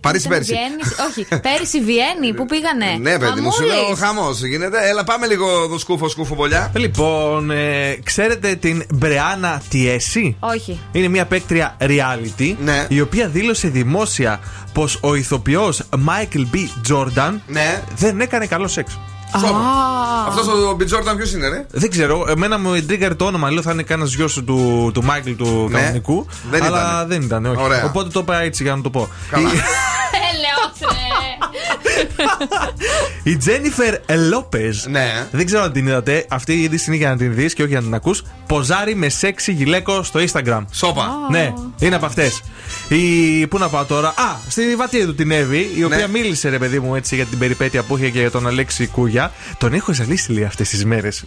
Παρίσι, 0.00 0.26
ήταν 0.26 0.38
πέρυσι. 0.38 0.52
Βιέννη, 0.52 0.82
όχι, 1.08 1.26
πέρυσι 1.40 1.80
Βιέννη, 1.80 2.34
πού 2.34 2.44
πήγανε. 2.46 2.96
Ναι, 3.10 3.18
παιδί 3.18 3.40
μου, 3.40 3.50
σου 3.52 3.58
Χαμούλης. 3.58 3.86
λέω 3.86 3.94
χαμός 3.94 4.44
γίνεται. 4.44 4.88
Έλα, 4.88 5.04
πάμε 5.04 5.26
λίγο 5.26 5.62
εδώ 5.64 5.78
σκούφο, 5.78 6.08
σκούφο 6.08 6.34
πολλιά. 6.34 6.72
Λοιπόν, 6.76 7.50
ε, 7.50 7.98
ξέρετε 8.02 8.54
την 8.54 8.84
Μπρεάνα 8.94 9.62
Τιέση; 9.68 10.36
Όχι. 10.40 10.80
Είναι 10.92 11.08
μια 11.08 11.26
παίκτρια 11.26 11.76
reality 11.80 12.54
Ναι. 12.64 12.86
η 12.88 13.00
οποία 13.00 13.28
δήλωσε 13.28 13.68
δημόσια 13.68 14.40
πως 14.72 14.98
ο 15.02 15.14
ηθοποιός 15.14 15.82
Michael 16.08 16.46
B. 16.54 16.56
Jordan 16.92 17.34
Ναι. 17.46 17.82
δεν 17.96 18.20
έκανε 18.20 18.46
καλό 18.46 18.68
σεξ. 18.68 18.98
Αυτός 20.28 20.46
ο 20.48 20.74
Μπιτζόρταν 20.74 21.16
ποιος 21.16 21.32
είναι, 21.32 21.48
ρε; 21.48 21.66
Δεν 21.70 21.90
ξέρω, 21.90 22.24
εμένα 22.28 22.58
μου 22.58 22.72
εντρίγκαρε 22.74 23.14
το 23.14 23.24
όνομα. 23.24 23.50
Λέω 23.50 23.62
θα 23.62 23.72
είναι 23.72 23.82
κανένας 23.82 24.14
γιος 24.14 24.34
του, 24.46 24.90
του 24.94 25.04
Μάικλ 25.04 25.32
του 25.32 25.68
Ναι. 25.70 25.78
κανονικού. 25.80 26.26
Δεν 26.50 26.62
αλλά 26.62 26.78
ήτανε. 26.78 27.04
δεν 27.06 27.22
ήταν. 27.22 27.46
Όχι. 27.46 27.62
Ωραία. 27.62 27.84
Οπότε 27.84 28.08
το 28.08 28.20
είπα 28.20 28.40
έτσι 28.40 28.62
για 28.62 28.76
να 28.76 28.82
το 28.82 28.90
πω. 28.90 29.08
Καλά. 29.30 29.48
Έλεος, 30.30 30.92
ρε. 30.92 31.37
Η 33.22 33.36
Τζένιφερ 33.36 33.94
Λόπε. 34.28 34.70
Ναι. 34.88 35.26
Δεν 35.30 35.46
ξέρω 35.46 35.62
αν 35.62 35.72
την 35.72 35.86
είδατε. 35.86 36.24
Αυτή 36.28 36.52
η 36.52 36.62
είδηση 36.62 36.84
είναι 36.86 36.96
για 36.96 37.08
να 37.08 37.16
την 37.16 37.34
δεις 37.34 37.54
και 37.54 37.62
όχι 37.62 37.70
για 37.70 37.80
να 37.80 37.84
την 37.84 37.94
ακούς. 37.94 38.22
Ποζάρει 38.46 38.94
με 38.94 39.08
σεξι 39.08 39.52
γυλαίκο 39.52 40.02
στο 40.02 40.20
Instagram. 40.20 40.64
Σόπα. 40.72 41.08
Ναι, 41.30 41.52
είναι 41.78 41.94
από 41.94 42.06
αυτές. 42.06 42.42
Η... 42.88 43.46
Πού 43.46 43.58
να 43.58 43.68
πάω 43.68 43.84
τώρα; 43.84 44.08
Α, 44.08 44.36
στη 44.48 44.76
βατία 44.76 45.06
του 45.06 45.14
την 45.14 45.30
Εύη, 45.30 45.70
η 45.76 45.84
οποία 45.84 45.96
Ναι. 45.96 46.08
μίλησε 46.08 46.48
ρε 46.48 46.58
παιδί 46.58 46.80
μου 46.80 46.94
έτσι 46.94 47.14
για 47.14 47.24
την 47.24 47.38
περιπέτεια 47.38 47.82
που 47.82 47.96
είχε 47.96 48.10
και 48.10 48.18
για 48.20 48.30
τον 48.30 48.46
Αλέξη 48.46 48.86
Κούγια. 48.86 49.32
Τον 49.58 49.72
έχω 49.72 49.92
ζαλίσει 49.92 50.32
λέει 50.32 50.44
αυτές 50.44 50.68
τις 50.68 50.84
μέρες. 50.84 51.24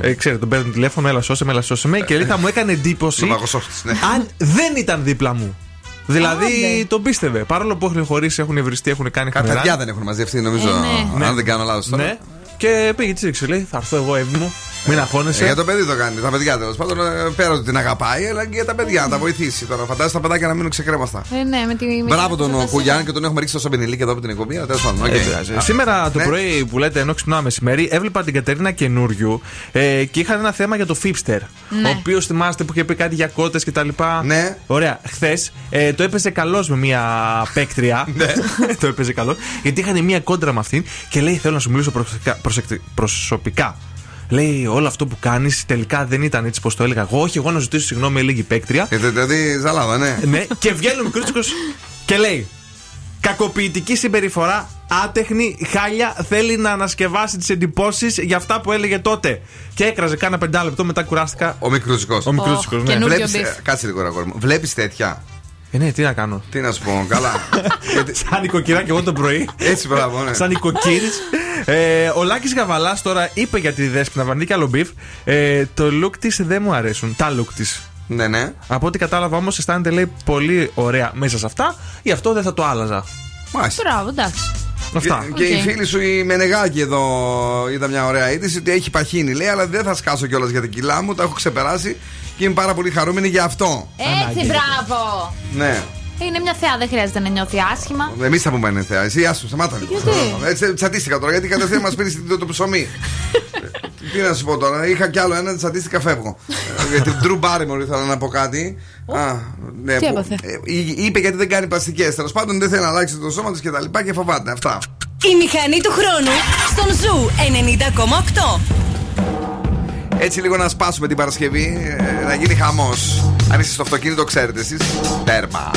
Ε, 0.00 0.12
ξέρετε, 0.12 0.40
τον 0.40 0.48
παίρνουν 0.48 0.72
τηλέφωνο, 0.72 1.08
έλα 1.08 1.20
σώσε 1.20 1.44
με, 1.44 1.52
έλα 1.52 1.62
σώσε 1.62 1.88
με. 1.88 2.00
Και 2.00 2.16
λέει 2.16 2.26
θα 2.26 2.38
μου 2.38 2.46
έκανε 2.46 2.72
εντύπωση 2.72 3.24
Λογαγοσόχτης, 3.24 3.84
ναι. 3.84 3.92
αν 4.14 4.26
δεν 4.36 4.76
ήταν 4.76 5.04
δίπλα 5.04 5.34
μου. 5.34 5.56
Δηλαδή 6.06 6.44
Άντε. 6.44 6.84
τον 6.88 7.02
πίστευε. 7.02 7.38
Παρόλο 7.44 7.76
που 7.76 7.86
έχουν 7.86 8.04
χωρίσει, 8.04 8.42
έχουν 8.42 8.62
βριστεί, 8.64 8.90
έχουν 8.90 9.10
κάνει 9.10 9.30
Κάποια 9.30 9.40
χαμηλά. 9.48 9.60
παιδιά 9.62 9.76
δεν 9.84 9.88
έχουν 9.88 10.02
μαζευτεί, 10.02 10.40
νομίζω. 10.40 10.68
Ε, 10.68 11.18
ναι. 11.18 11.26
Αν 11.26 11.34
δεν 11.34 11.44
κάνω 11.44 11.64
λάθος 11.64 11.88
τώρα. 11.88 12.02
Ναι. 12.02 12.18
Και 12.60 12.92
πήγε 12.96 13.12
της 13.12 13.22
ρίξε, 13.22 13.46
λέει, 13.46 13.66
θα 13.70 13.76
έρθω 13.76 13.96
εγώ, 13.96 14.16
Εύη 14.16 14.36
μου. 14.38 14.52
Μην 14.86 14.98
αγχώνεσαι. 14.98 15.42
Ε, 15.42 15.46
για 15.46 15.54
το 15.54 15.64
παιδί 15.64 15.86
το 15.86 15.96
κάνει. 15.96 16.20
Τα 16.20 16.28
παιδιά 16.30 16.58
τέλος 16.58 16.76
πάντων 16.76 17.00
ε, 17.00 17.30
πέρα 17.36 17.50
ότι 17.50 17.64
την 17.64 17.76
αγαπάει, 17.76 18.26
αλλά 18.26 18.42
και 18.44 18.50
για 18.54 18.64
τα 18.64 18.74
παιδιά 18.74 19.02
να 19.02 19.08
τα 19.08 19.18
βοηθήσει. 19.18 19.64
Τώρα 19.66 19.84
φαντάζεσαι 19.84 20.14
τα 20.14 20.20
παιδάκια 20.20 20.46
να 20.48 20.54
μείνουν 20.54 20.70
ξεκρέμαστα. 20.70 21.22
Ε, 21.40 21.44
ναι, 21.44 21.64
με 21.66 21.74
τη. 21.74 21.84
με 21.86 22.02
Μπράβο 22.08 22.34
τη- 22.36 22.42
τον 22.42 22.50
με 22.50 22.56
ο 22.56 22.60
τη- 22.64 22.70
Κουγιάννη 22.70 23.04
και 23.04 23.12
τον 23.12 23.24
έχουμε 23.24 23.40
ρίξει 23.40 23.54
στο 23.58 23.62
σαμπενιλί 23.68 23.98
εδώ 24.00 24.12
από 24.12 24.20
την 24.20 24.30
εκπομπή. 24.30 24.56
αλλά 24.56 24.66
Τέλος 24.66 24.82
πάντων. 24.82 25.02
οκ. 25.04 25.10
Δεν 25.10 25.24
πειράζει. 25.24 25.52
Α, 25.54 25.60
Σήμερα 25.60 26.10
το 26.10 26.18
ναι. 26.18 26.24
πρωί 26.24 26.64
που 26.70 26.78
λέτε 26.78 27.00
ενώ 27.00 27.14
ξυπνάω 27.14 27.42
μεσημέρι, 27.42 27.88
έβλεπα 27.92 28.22
την 28.24 28.34
Κατερίνα 28.34 28.70
καινούριου 28.70 29.40
ε, 29.72 30.04
και 30.04 30.20
είχαν 30.20 30.38
ένα 30.38 30.52
θέμα 30.52 30.76
για 30.76 30.86
το 30.86 30.94
Φίπστερ. 30.94 31.40
Ναι. 31.82 31.88
Ο 31.88 31.94
οποίος 31.98 32.26
θυμάστε 32.26 32.64
που 32.64 32.72
είχε 32.72 32.84
πει 32.84 32.94
κάτι 32.94 33.14
για 33.14 33.26
κότες 33.26 33.64
κτλ. 33.64 33.88
Ναι. 34.24 34.56
Ωραία. 34.66 35.00
Χθες 35.08 35.52
ε, 35.70 35.92
το 35.92 36.02
έπαιζε 36.02 36.30
καλώ 36.30 36.64
με 36.68 36.76
μια 36.76 37.02
παίκτρια. 37.54 38.06
Ναι. 38.14 38.32
το 38.80 38.86
έπαιζε 38.86 39.12
καλώ. 39.12 39.36
Γιατί 39.62 39.80
είχαν 39.80 40.04
μια 40.04 40.20
κόντρα 40.20 40.52
με 40.52 40.58
αυτήν 40.60 40.84
και 41.08 41.20
λέει: 41.20 41.34
Θέλω 41.34 41.54
να 41.54 41.60
σου 41.60 41.70
μιλήσω 41.70 41.90
προσεκτικά- 41.90 42.38
προσεκτι- 42.52 42.80
προσωπικά. 42.94 43.76
Λέει: 44.28 44.66
Όλο 44.66 44.86
αυτό 44.86 45.06
που 45.06 45.16
κάνεις 45.20 45.66
τελικά 45.66 46.04
δεν 46.04 46.22
ήταν 46.22 46.44
έτσι 46.44 46.60
πώ 46.60 46.74
το 46.74 46.84
έλεγα 46.84 47.00
εγώ. 47.00 47.20
Όχι, 47.22 47.38
εγώ 47.38 47.50
να 47.50 47.58
ζητήσω 47.58 47.86
συγγνώμη, 47.86 48.20
έλεγε 48.20 48.40
η 48.40 48.42
παίκτρια. 48.42 48.86
Ε, 48.90 48.96
Δηλαδή, 48.96 49.58
ζαλάδα, 49.60 49.98
ναι. 49.98 50.18
ναι, 50.24 50.46
και 50.58 50.72
βγαίνει 50.72 51.00
ο 51.00 51.04
μικρούτσικο 51.04 51.40
και 52.04 52.16
λέει: 52.16 52.46
Κακοποιητική 53.20 53.96
συμπεριφορά 53.96 54.68
άτεχνη, 55.04 55.58
χάλια, 55.70 56.16
θέλει 56.28 56.56
να 56.56 56.70
ανασκευάσει 56.70 57.36
τις 57.36 57.48
εντυπώσεις 57.48 58.18
για 58.18 58.36
αυτά 58.36 58.60
που 58.60 58.72
έλεγε 58.72 58.98
τότε. 58.98 59.40
Και 59.74 59.84
έκραζε 59.84 60.16
κάνα 60.16 60.38
πεντάλεπτο, 60.38 60.84
μετά 60.84 61.02
κουράστηκα. 61.02 61.56
Ο 61.58 61.70
μικρούτσικος. 61.70 62.26
Ο 62.26 62.32
μικρούτσικος, 62.32 62.82
ναι. 62.82 62.96
Βλέπεις, 62.98 63.34
ε, 63.34 63.56
κάτσε 63.62 63.86
λίγο, 63.86 64.00
αγόρι 64.00 64.26
μου. 64.26 64.34
Βλέπεις 64.36 64.74
τέτοια; 64.74 65.22
Ε, 65.70 65.78
ναι, 65.78 65.92
τι 65.92 66.02
να 66.02 66.12
κάνω. 66.12 66.42
Τι 66.50 66.60
να 66.60 66.72
σου 66.72 66.82
πω, 66.82 67.04
καλά. 67.08 67.32
Σαν 68.30 68.40
νοικοκυράκι 68.40 68.90
εγώ 68.90 69.02
το 69.02 69.12
πρωί. 69.12 69.48
Έτσι, 69.58 69.88
μπράβο, 69.88 70.22
ναι. 70.22 70.32
Σαν 70.32 70.48
νοικοκύρης. 70.48 71.20
Ε, 71.64 72.08
ο 72.08 72.22
Λάκης 72.22 72.54
Γαβαλάς 72.54 73.02
τώρα 73.02 73.30
είπε 73.34 73.58
για 73.58 73.72
τη 73.72 73.88
Δέσποινα 73.88 74.24
Βαρνίκη 74.24 74.52
Αλομπίφ. 74.52 74.88
Ε, 75.24 75.64
το 75.74 75.84
look 76.04 76.16
της 76.18 76.40
δεν 76.46 76.62
μου 76.62 76.74
αρέσουν. 76.74 77.14
Τα 77.16 77.34
look 77.38 77.52
της. 77.54 77.82
Ναι, 78.06 78.28
ναι. 78.28 78.52
Από 78.68 78.86
ό,τι 78.86 78.98
κατάλαβα 78.98 79.36
όμως 79.36 79.58
αισθάνεται 79.58 79.90
λέει 79.90 80.12
πολύ 80.24 80.70
ωραία 80.74 81.10
μέσα 81.14 81.38
σε 81.38 81.46
αυτά. 81.46 81.74
Γι' 82.02 82.12
αυτό 82.12 82.32
δεν 82.32 82.42
θα 82.42 82.54
το 82.54 82.64
άλλαζα. 82.64 83.04
Μάλιστα. 83.52 83.82
Μπράβο, 83.86 84.08
εντάξει. 84.08 84.50
Αυτά. 84.96 85.26
Και, 85.34 85.46
και 85.46 85.54
Οκ. 85.54 85.58
η 85.58 85.62
φίλη 85.62 85.84
σου 85.84 86.00
η 86.00 86.24
Μενεγάκη 86.24 86.80
εδώ 86.80 87.68
είδα 87.72 87.88
μια 87.88 88.06
ωραία 88.06 88.32
είδηση 88.32 88.58
ότι 88.58 88.70
έχει 88.70 88.90
παχύνει. 88.90 89.32
Λέει, 89.32 89.48
αλλά 89.48 89.66
δεν 89.66 89.82
θα 89.82 89.94
σκάσω 89.94 90.26
κιόλας 90.26 90.50
για 90.50 90.60
τα 90.60 90.70
κιλά 90.70 91.02
μου, 91.02 91.14
τα 91.14 91.22
έχω 91.22 91.32
ξεπεράσει 91.32 91.96
και 92.40 92.46
είμαι 92.46 92.54
πάρα 92.54 92.74
πολύ 92.74 92.90
χαρούμενη 92.90 93.28
για 93.28 93.44
αυτό. 93.44 93.88
Έτσι, 93.96 94.46
μπράβο. 94.46 95.32
Ναι. 95.56 95.82
Είναι 96.22 96.38
μια 96.40 96.54
θεά, 96.60 96.76
δεν 96.78 96.88
χρειάζεται 96.88 97.20
να 97.20 97.28
νιώθει 97.28 97.56
άσχημα. 97.72 98.12
Εμείς 98.22 98.42
θα 98.42 98.50
πούμε 98.50 98.68
είναι 98.68 98.82
θεά. 98.82 99.02
Εσύ, 99.02 99.26
άσε, 99.26 99.46
σταμάτα 99.46 99.78
λίγο. 99.78 99.92
Γιατί; 99.92 100.18
Έτσι, 100.46 100.74
τσατίστηκα 100.74 101.18
τώρα, 101.18 101.32
γιατί 101.32 101.48
κατευθείαν 101.48 101.80
μας 101.80 101.94
πήρε 101.94 102.10
το, 102.28 102.38
το 102.38 102.46
ψωμί. 102.46 102.86
Τι 104.12 104.20
να 104.20 104.34
σου 104.34 104.44
πω 104.44 104.56
τώρα, 104.56 104.86
είχα 104.86 105.08
κι 105.08 105.18
άλλο 105.18 105.34
ένα, 105.34 105.56
τσατίστηκα, 105.56 106.00
φεύγω. 106.00 106.36
Ε, 106.48 106.54
για 106.90 107.00
την 107.02 107.14
Drew 107.22 107.38
Barrymore 107.44 107.80
ήθελα 107.82 108.04
να 108.04 108.16
πω 108.18 108.28
κάτι. 108.28 108.76
Α, 109.14 109.34
ναι, 109.84 109.98
Τι 109.98 110.06
που- 110.06 110.12
έπαθε; 110.12 110.34
ε, 110.42 111.04
είπε 111.04 111.18
γιατί 111.18 111.36
δεν 111.36 111.48
κάνει 111.48 111.66
πλαστικές. 111.66 112.14
Τέλος 112.14 112.32
πάντων 112.32 112.58
δεν 112.58 112.68
θέλει 112.68 112.82
να 112.82 112.88
αλλάξει 112.88 113.16
το 113.16 113.30
σώμα 113.30 113.50
της 113.50 113.60
και 113.60 113.70
τα 113.70 113.80
λοιπά 113.80 114.04
και 114.04 114.12
φοβάται. 114.12 114.50
Αυτά. 114.50 114.78
Η 115.22 115.34
μηχανή 115.34 115.80
του 115.80 115.90
χρόνου 115.90 116.34
στον 116.70 116.96
Zoo 117.00 117.30
90,8. 118.56 118.60
Έτσι 120.22 120.40
λίγο 120.40 120.56
να 120.56 120.68
σπάσουμε 120.68 121.06
την 121.06 121.16
Παρασκευή, 121.16 121.96
ε, 122.22 122.24
να 122.26 122.34
γίνει 122.34 122.54
χαμός. 122.54 123.24
Αν 123.52 123.60
είστε 123.60 123.72
στο 123.72 123.82
αυτοκίνητο, 123.82 124.24
ξέρετε 124.24 124.60
εσείς. 124.60 124.80
Τέρμα. 125.24 125.70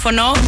Στο 0.00 0.39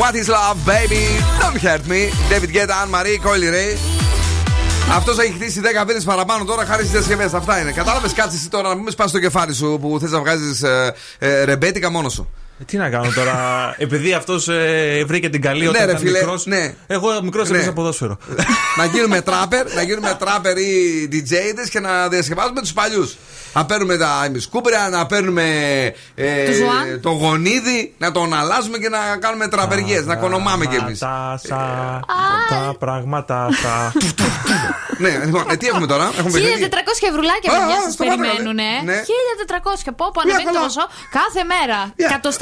What 0.00 0.14
is 0.14 0.28
love, 0.30 0.58
baby? 0.64 1.04
Don't 1.42 1.60
hurt 1.66 1.84
me. 1.86 2.00
David 2.30 2.50
Guetta, 2.56 2.74
Anne 2.80 2.90
Marie, 2.90 3.18
Coily 3.18 3.50
Ray. 3.56 3.78
Αυτός 4.92 5.18
έχει 5.18 5.32
χτίσει 5.32 5.60
10 5.82 5.86
πύλε 5.86 6.00
παραπάνω 6.00 6.44
τώρα 6.44 6.64
χάρη 6.64 6.80
στις 6.80 6.92
διασκευές. 6.92 7.34
Αυτά 7.34 7.60
είναι. 7.60 7.72
Κατάλαβες, 7.72 8.12
κάτσε 8.12 8.36
εσύ 8.36 8.48
τώρα 8.48 8.68
να 8.68 8.74
μην 8.74 8.90
σπάσει 8.90 9.12
το 9.12 9.20
κεφάλι 9.20 9.54
σου 9.54 9.78
που 9.80 9.98
θες 10.00 10.10
να 10.10 10.18
βγάζεις 10.18 10.62
ε, 10.62 10.94
ε, 11.18 11.44
ρεμπέτικα 11.44 11.90
μόνος 11.90 12.12
σου. 12.12 12.28
Ε, 12.60 12.64
Τι 12.64 12.76
να 12.76 12.88
κάνω 12.90 13.10
τώρα, 13.14 13.34
επειδή 13.78 14.12
αυτός 14.12 14.48
ε, 14.48 15.04
βρήκε 15.06 15.28
την 15.28 15.40
καλή 15.42 15.66
όταν 15.66 15.80
Ναι, 15.80 15.84
ρε 15.86 15.90
ήταν 15.90 16.02
φίλε, 16.02 16.18
μικρός, 16.18 16.46
ναι. 16.46 16.74
Εγώ 16.86 17.22
μικρός 17.22 17.48
Ναι. 17.48 17.56
έπαιζα 17.56 17.72
ποδόσφαιρο. 17.72 18.18
να 18.78 18.84
γίνουμε 18.84 19.20
τράπερ, 19.20 19.74
να 19.74 19.82
γίνουμε 19.82 20.16
τράπερ 20.18 20.56
ή 20.58 21.08
DJs 21.12 21.68
και 21.70 21.80
να 21.80 22.08
διασκευάζουμε 22.08 22.60
τους 22.60 22.72
παλιούς. 22.72 23.16
Να 23.54 23.66
παίρνουμε 23.66 23.96
τα 23.96 24.24
ημισκούμπρια, 24.26 24.88
να 24.90 25.06
παίρνουμε 25.06 25.44
ε, 26.14 26.44
Το 26.46 26.52
Ζουάν. 26.52 27.00
το 27.02 27.10
γονίδι, 27.10 27.94
να 27.98 28.10
τον 28.12 28.34
αλλάζουμε 28.34 28.78
και 28.78 28.88
να 28.88 28.98
κάνουμε 29.20 29.48
τραπεργίες, 29.48 30.04
να 30.06 30.16
κονομάμε 30.16 30.66
κι 30.66 30.76
εμείς. 30.76 30.98
Τα, 30.98 31.40
σα, 31.46 31.56
τα 32.54 32.74
πράγματα 32.78 33.48
σα. 33.62 33.74
ναι, 35.04 35.12
λοιπόν, 35.24 35.44
ε, 35.50 35.56
τι 35.56 35.66
έχουμε 35.66 35.86
τώρα, 35.86 36.04
έχουμε 36.18 36.38
1400 36.38 36.42
παιχνίδι. 36.42 36.68
ευρουλάκια, 37.10 37.48
Α, 37.52 37.54
παιδιά, 37.58 37.76
α, 37.78 37.82
σας 37.84 37.92
σταμάτα, 37.92 38.16
περιμένουν. 38.22 38.54
ναι. 38.54 38.94
1400. 39.86 39.92
Πω, 39.96 40.04
πω, 40.14 40.20
ανεβαίνει 40.24 40.44
το 40.44 40.52
καλά. 40.52 40.66
ποσό 40.66 40.84
κάθε 41.18 41.42
μέρα. 41.52 41.78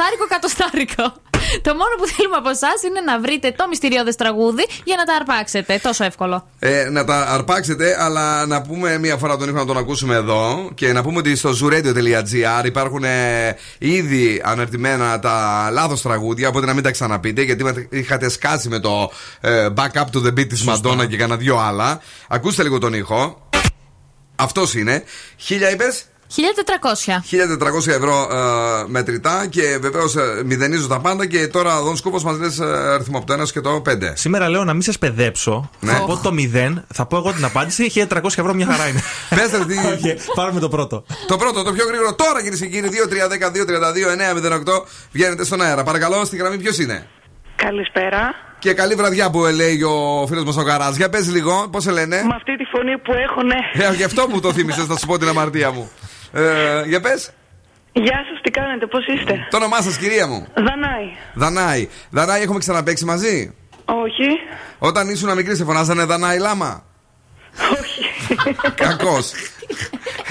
Κατοστάρικο, 0.08 0.26
κατοστάρικο. 0.28 1.26
Το 1.62 1.70
μόνο 1.74 1.90
που 1.98 2.06
θέλουμε 2.06 2.36
από 2.36 2.48
εσάς 2.48 2.82
είναι 2.88 3.00
να 3.00 3.20
βρείτε 3.20 3.52
το 3.56 3.68
μυστηριώδες 3.68 4.16
τραγούδι 4.16 4.66
για 4.84 4.96
να 4.96 5.04
τα 5.04 5.14
αρπάξετε. 5.14 5.78
Τόσο 5.82 6.04
εύκολο. 6.04 6.48
Ε, 6.58 6.88
να 6.90 7.04
τα 7.04 7.20
αρπάξετε, 7.28 7.96
αλλά 8.02 8.46
να 8.46 8.62
πούμε 8.62 8.98
μία 8.98 9.16
φορά 9.16 9.36
τον 9.36 9.48
ήχο 9.48 9.58
να 9.58 9.64
τον 9.66 9.76
ακούσουμε 9.76 10.14
εδώ 10.14 10.70
και 10.74 10.92
να 10.92 11.02
πούμε 11.02 11.18
ότι 11.18 11.36
στο 11.36 11.50
zooradio.gr 11.62 12.64
υπάρχουν 12.64 13.04
ε, 13.04 13.56
ήδη 13.78 14.42
αναρτημένα 14.44 15.18
τα 15.18 15.68
λάθος 15.72 16.02
τραγούδια, 16.02 16.48
οπότε 16.48 16.66
να 16.66 16.74
μην 16.74 16.82
τα 16.82 16.90
ξαναπείτε, 16.90 17.42
γιατί 17.42 17.64
με- 17.64 17.88
είχατε 17.90 18.28
σκάσει 18.28 18.68
με 18.68 18.78
το 18.78 19.10
ε, 19.40 19.68
back 19.76 19.92
up 20.00 20.04
to 20.12 20.26
the 20.26 20.28
beat 20.38 20.48
της 20.48 20.62
Μαντόνα 20.64 21.06
και 21.06 21.16
κάνα 21.16 21.36
δυο 21.36 21.56
άλλα. 21.58 22.00
Ακούστε 22.28 22.62
λίγο 22.62 22.78
τον 22.78 22.94
ήχο. 22.94 23.48
Αυτός 24.36 24.74
είναι. 24.74 25.02
Χίλια 25.36 25.70
είπες; 25.70 26.04
1400. 26.36 27.86
1400 27.86 27.86
ευρώ 27.88 28.28
ε, 28.32 28.36
μετρητά 28.86 29.46
και 29.50 29.78
βεβαίως 29.80 30.14
μηδενίζω 30.44 30.86
τα 30.86 31.00
πάντα 31.00 31.26
και 31.26 31.46
τώρα 31.48 31.78
ο 31.80 31.82
Δον 31.82 31.96
Σκούφο 31.96 32.20
μας 32.24 32.38
λες 32.38 32.58
ε, 32.58 32.64
αριθμό 32.94 33.18
από 33.18 33.26
το 33.26 33.42
1 33.42 33.50
και 33.50 33.60
το 33.60 33.82
5. 33.88 33.92
Σήμερα 34.14 34.48
λέω 34.48 34.64
να 34.64 34.72
μην 34.72 34.82
σας 34.82 34.98
παιδέψω. 34.98 35.70
Ναι. 35.80 35.92
Θα 35.92 35.98
πω 36.04 36.16
το 36.16 36.30
0, 36.54 36.72
θα 36.94 37.06
πω 37.06 37.16
εγώ 37.16 37.32
την 37.32 37.44
απάντηση. 37.44 37.92
1300 38.10 38.24
ευρώ 38.24 38.54
μια 38.54 38.66
χαρά 38.66 38.88
είναι. 38.88 39.00
Πες 39.36 39.50
ρε, 39.50 39.64
τι- 39.96 40.20
Πάρουμε 40.34 40.60
το 40.60 40.68
πρώτο. 40.68 41.04
Το 41.26 41.36
πρώτο, 41.36 41.62
το 41.62 41.72
πιο 41.72 41.86
γρήγορο 41.86 42.14
τώρα 42.14 42.42
κυρίες 42.42 42.60
και 42.60 42.66
κύριοι, 42.66 42.88
2-3-10-2-32-9-08 42.88 44.82
βγαίνετε 45.12 45.44
στον 45.44 45.60
αέρα. 45.62 45.82
Παρακαλώ, 45.82 46.24
στη 46.24 46.36
γραμμή 46.36 46.56
ποιος 46.58 46.78
είναι; 46.78 47.06
Καλησπέρα. 47.56 48.34
Και 48.58 48.72
καλή 48.72 48.94
βραδιά 48.94 49.30
που 49.30 49.44
λέει 49.44 49.82
ο 49.82 50.26
φίλος 50.28 50.44
μας 50.44 50.56
ο 50.56 50.62
Καρά. 50.62 50.90
Για 50.90 51.08
πες 51.08 51.30
λίγο, 51.30 51.68
πώς 51.72 51.82
σε 51.82 51.90
λένε; 51.90 52.16
Με 52.28 52.34
αυτή 52.36 52.56
τη 52.56 52.64
φωνή 52.64 52.98
που 52.98 53.12
έχω, 53.12 53.42
ναι. 53.42 53.84
Ε, 53.86 53.94
γι' 53.94 54.04
αυτό 54.04 54.26
μου 54.28 54.40
το 54.40 54.52
θύμισες, 54.52 54.84
θα 54.84 54.96
σου 54.98 55.06
πω 55.06 55.18
την 55.18 55.28
αμαρτία 55.28 55.70
μου. 55.70 55.90
Ε, 56.32 56.82
για 56.86 57.00
πες. 57.00 57.30
Γεια 57.92 58.24
σας, 58.30 58.40
τι 58.42 58.50
κάνετε, 58.50 58.86
πώς 58.86 59.06
είστε; 59.06 59.46
Το 59.50 59.56
όνομά 59.56 59.82
σας, 59.82 59.96
κυρία 59.96 60.26
μου. 60.26 60.46
Δανάη. 60.54 61.06
Δανάη. 61.34 61.88
Δανάη, 62.10 62.42
έχουμε 62.42 62.58
ξαναπέξει 62.58 63.04
μαζί; 63.04 63.54
Όχι. 63.84 64.26
Όταν 64.78 65.08
ήσουν 65.08 65.34
μικρή, 65.34 65.56
σε 65.56 65.64
φωνάζανε 65.64 66.04
Δανάη 66.04 66.38
Λάμα. 66.38 66.84
Όχι. 67.80 68.04
Κακός. 68.74 69.32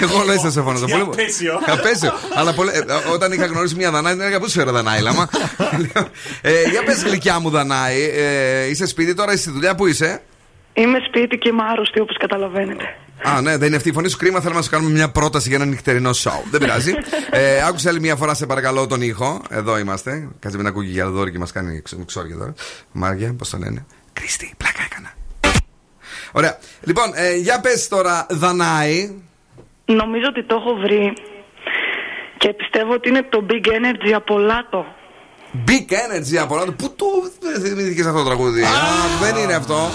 Εγώ 0.00 0.22
λέω 0.24 0.50
σε 0.50 0.62
φωνάζα. 0.62 0.84
Τι 0.86 0.90
Πολύ- 0.92 1.02
απέσιο. 1.02 1.60
Απέσιο. 1.66 2.12
Αλλά 2.34 2.54
πολλέ- 2.54 2.74
ε, 2.76 2.82
όταν 3.12 3.32
είχα 3.32 3.46
γνωρίσει 3.46 3.74
μια 3.74 3.90
Δανάη, 3.90 4.12
δεν 4.14 4.20
έλεγα 4.26 4.40
πού 4.40 4.48
σου 4.48 4.58
φέρω 4.58 4.72
Δανάη 4.72 5.00
Λάμα; 5.00 5.28
ε, 6.40 6.62
για 6.70 6.82
πες 6.84 7.02
γλυκιά 7.02 7.38
μου, 7.40 7.50
Δανάη. 7.50 8.02
Ε, 8.14 8.64
είσαι 8.68 8.86
σπίτι 8.86 9.14
τώρα, 9.14 9.32
είσαι 9.32 9.42
στη 9.42 9.50
δουλειά, 9.50 9.74
πού 9.74 9.86
είσαι; 9.86 10.22
Είμαι 10.72 10.98
σπίτι 11.06 11.38
και 11.38 11.48
είμαι 11.48 11.62
άρρωστη, 11.72 12.00
όπως 12.00 12.16
καταλαβαίνετε. 12.16 12.96
Α, 13.24 13.40
ναι, 13.40 13.56
δεν 13.56 13.66
είναι 13.66 13.76
αυτή 13.76 13.88
η 13.88 13.92
φωνή 13.92 14.08
σου. 14.08 14.16
Κρίμα, 14.16 14.38
θέλουμε 14.40 14.58
να 14.58 14.64
σου 14.64 14.70
κάνουμε 14.70 14.90
μια 14.90 15.10
πρόταση 15.10 15.48
για 15.48 15.56
ένα 15.56 15.66
νυχτερινό 15.66 16.12
σοου. 16.12 16.42
Δεν 16.50 16.60
πειράζει. 16.60 16.92
ε, 17.30 17.62
άκουσε 17.62 17.88
άλλη 17.88 18.00
μια 18.00 18.16
φορά, 18.16 18.34
σε 18.34 18.46
παρακαλώ, 18.46 18.86
τον 18.86 19.02
ήχο. 19.02 19.42
Εδώ 19.50 19.78
είμαστε. 19.78 20.28
Κάτσε 20.38 20.56
μην 20.56 20.66
ακούγει 20.66 20.90
για 20.90 21.08
δόρυ 21.10 21.30
και 21.32 21.38
μας 21.38 21.52
κάνει 21.52 21.80
ξ- 21.82 22.04
ξόρια 22.06 22.36
τώρα. 22.36 22.54
Μάρια, 22.92 23.34
πώς 23.38 23.50
το 23.50 23.58
λένε; 23.58 23.86
Κρίστη, 24.12 24.54
πλάκα 24.56 24.82
έκανα. 24.90 25.12
Ωραία. 26.32 26.58
Λοιπόν, 26.82 27.04
ε, 27.14 27.34
για 27.36 27.60
πες 27.60 27.88
τώρα, 27.88 28.26
Δανάη. 28.30 29.10
Νομίζω 29.84 30.24
ότι 30.28 30.44
το 30.44 30.54
έχω 30.54 30.74
βρει 30.74 31.12
και 32.38 32.54
πιστεύω 32.54 32.92
ότι 32.92 33.08
είναι 33.08 33.22
το 33.28 33.46
Big 33.50 33.66
Energy 33.66 34.12
από 34.14 34.38
Latto. 34.38 34.86
Big 35.66 35.92
Energy 35.92 36.36
από 36.36 36.54
Latto. 36.56 36.72
Πού 36.72 36.94
το 36.96 37.06
θυμήθηκες 37.62 38.06
αυτό 38.06 38.18
το 38.18 38.24
τραγούδι; 38.24 38.62
Α, 38.62 38.66
δεν 39.20 39.36
είναι 39.42 39.54
αυτό. 39.54 39.90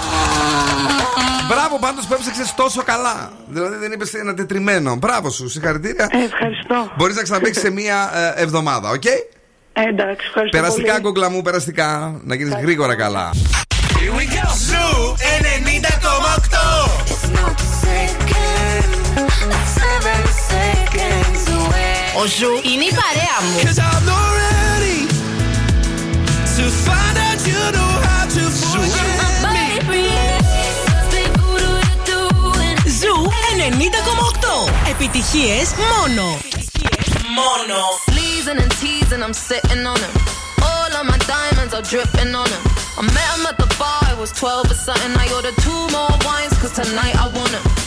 Μπράβο 1.49 1.79
πάντως 1.79 2.05
που 2.05 2.13
έψαξες 2.13 2.53
τόσο 2.55 2.83
καλά. 2.83 3.31
Δηλαδή 3.47 3.75
δεν 3.75 3.91
είπες 3.91 4.13
ένα 4.13 4.33
τετριμμένο. 4.33 4.95
Μπράβο 4.95 5.29
σου, 5.29 5.49
συγχαρητήρια. 5.49 6.09
ευχαριστώ. 6.11 6.91
Μπορείς 6.97 7.15
να 7.15 7.21
ξαναπαίξεις 7.21 7.59
σε 7.59 7.69
μία 7.71 8.11
ε, 8.35 8.41
εβδομάδα, 8.41 8.89
οκ; 8.89 9.03
εντάξει, 9.73 10.25
ευχαριστώ 10.27 10.57
Περαστικά, 10.57 10.91
πολύ. 10.91 11.03
κούκλα 11.03 11.29
μου, 11.29 11.41
περαστικά. 11.41 12.19
Να 12.23 12.35
γίνεις 12.35 12.53
γρήγορα 12.61 12.95
καλά. 12.95 13.31
Here 13.33 14.15
we 14.17 14.25
go. 14.35 14.47
Ζου 14.67 15.15
90,8. 15.17 17.13
Ο 22.15 22.25
Ζου 22.25 22.51
είναι 22.73 22.83
η 22.83 22.93
παρέα 23.01 23.37
μου. 23.43 24.42
Επιτυχίες 35.00 35.68
μόνο. 35.90 36.24
Μόνο. 37.38 37.76
Sleezing 38.06 38.60
and 38.64 38.72
teasing, 38.80 39.22
I'm 39.26 39.36
sitting 39.48 39.82
on 39.92 39.98
him. 40.04 40.14
All 40.70 40.92
of 40.98 41.04
my 41.10 41.18
diamonds 41.34 41.72
are 41.78 41.86
dripping 41.92 42.32
on 42.42 42.48
him. 42.54 42.64
I 43.00 43.02
met 43.16 43.28
him 43.34 43.44
at 43.50 43.56
the 43.62 43.68
bar, 43.80 44.02
it 44.12 44.18
was 44.24 44.32
12 44.32 44.72
or 44.72 44.78
something. 44.86 45.12
I 45.24 45.26
ordered 45.36 45.58
two 45.66 45.82
more 45.96 46.14
wines, 46.26 46.54
cause 46.60 46.74
tonight 46.80 47.16
I 47.24 47.26
want 47.36 47.52
him. 47.58 47.81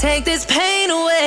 Take 0.00 0.24
this 0.24 0.44
pain 0.46 0.90
away. 0.90 0.99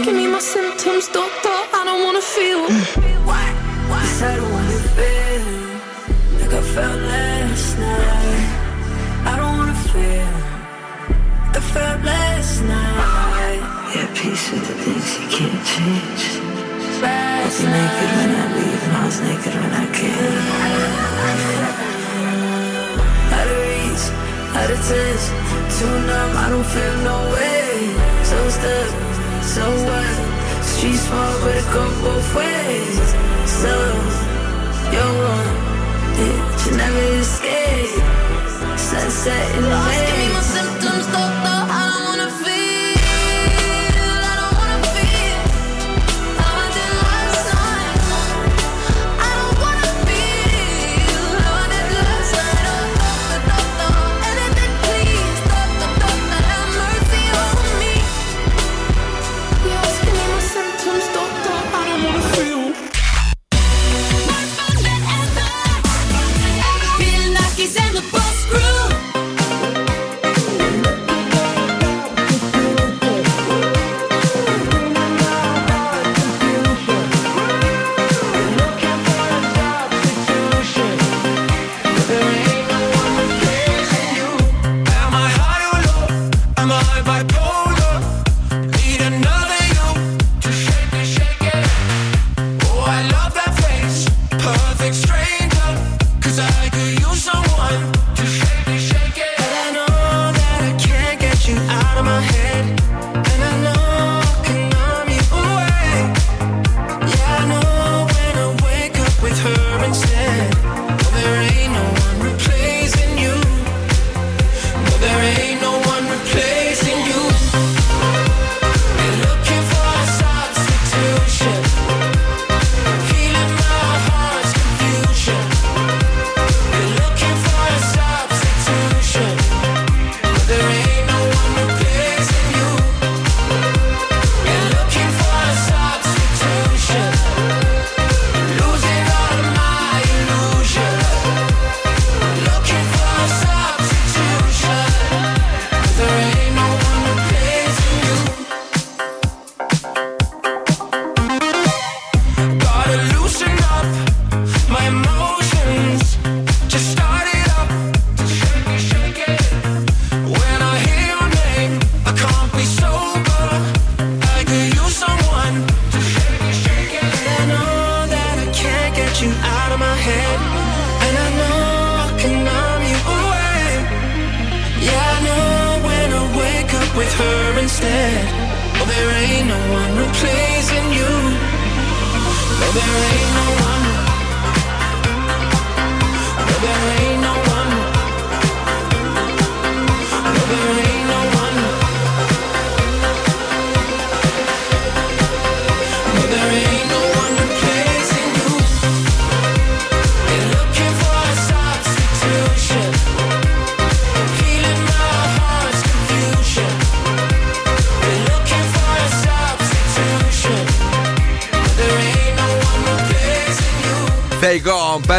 away. 0.00 0.12
You're 0.12 0.16
asking 0.16 0.16
me 0.16 0.26
my 0.32 0.38
symptoms, 0.38 1.08
doctor. 1.08 1.48
I 1.48 1.84
don't 1.84 2.04
wanna 2.04 2.20
feel. 2.20 2.68
Why? 3.26 3.52
Why? 3.88 4.02
I 4.22 4.36
don't 4.36 4.52
wanna 4.52 4.78
feel 4.96 5.44
like 6.40 6.52
I 6.52 6.62
felt 6.74 7.00
last 7.00 7.78
night. 7.78 8.48
I 9.26 9.36
don't 9.36 9.56
wanna 9.58 9.74
feel 9.74 10.30
like 11.46 11.56
I 11.56 11.60
felt 11.60 12.04
last 12.04 12.62
night. 12.62 13.62
Yeah, 13.94 14.06
peace 14.14 14.50
with 14.52 14.66
the 14.68 14.74
things 14.74 15.08
you 15.18 15.26
can't 15.36 15.60
change. 15.66 16.24
I 17.02 17.44
was 17.44 17.60
naked 17.64 18.10
when 18.16 18.30
I 18.30 18.46
leave, 18.56 18.82
and 18.84 18.96
I 18.96 19.04
was 19.06 19.20
naked 19.20 19.54
when 19.54 19.72
I 19.72 19.86
came. 19.98 20.44
Out 23.36 23.48
of 23.48 23.58
reach, 23.64 24.04
out 24.54 24.70
of 24.70 24.80
touch, 24.88 25.24
too 25.76 25.94
numb, 26.06 26.32
I 26.36 26.46
don't 26.50 26.68
feel 26.74 26.96
no 27.02 27.16
way. 27.32 27.70
So 28.22 28.36
stuck, 28.50 29.09
so 29.42 29.64
what? 29.86 30.64
Street 30.64 30.96
small, 30.96 31.40
but 31.40 31.56
it 31.56 31.64
go 31.72 31.84
both 32.02 32.34
ways. 32.34 33.14
So, 33.46 33.74
you're 34.92 35.14
one, 35.32 35.50
yeah, 36.18 36.64
you 36.64 36.76
never 36.76 37.04
escape. 37.20 38.02
Sunset 38.78 39.56
in 39.56 39.62
the 39.62 39.68
Lost, 39.70 40.49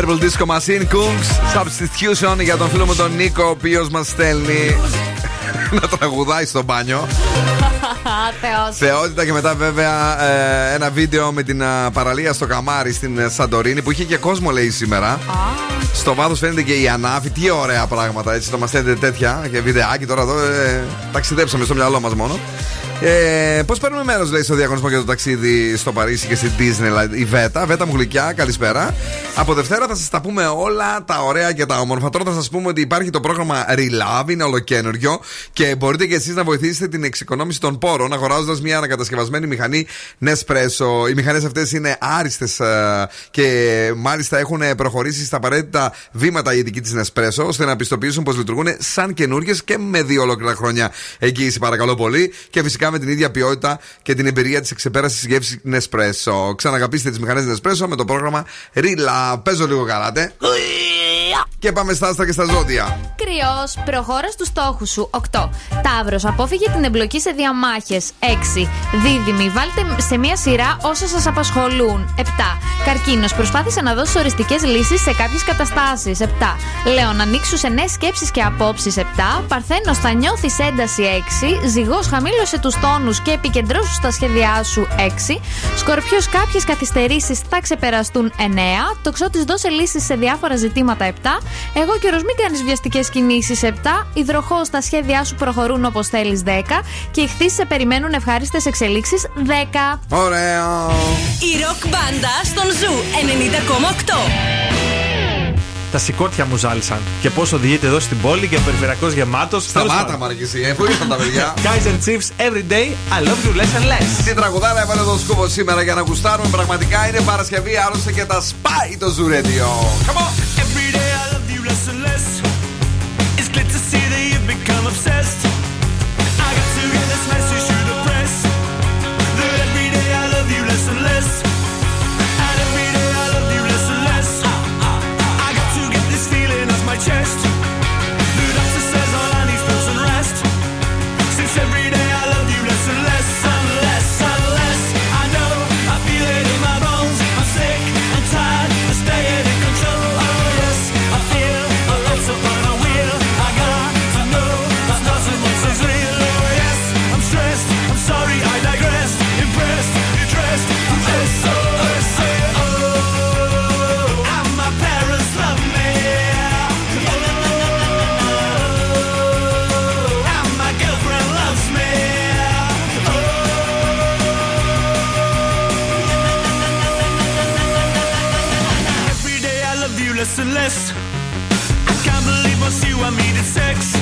Purple 0.01 0.19
Disco 0.19 0.45
Machine 0.45 0.85
Kungs 0.93 1.29
Substitution 1.55 2.43
για 2.43 2.57
τον 2.57 2.69
φίλο 2.69 2.85
μου 2.85 2.95
τον 2.95 3.15
Νίκο, 3.15 3.43
ο 3.43 3.49
οποίος 3.49 3.89
μας 3.89 4.07
στέλνει 4.07 4.75
να 5.81 5.87
τραγουδάει 5.87 6.45
στο 6.45 6.63
μπάνιο. 6.63 7.07
Θεός. 8.41 8.77
Θεότητα 8.77 9.25
και 9.25 9.31
μετά 9.31 9.55
βέβαια 9.55 10.23
ε, 10.23 10.73
ένα 10.73 10.89
βίντεο 10.89 11.31
με 11.31 11.43
την 11.43 11.63
α, 11.63 11.91
παραλία 11.93 12.33
στο 12.33 12.45
Καμάρι 12.45 12.93
στην 12.93 13.17
ε, 13.17 13.29
Σαντορίνη 13.29 13.81
που 13.81 13.91
είχε 13.91 14.03
και 14.03 14.17
κόσμο 14.17 14.49
λέει 14.49 14.69
σήμερα. 14.69 15.19
Στο 15.93 16.15
βάθος 16.15 16.39
φαίνεται 16.39 16.61
και 16.61 16.73
η 16.73 16.87
ανάφη. 16.87 17.29
Τι 17.29 17.49
ωραία 17.49 17.85
πράγματα 17.85 18.33
έτσι. 18.33 18.51
Το 18.51 18.57
μας 18.57 18.69
στέλνετε 18.69 18.99
τέτοια 18.99 19.47
και 19.51 19.61
βιντεάκι 19.61 20.05
τώρα 20.05 20.21
εδώ. 20.21 20.39
Ε, 20.39 20.83
ταξιδέψαμε 21.11 21.65
στο 21.65 21.73
μυαλό 21.73 21.99
μας 21.99 22.15
μόνο. 22.15 22.39
Ε, 23.03 23.63
Πώς 23.65 23.79
παίρνουμε 23.79 24.03
μέρος, 24.03 24.31
λέει, 24.31 24.41
στο 24.41 24.55
διαγωνισμό 24.55 24.89
για 24.89 24.97
το 24.97 25.03
ταξίδι 25.03 25.77
στο 25.77 25.91
Παρίσι 25.91 26.27
και 26.27 26.35
στην 26.35 26.51
Disneyland; 26.59 27.17
Η 27.17 27.25
Βέτα. 27.25 27.65
Βέτα 27.65 27.85
μου 27.85 27.93
γλυκιά, 27.95 28.33
καλησπέρα. 28.35 28.95
Από 29.35 29.53
Δευτέρα 29.53 29.87
θα 29.87 29.95
σας 29.95 30.09
τα 30.09 30.21
πούμε 30.21 30.45
όλα 30.45 31.03
τα 31.05 31.23
ωραία 31.23 31.51
και 31.51 31.65
τα 31.65 31.79
όμορφα. 31.79 32.09
Τώρα 32.09 32.25
θα 32.25 32.33
σας 32.33 32.49
πούμε 32.49 32.67
ότι 32.67 32.81
υπάρχει 32.81 33.09
το 33.09 33.19
πρόγραμμα 33.19 33.65
Relove, 33.69 34.29
είναι 34.29 34.43
ολοκένουργιο 34.43 35.19
και 35.53 35.75
μπορείτε 35.75 36.05
και 36.05 36.15
εσείς 36.15 36.35
να 36.35 36.43
βοηθήσετε 36.43 36.87
την 36.87 37.03
εξοικονόμηση 37.03 37.59
των 37.59 37.77
πόρων 37.77 38.13
αγοράζοντας 38.13 38.61
μια 38.61 38.77
ανακατασκευασμένη 38.77 39.47
μηχανή 39.47 39.87
Nespresso. 40.25 41.09
Οι 41.09 41.13
μηχανές 41.13 41.43
αυτές 41.43 41.71
είναι 41.71 41.97
άριστες 41.99 42.61
και 43.31 43.47
μάλιστα 43.95 44.37
έχουν 44.37 44.61
προχωρήσει 44.77 45.25
στα 45.25 45.37
απαραίτητα 45.37 45.93
βήματα 46.11 46.53
η 46.53 46.57
ειδική 46.57 46.81
της 46.81 46.93
Nespresso 46.95 47.45
ώστε 47.45 47.65
να 47.65 47.75
πιστοποιήσουν 47.75 48.23
πως 48.23 48.37
λειτουργούν 48.37 48.67
σαν 48.77 49.13
καινούργιες 49.13 49.63
και 49.63 49.77
με 49.77 50.03
δύο 50.03 50.21
ολόκληρα 50.21 50.55
χρόνια 50.55 50.91
εγγύηση, 51.19 51.59
παρακαλώ 51.59 51.95
πολύ. 51.95 52.33
Και 52.49 52.63
φυσικά 52.63 52.90
με 52.91 52.99
την 52.99 53.09
ίδια 53.09 53.31
ποιότητα 53.31 53.79
και 54.01 54.13
την 54.13 54.25
εμπειρία 54.25 54.61
της 54.61 54.71
εξεπέρασης 54.71 55.25
γεύσης 55.25 55.59
Nespresso. 55.71 56.55
Ξαναγαπήστε 56.55 57.09
τις 57.09 57.19
μηχανές 57.19 57.45
Nespresso 57.45 57.87
με 57.87 57.95
το 57.95 58.05
πρόγραμμα 58.05 58.45
Rila. 58.73 59.39
Παίζω 59.43 59.67
λίγο 59.67 59.85
καράτε. 59.85 60.33
Και 61.59 61.71
πάμε 61.71 61.93
στα 61.93 62.07
άστρα 62.07 62.25
και 62.25 62.31
στα 62.31 62.43
ζώδια. 62.43 62.99
Κρυός, 63.15 63.77
προχώρα 63.85 64.31
στους 64.31 64.47
στόχους 64.47 64.89
σου. 64.89 65.09
8. 65.11 65.49
Ταύρος, 65.81 66.25
απόφυγε 66.25 66.69
την 66.69 66.83
εμπλοκή 66.83 67.19
σε 67.19 67.31
διαμάχες. 67.31 68.11
6. 68.19 68.69
Δίδυμη, 69.03 69.49
βάλτε 69.49 70.01
σε 70.01 70.17
μία 70.17 70.35
σειρά 70.35 70.77
όσα 70.81 71.07
σας 71.07 71.27
απασχολούν. 71.27 72.13
7. 72.17 72.23
Καρκίνος, 72.85 73.33
προσπάθησε 73.33 73.81
να 73.81 73.93
δώσεις 73.93 74.15
οριστικές 74.15 74.63
λύσεις 74.63 75.01
σε 75.01 75.13
κάποιες 75.13 75.43
καταστάσεις. 75.43 76.19
7. 76.19 76.55
Λέων, 76.93 77.21
ανοίξου 77.21 77.57
σε 77.57 77.67
νέες 77.67 77.91
σκέψεις 77.91 78.31
και 78.31 78.41
απόψεις. 78.41 78.97
7. 78.97 79.43
Παρθένος, 79.47 79.97
θα 79.97 80.13
νιώθεις 80.13 80.59
ένταση. 80.59 81.03
6. 81.03 81.59
Ζυγός, 81.67 82.07
χαμήλωσε 82.07 82.59
τους 82.59 82.79
τόνους 82.79 83.19
και 83.19 83.31
επικεντρώσου 83.31 83.93
στα 83.93 84.11
σχέδιά 84.11 84.63
σου. 84.63 84.87
6. 84.97 85.41
Σκορπιός, 85.75 86.29
κάποιες 86.29 86.63
καθυστερήσεις 86.63 87.39
θα 87.49 87.59
ξεπεραστούν. 87.61 88.31
9. 88.37 88.97
Τοξότης, 89.01 89.43
δώσε 89.43 89.69
λύσεις 89.69 90.05
σε 90.05 90.15
διάφορα 90.15 90.55
ζητήματα. 90.55 91.05
7. 91.05 91.20
Αιγόκερω, 91.73 92.15
μην 92.17 92.35
κάνεις 92.43 92.63
βιαστικές 92.63 93.09
κινήσεις. 93.09 93.63
7. 93.63 94.07
Υδροχόε, 94.13 94.61
τα 94.71 94.81
σχέδιά 94.81 95.23
σου 95.23 95.35
προχωρούν 95.35 95.85
όπως 95.85 96.07
θέλεις. 96.07 96.41
10. 96.45 96.81
Και 97.11 97.21
Ιχθύς, 97.21 97.55
σε 97.55 97.65
περιμένουν 97.65 98.13
ευχάριστες 98.13 98.65
εξελίξεις. 98.65 99.27
10. 99.35 99.99
Ωραίο. 100.09 100.91
Η 101.39 101.61
ροκ 101.63 101.87
μπάντα 101.87 102.33
στον 102.43 102.71
Zoo 102.71 102.93
90,8. 103.15 105.10
Τα 105.91 105.97
συκώτια 105.97 106.45
μου 106.45 106.57
ζάλισαν. 106.57 106.97
Και 107.21 107.29
πώς 107.29 107.43
οδηγείτε 107.53 107.87
εδώ 107.87 107.99
στην 107.99 108.21
πόλη 108.21 108.47
και 108.47 108.55
ο 108.55 108.59
περιφερειακός 108.65 109.13
γεμάτος. 109.13 109.63
Σταμάτα, 109.63 110.17
Μαρκισή, 110.17 110.61
ε, 110.61 110.73
πού 110.73 110.85
ήρθαν 110.85 111.07
τα 111.07 111.15
παιδιά; 111.15 111.53
Guys 111.67 111.85
and 111.89 111.99
Chiefs 112.05 112.29
every 112.47 112.65
day, 112.75 112.87
I 113.15 113.19
love 113.27 113.41
you 113.45 113.53
less 113.59 113.73
and 113.79 113.87
less. 113.91 114.23
Τι 114.25 114.33
τραγουδάρα 114.33 114.81
έβαλε 114.81 115.01
εδώ 115.01 115.17
σκούβο 115.17 115.47
σήμερα 115.47 115.81
για 115.81 115.93
να 115.93 116.01
γουστάρουμε. 116.01 116.49
Πραγματικά 116.49 117.07
είναι 117.07 117.19
Παρασκευή, 117.21 117.77
άρρωσε 117.87 118.11
και 118.11 118.25
τα 118.25 118.41
σπάει 118.41 118.97
το 118.99 119.09
Ζουρέντιο. 119.09 119.67
Come 120.07 120.17
on! 120.17 120.31
Every 120.63 120.89
day 120.97 121.09
I 121.21 121.23
love 121.33 121.47
you 121.55 121.61
less 121.69 121.83
and 121.91 121.99
less. 122.07 122.25
It's 123.39 123.49
good 123.57 123.69
to 123.75 123.79
see 123.89 124.03
that 124.11 124.23
you've 124.29 124.47
become 124.55 124.85
obsessed. 124.91 125.40
business. 180.63 180.93
I 181.87 181.93
can't 182.03 182.25
believe 182.25 182.61
I 182.61 182.69
see 182.69 182.93
I 182.93 183.09
needed 183.09 183.45
sex. 183.45 184.00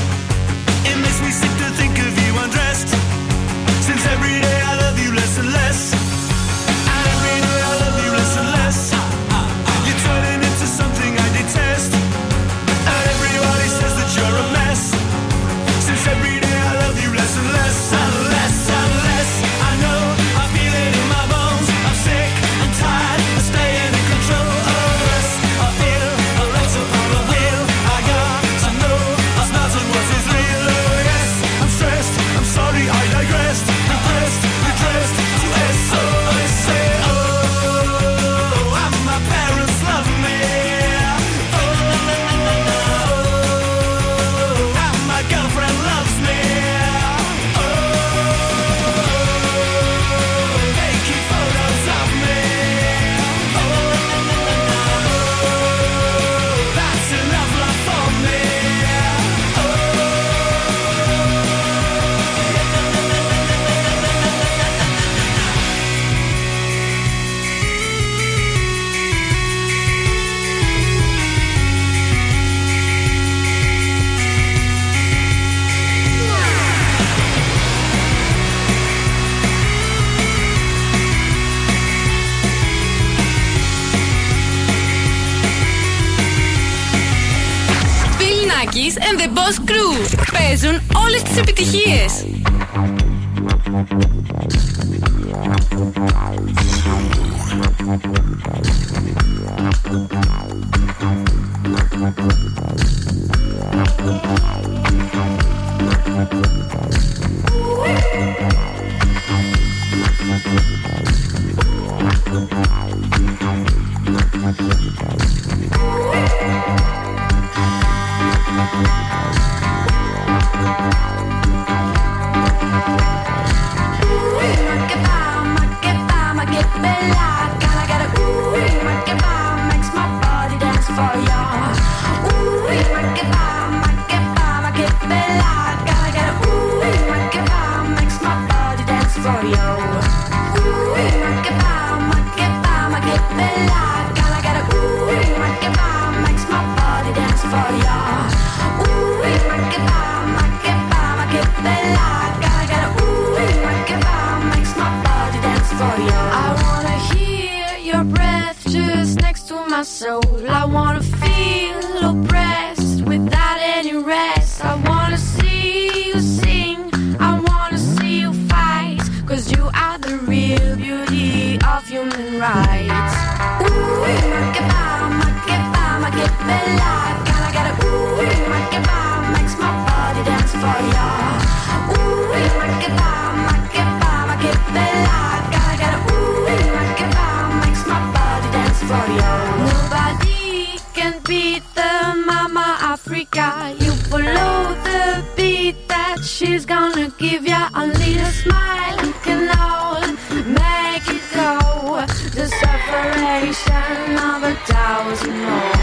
Gonna 196.93 197.11
give 197.17 197.45
ya. 197.45 197.69
a 197.75 197.85
little 197.85 198.31
smile 198.41 199.13
can 199.23 199.49
all 199.59 200.01
make 200.45 201.07
it 201.07 201.23
go. 201.35 202.05
The 202.35 202.47
separation 202.47 204.17
of 204.29 204.43
a 204.43 204.55
thousand 204.65 205.37
more. 205.45 205.75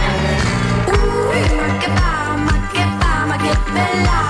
Ooh, 0.92 1.32
makeba, 1.60 2.12
makeba, 2.46 3.12
makebella. 3.30 4.16
Gotta 4.16 4.25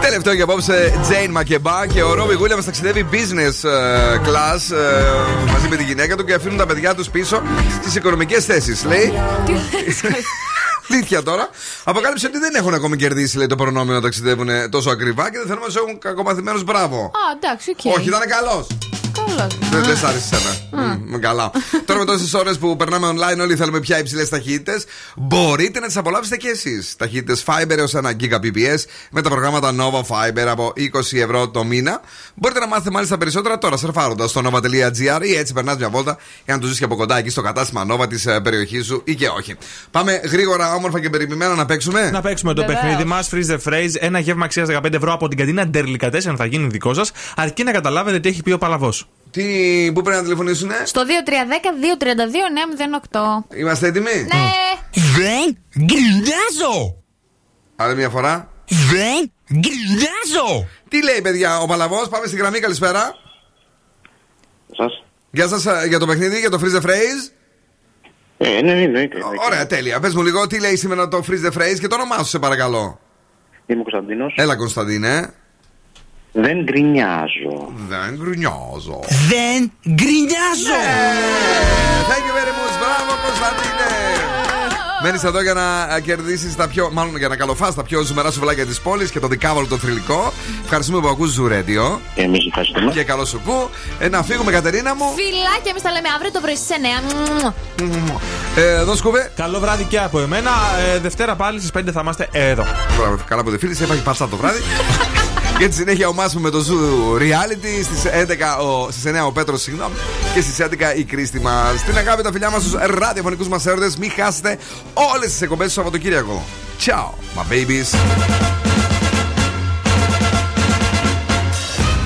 Τελευταίο 0.00 0.32
για 0.34 0.44
απόψε, 0.44 0.92
Jain 1.08 1.30
Makeba 1.30 1.86
και 1.86 2.02
ο 2.02 2.14
Robbie 2.14 2.34
Williams 2.42 2.64
ταξιδεύει 2.64 3.06
business 3.12 3.68
ε, 3.68 4.16
class 4.26 4.76
ε, 4.76 5.52
μαζί 5.52 5.68
με 5.68 5.76
τη 5.76 5.84
γυναίκα 5.84 6.16
του 6.16 6.24
και 6.24 6.34
αφήνουν 6.34 6.58
τα 6.58 6.66
παιδιά 6.66 6.94
τους 6.94 7.08
πίσω 7.08 7.42
στις 7.80 7.94
οικονομικές 7.94 8.44
θέσεις. 8.44 8.84
Λέει. 8.84 9.12
Αλήθεια 10.94 11.22
τώρα. 11.22 11.48
Αποκάλυψε 11.84 12.26
ότι 12.26 12.38
δεν 12.38 12.54
έχουν 12.54 12.74
ακόμη 12.74 12.96
κερδίσει 12.96 13.36
λέει, 13.36 13.46
το 13.46 13.56
προνόμιο 13.56 13.94
να 13.94 14.00
ταξιδεύουν 14.00 14.48
τόσο 14.70 14.90
ακριβά 14.90 15.30
και 15.30 15.38
δεν 15.38 15.46
θέλουμε 15.46 15.66
να 15.66 15.72
τους 15.72 15.78
έχουν 15.78 15.98
κακομαθημένους. 15.98 16.62
Μπράβο. 16.62 16.96
Α, 17.04 17.36
εντάξει, 17.36 17.70
οκ. 17.70 17.94
Όχι, 17.96 18.08
ήταν 18.08 18.20
καλός. 18.28 18.66
Καλώς. 19.26 19.58
Δεν 19.70 19.82
δεν 19.84 19.96
σ' 19.96 20.04
άρεσε 20.04 20.34
εσένα. 20.34 20.96
Μμ, 20.96 21.18
Καλά. 21.18 21.50
Τώρα 21.84 21.98
με 21.98 22.04
τόσες 22.04 22.34
ώρες 22.34 22.58
που 22.58 22.76
περνάμε 22.76 23.08
online, 23.08 23.40
όλοι 23.40 23.56
θέλουμε 23.56 23.80
πιο 23.80 23.98
υψηλές 23.98 24.28
ταχύτητες. 24.28 24.84
Μπορείτε 25.16 25.80
να 25.80 25.86
τις 25.86 25.96
απολαύσετε 25.96 26.36
και 26.36 26.48
εσείς. 26.48 26.96
Ταχύτητες 26.96 27.44
Fiber 27.46 27.76
έως 27.78 27.94
1 27.94 28.00
Gbps 28.12 28.84
με 29.10 29.22
τα 29.22 29.28
προγράμματα 29.28 29.72
Nova 29.78 30.00
Fiber 30.00 30.46
από 30.48 30.72
20 30.76 31.18
ευρώ 31.18 31.48
το 31.48 31.64
μήνα. 31.64 32.00
Μπορείτε 32.34 32.60
να 32.60 32.66
μάθετε 32.66 32.90
μάλιστα 32.90 33.18
περισσότερα 33.18 33.58
τώρα 33.58 33.76
σερφάροντας 33.76 34.30
στο 34.30 34.40
nova.gr 34.44 35.20
ή 35.24 35.34
έτσι 35.34 35.52
περνάς 35.52 35.76
μια 35.76 35.88
βόλτα 35.88 36.16
για 36.44 36.54
να 36.54 36.60
του 36.60 36.66
δει 36.68 36.74
και 36.76 36.84
από 36.84 36.96
κοντά 36.96 37.18
εκεί 37.18 37.30
στο 37.30 37.42
κατάστημα 37.42 37.86
Nova 37.90 38.08
της 38.08 38.26
περιοχής 38.42 38.86
σου 38.86 39.02
ή 39.04 39.14
και 39.14 39.28
όχι. 39.28 39.54
Πάμε 39.90 40.12
γρήγορα, 40.12 40.74
όμορφα 40.74 41.00
και 41.00 41.10
περιποιημένα 41.10 41.54
να 41.54 41.64
παίξουμε. 41.66 42.10
Να 42.10 42.20
παίξουμε 42.20 42.54
το 42.54 42.60
Βεβαίως. 42.60 42.80
παιχνίδι 42.80 43.04
μας, 43.04 43.28
Freeze 43.32 43.50
the 43.56 43.58
Phrase. 43.72 43.90
Ένα 43.98 44.18
γεύμα 44.18 44.44
αξίας 44.44 44.68
15 44.68 44.94
ευρώ 44.96 45.12
από 45.12 45.28
την 45.28 45.38
καντίνα 45.38 45.66
Ντερλικατέσεν 45.66 46.36
θα 46.36 46.44
γίνει 46.44 46.66
δικό 46.66 46.94
σας, 46.94 47.10
αρκεί 47.36 47.62
να 47.64 47.72
καταλάβετε 47.72 48.20
τι 48.20 48.28
έχει 48.28 48.42
πει 48.42 48.52
ο 48.52 48.58
Παλαβός. 48.58 49.08
Τι, 49.34 49.44
πού 49.94 50.02
πρέπει 50.02 50.16
να 50.16 50.22
τηλεφωνήσουν, 50.22 50.70
Στο 50.84 51.02
2310-232-908. 53.12 53.56
Είμαστε 53.56 53.86
έτοιμοι; 53.86 54.26
Ναι. 54.32 54.50
Δεν 55.16 55.58
γκρινιάζω! 55.84 57.02
Άλλη 57.76 57.94
μια 57.94 58.08
φορά. 58.08 58.48
Δεν 58.68 59.32
γκρινιάζω! 59.52 60.68
Τι 60.88 61.02
λέει, 61.02 61.20
παιδιά, 61.22 61.58
ο 61.58 61.66
Παλαβός, 61.66 62.08
πάμε 62.08 62.26
στη 62.26 62.36
γραμμή, 62.36 62.58
καλησπέρα. 62.58 63.14
Σας. 64.76 65.04
Γεια 65.30 65.48
σας 65.48 65.86
για 65.88 65.98
το 65.98 66.06
παιχνίδι, 66.06 66.38
για 66.38 66.50
το 66.50 66.60
Freeze 66.62 66.80
the 66.80 66.82
Phrase. 66.86 67.30
Ε, 68.38 68.60
ναι, 68.60 68.74
ναι, 68.74 68.82
εννοείται. 68.82 69.18
Ωραία, 69.46 69.66
τέλεια. 69.66 70.00
Πες 70.00 70.14
μου 70.14 70.22
λίγο, 70.22 70.46
τι 70.46 70.60
λέει 70.60 70.76
σήμερα 70.76 71.08
το 71.08 71.24
Freeze 71.28 71.46
the 71.46 71.52
Phrase 71.58 71.78
και 71.80 71.86
το 71.86 71.94
όνομά 71.94 72.16
σου, 72.16 72.24
σε 72.24 72.38
παρακαλώ. 72.38 73.00
Είμαι 73.66 73.80
ο 73.80 73.82
Κωνσταντίνος. 73.82 74.34
Έλα, 74.36 74.56
Κωνσταντίνε. 74.56 75.34
Δεν 76.36 76.62
γκρινιάζω. 76.62 77.72
Δεν 77.88 78.14
γκρινιάζω. 78.16 79.00
Δεν 79.28 79.72
γκρινιάζω. 79.94 80.80
Thank 82.10 82.24
you 82.28 82.34
very 82.38 82.54
much. 82.60 82.74
Μπράβο, 82.80 83.12
Κωνσταντίνε. 83.26 83.88
Μένεις 85.02 85.24
εδώ 85.24 85.42
για 85.42 85.54
να 85.54 86.00
κερδίσεις 86.00 86.56
τα 86.56 86.68
πιο. 86.68 86.90
Μάλλον 86.92 87.16
για 87.16 87.28
να 87.28 87.36
καλοφάς 87.36 87.74
τα 87.74 87.82
πιο 87.82 88.02
ζουμερά 88.02 88.30
σουβλάκια 88.30 88.66
της 88.66 88.80
πόλης 88.80 89.10
και 89.10 89.20
το 89.20 89.26
δικάβολο 89.28 89.66
το 89.66 89.76
θρηλυκό. 89.78 90.32
Ευχαριστούμε 90.62 91.00
που 91.00 91.08
ακούς 91.08 91.30
Ζουρέντιο. 91.30 92.00
Εμείς 92.14 92.46
ευχαριστούμε. 92.46 92.92
Και 92.92 93.02
καλό 93.04 93.24
σου 93.24 93.40
κου. 93.44 93.70
Ε, 93.98 94.08
να 94.08 94.22
φύγουμε, 94.22 94.52
Κατερίνα 94.52 94.94
μου. 94.94 95.04
Φιλάκια, 95.16 95.70
εμείς 95.70 95.82
τα 95.82 95.90
λέμε 95.92 96.08
αύριο 96.14 96.30
το 96.32 96.40
πρωί 96.40 96.56
στι 96.56 96.74
9. 97.44 97.54
Ε, 98.56 98.80
εδώ 98.80 98.94
σκουβέ. 98.94 99.32
Καλό 99.36 99.60
βράδυ 99.60 99.84
και 99.84 99.98
από 99.98 100.20
εμένα. 100.20 100.50
Ε, 100.94 100.98
Δευτέρα 100.98 101.34
πάλι 101.36 101.58
στις 101.58 101.70
5 101.78 101.92
θα 101.92 102.00
είμαστε 102.00 102.28
εδώ. 102.32 102.64
Μπράβο, 102.98 103.16
καλά 103.26 103.42
που 103.42 103.50
δεν 103.50 103.58
φίλησε, 103.58 103.84
έφαγε 103.84 104.00
πατσά 104.00 104.28
το 104.28 104.36
βράδυ. 104.36 104.58
Και 105.58 105.68
στη 105.68 105.74
συνέχεια 105.74 106.08
ο 106.08 106.12
Μάσου 106.12 106.40
με 106.40 106.50
το 106.50 106.58
Zoo 106.68 107.20
Reality. 107.20 107.84
Στις 107.84 108.02
11 108.58 108.62
ο, 108.62 108.90
στις 108.90 109.12
9 109.22 109.26
ο 109.26 109.32
Πέτρος, 109.32 109.62
συγγνώμη. 109.62 109.94
Και 110.34 110.40
στις 110.40 110.60
11 110.60 110.96
η 110.96 111.04
Κρίστη 111.04 111.40
μας. 111.40 111.78
Στην 111.78 111.96
αγάπη 111.96 112.22
τα 112.22 112.32
φιλιά 112.32 112.50
μας 112.50 112.62
στους 112.62 112.74
ραδιοφωνικούς 112.98 113.48
μας 113.48 113.66
έρωτες. 113.66 113.96
Μην 113.96 114.10
χάσετε 114.16 114.58
όλες 115.14 115.30
τις 115.30 115.40
εκπομπές 115.40 115.66
του 115.66 115.72
Σαββατοκύριακου. 115.72 116.44
Ciao, 116.86 117.14
my 117.36 117.44
babies. 117.52 117.88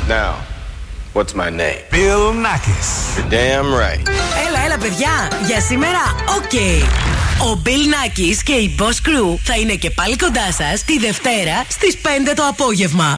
Now, 0.08 0.32
what's 1.14 1.34
my 1.34 1.50
name? 1.50 1.80
Bill 1.90 2.32
Nakis. 2.46 2.88
You're 3.16 3.30
damn 3.30 3.68
right. 3.82 4.04
Έλα, 4.46 4.64
έλα, 4.64 4.78
παιδιά. 4.78 5.30
Για 5.46 5.60
σήμερα, 5.60 6.00
οκ. 6.36 6.52
Ο 7.40 7.60
Bill 7.64 7.68
Nakis 7.68 8.36
και 8.44 8.52
η 8.52 8.74
Boss 8.78 8.84
Crew 8.84 9.38
θα 9.44 9.56
είναι 9.56 9.74
και 9.74 9.90
πάλι 9.90 10.16
κοντά 10.16 10.52
σας 10.52 10.84
τη 10.84 10.98
Δευτέρα 10.98 11.64
στις 11.68 11.98
5 12.02 12.32
το 12.34 12.42
απόγευμα. 12.48 13.16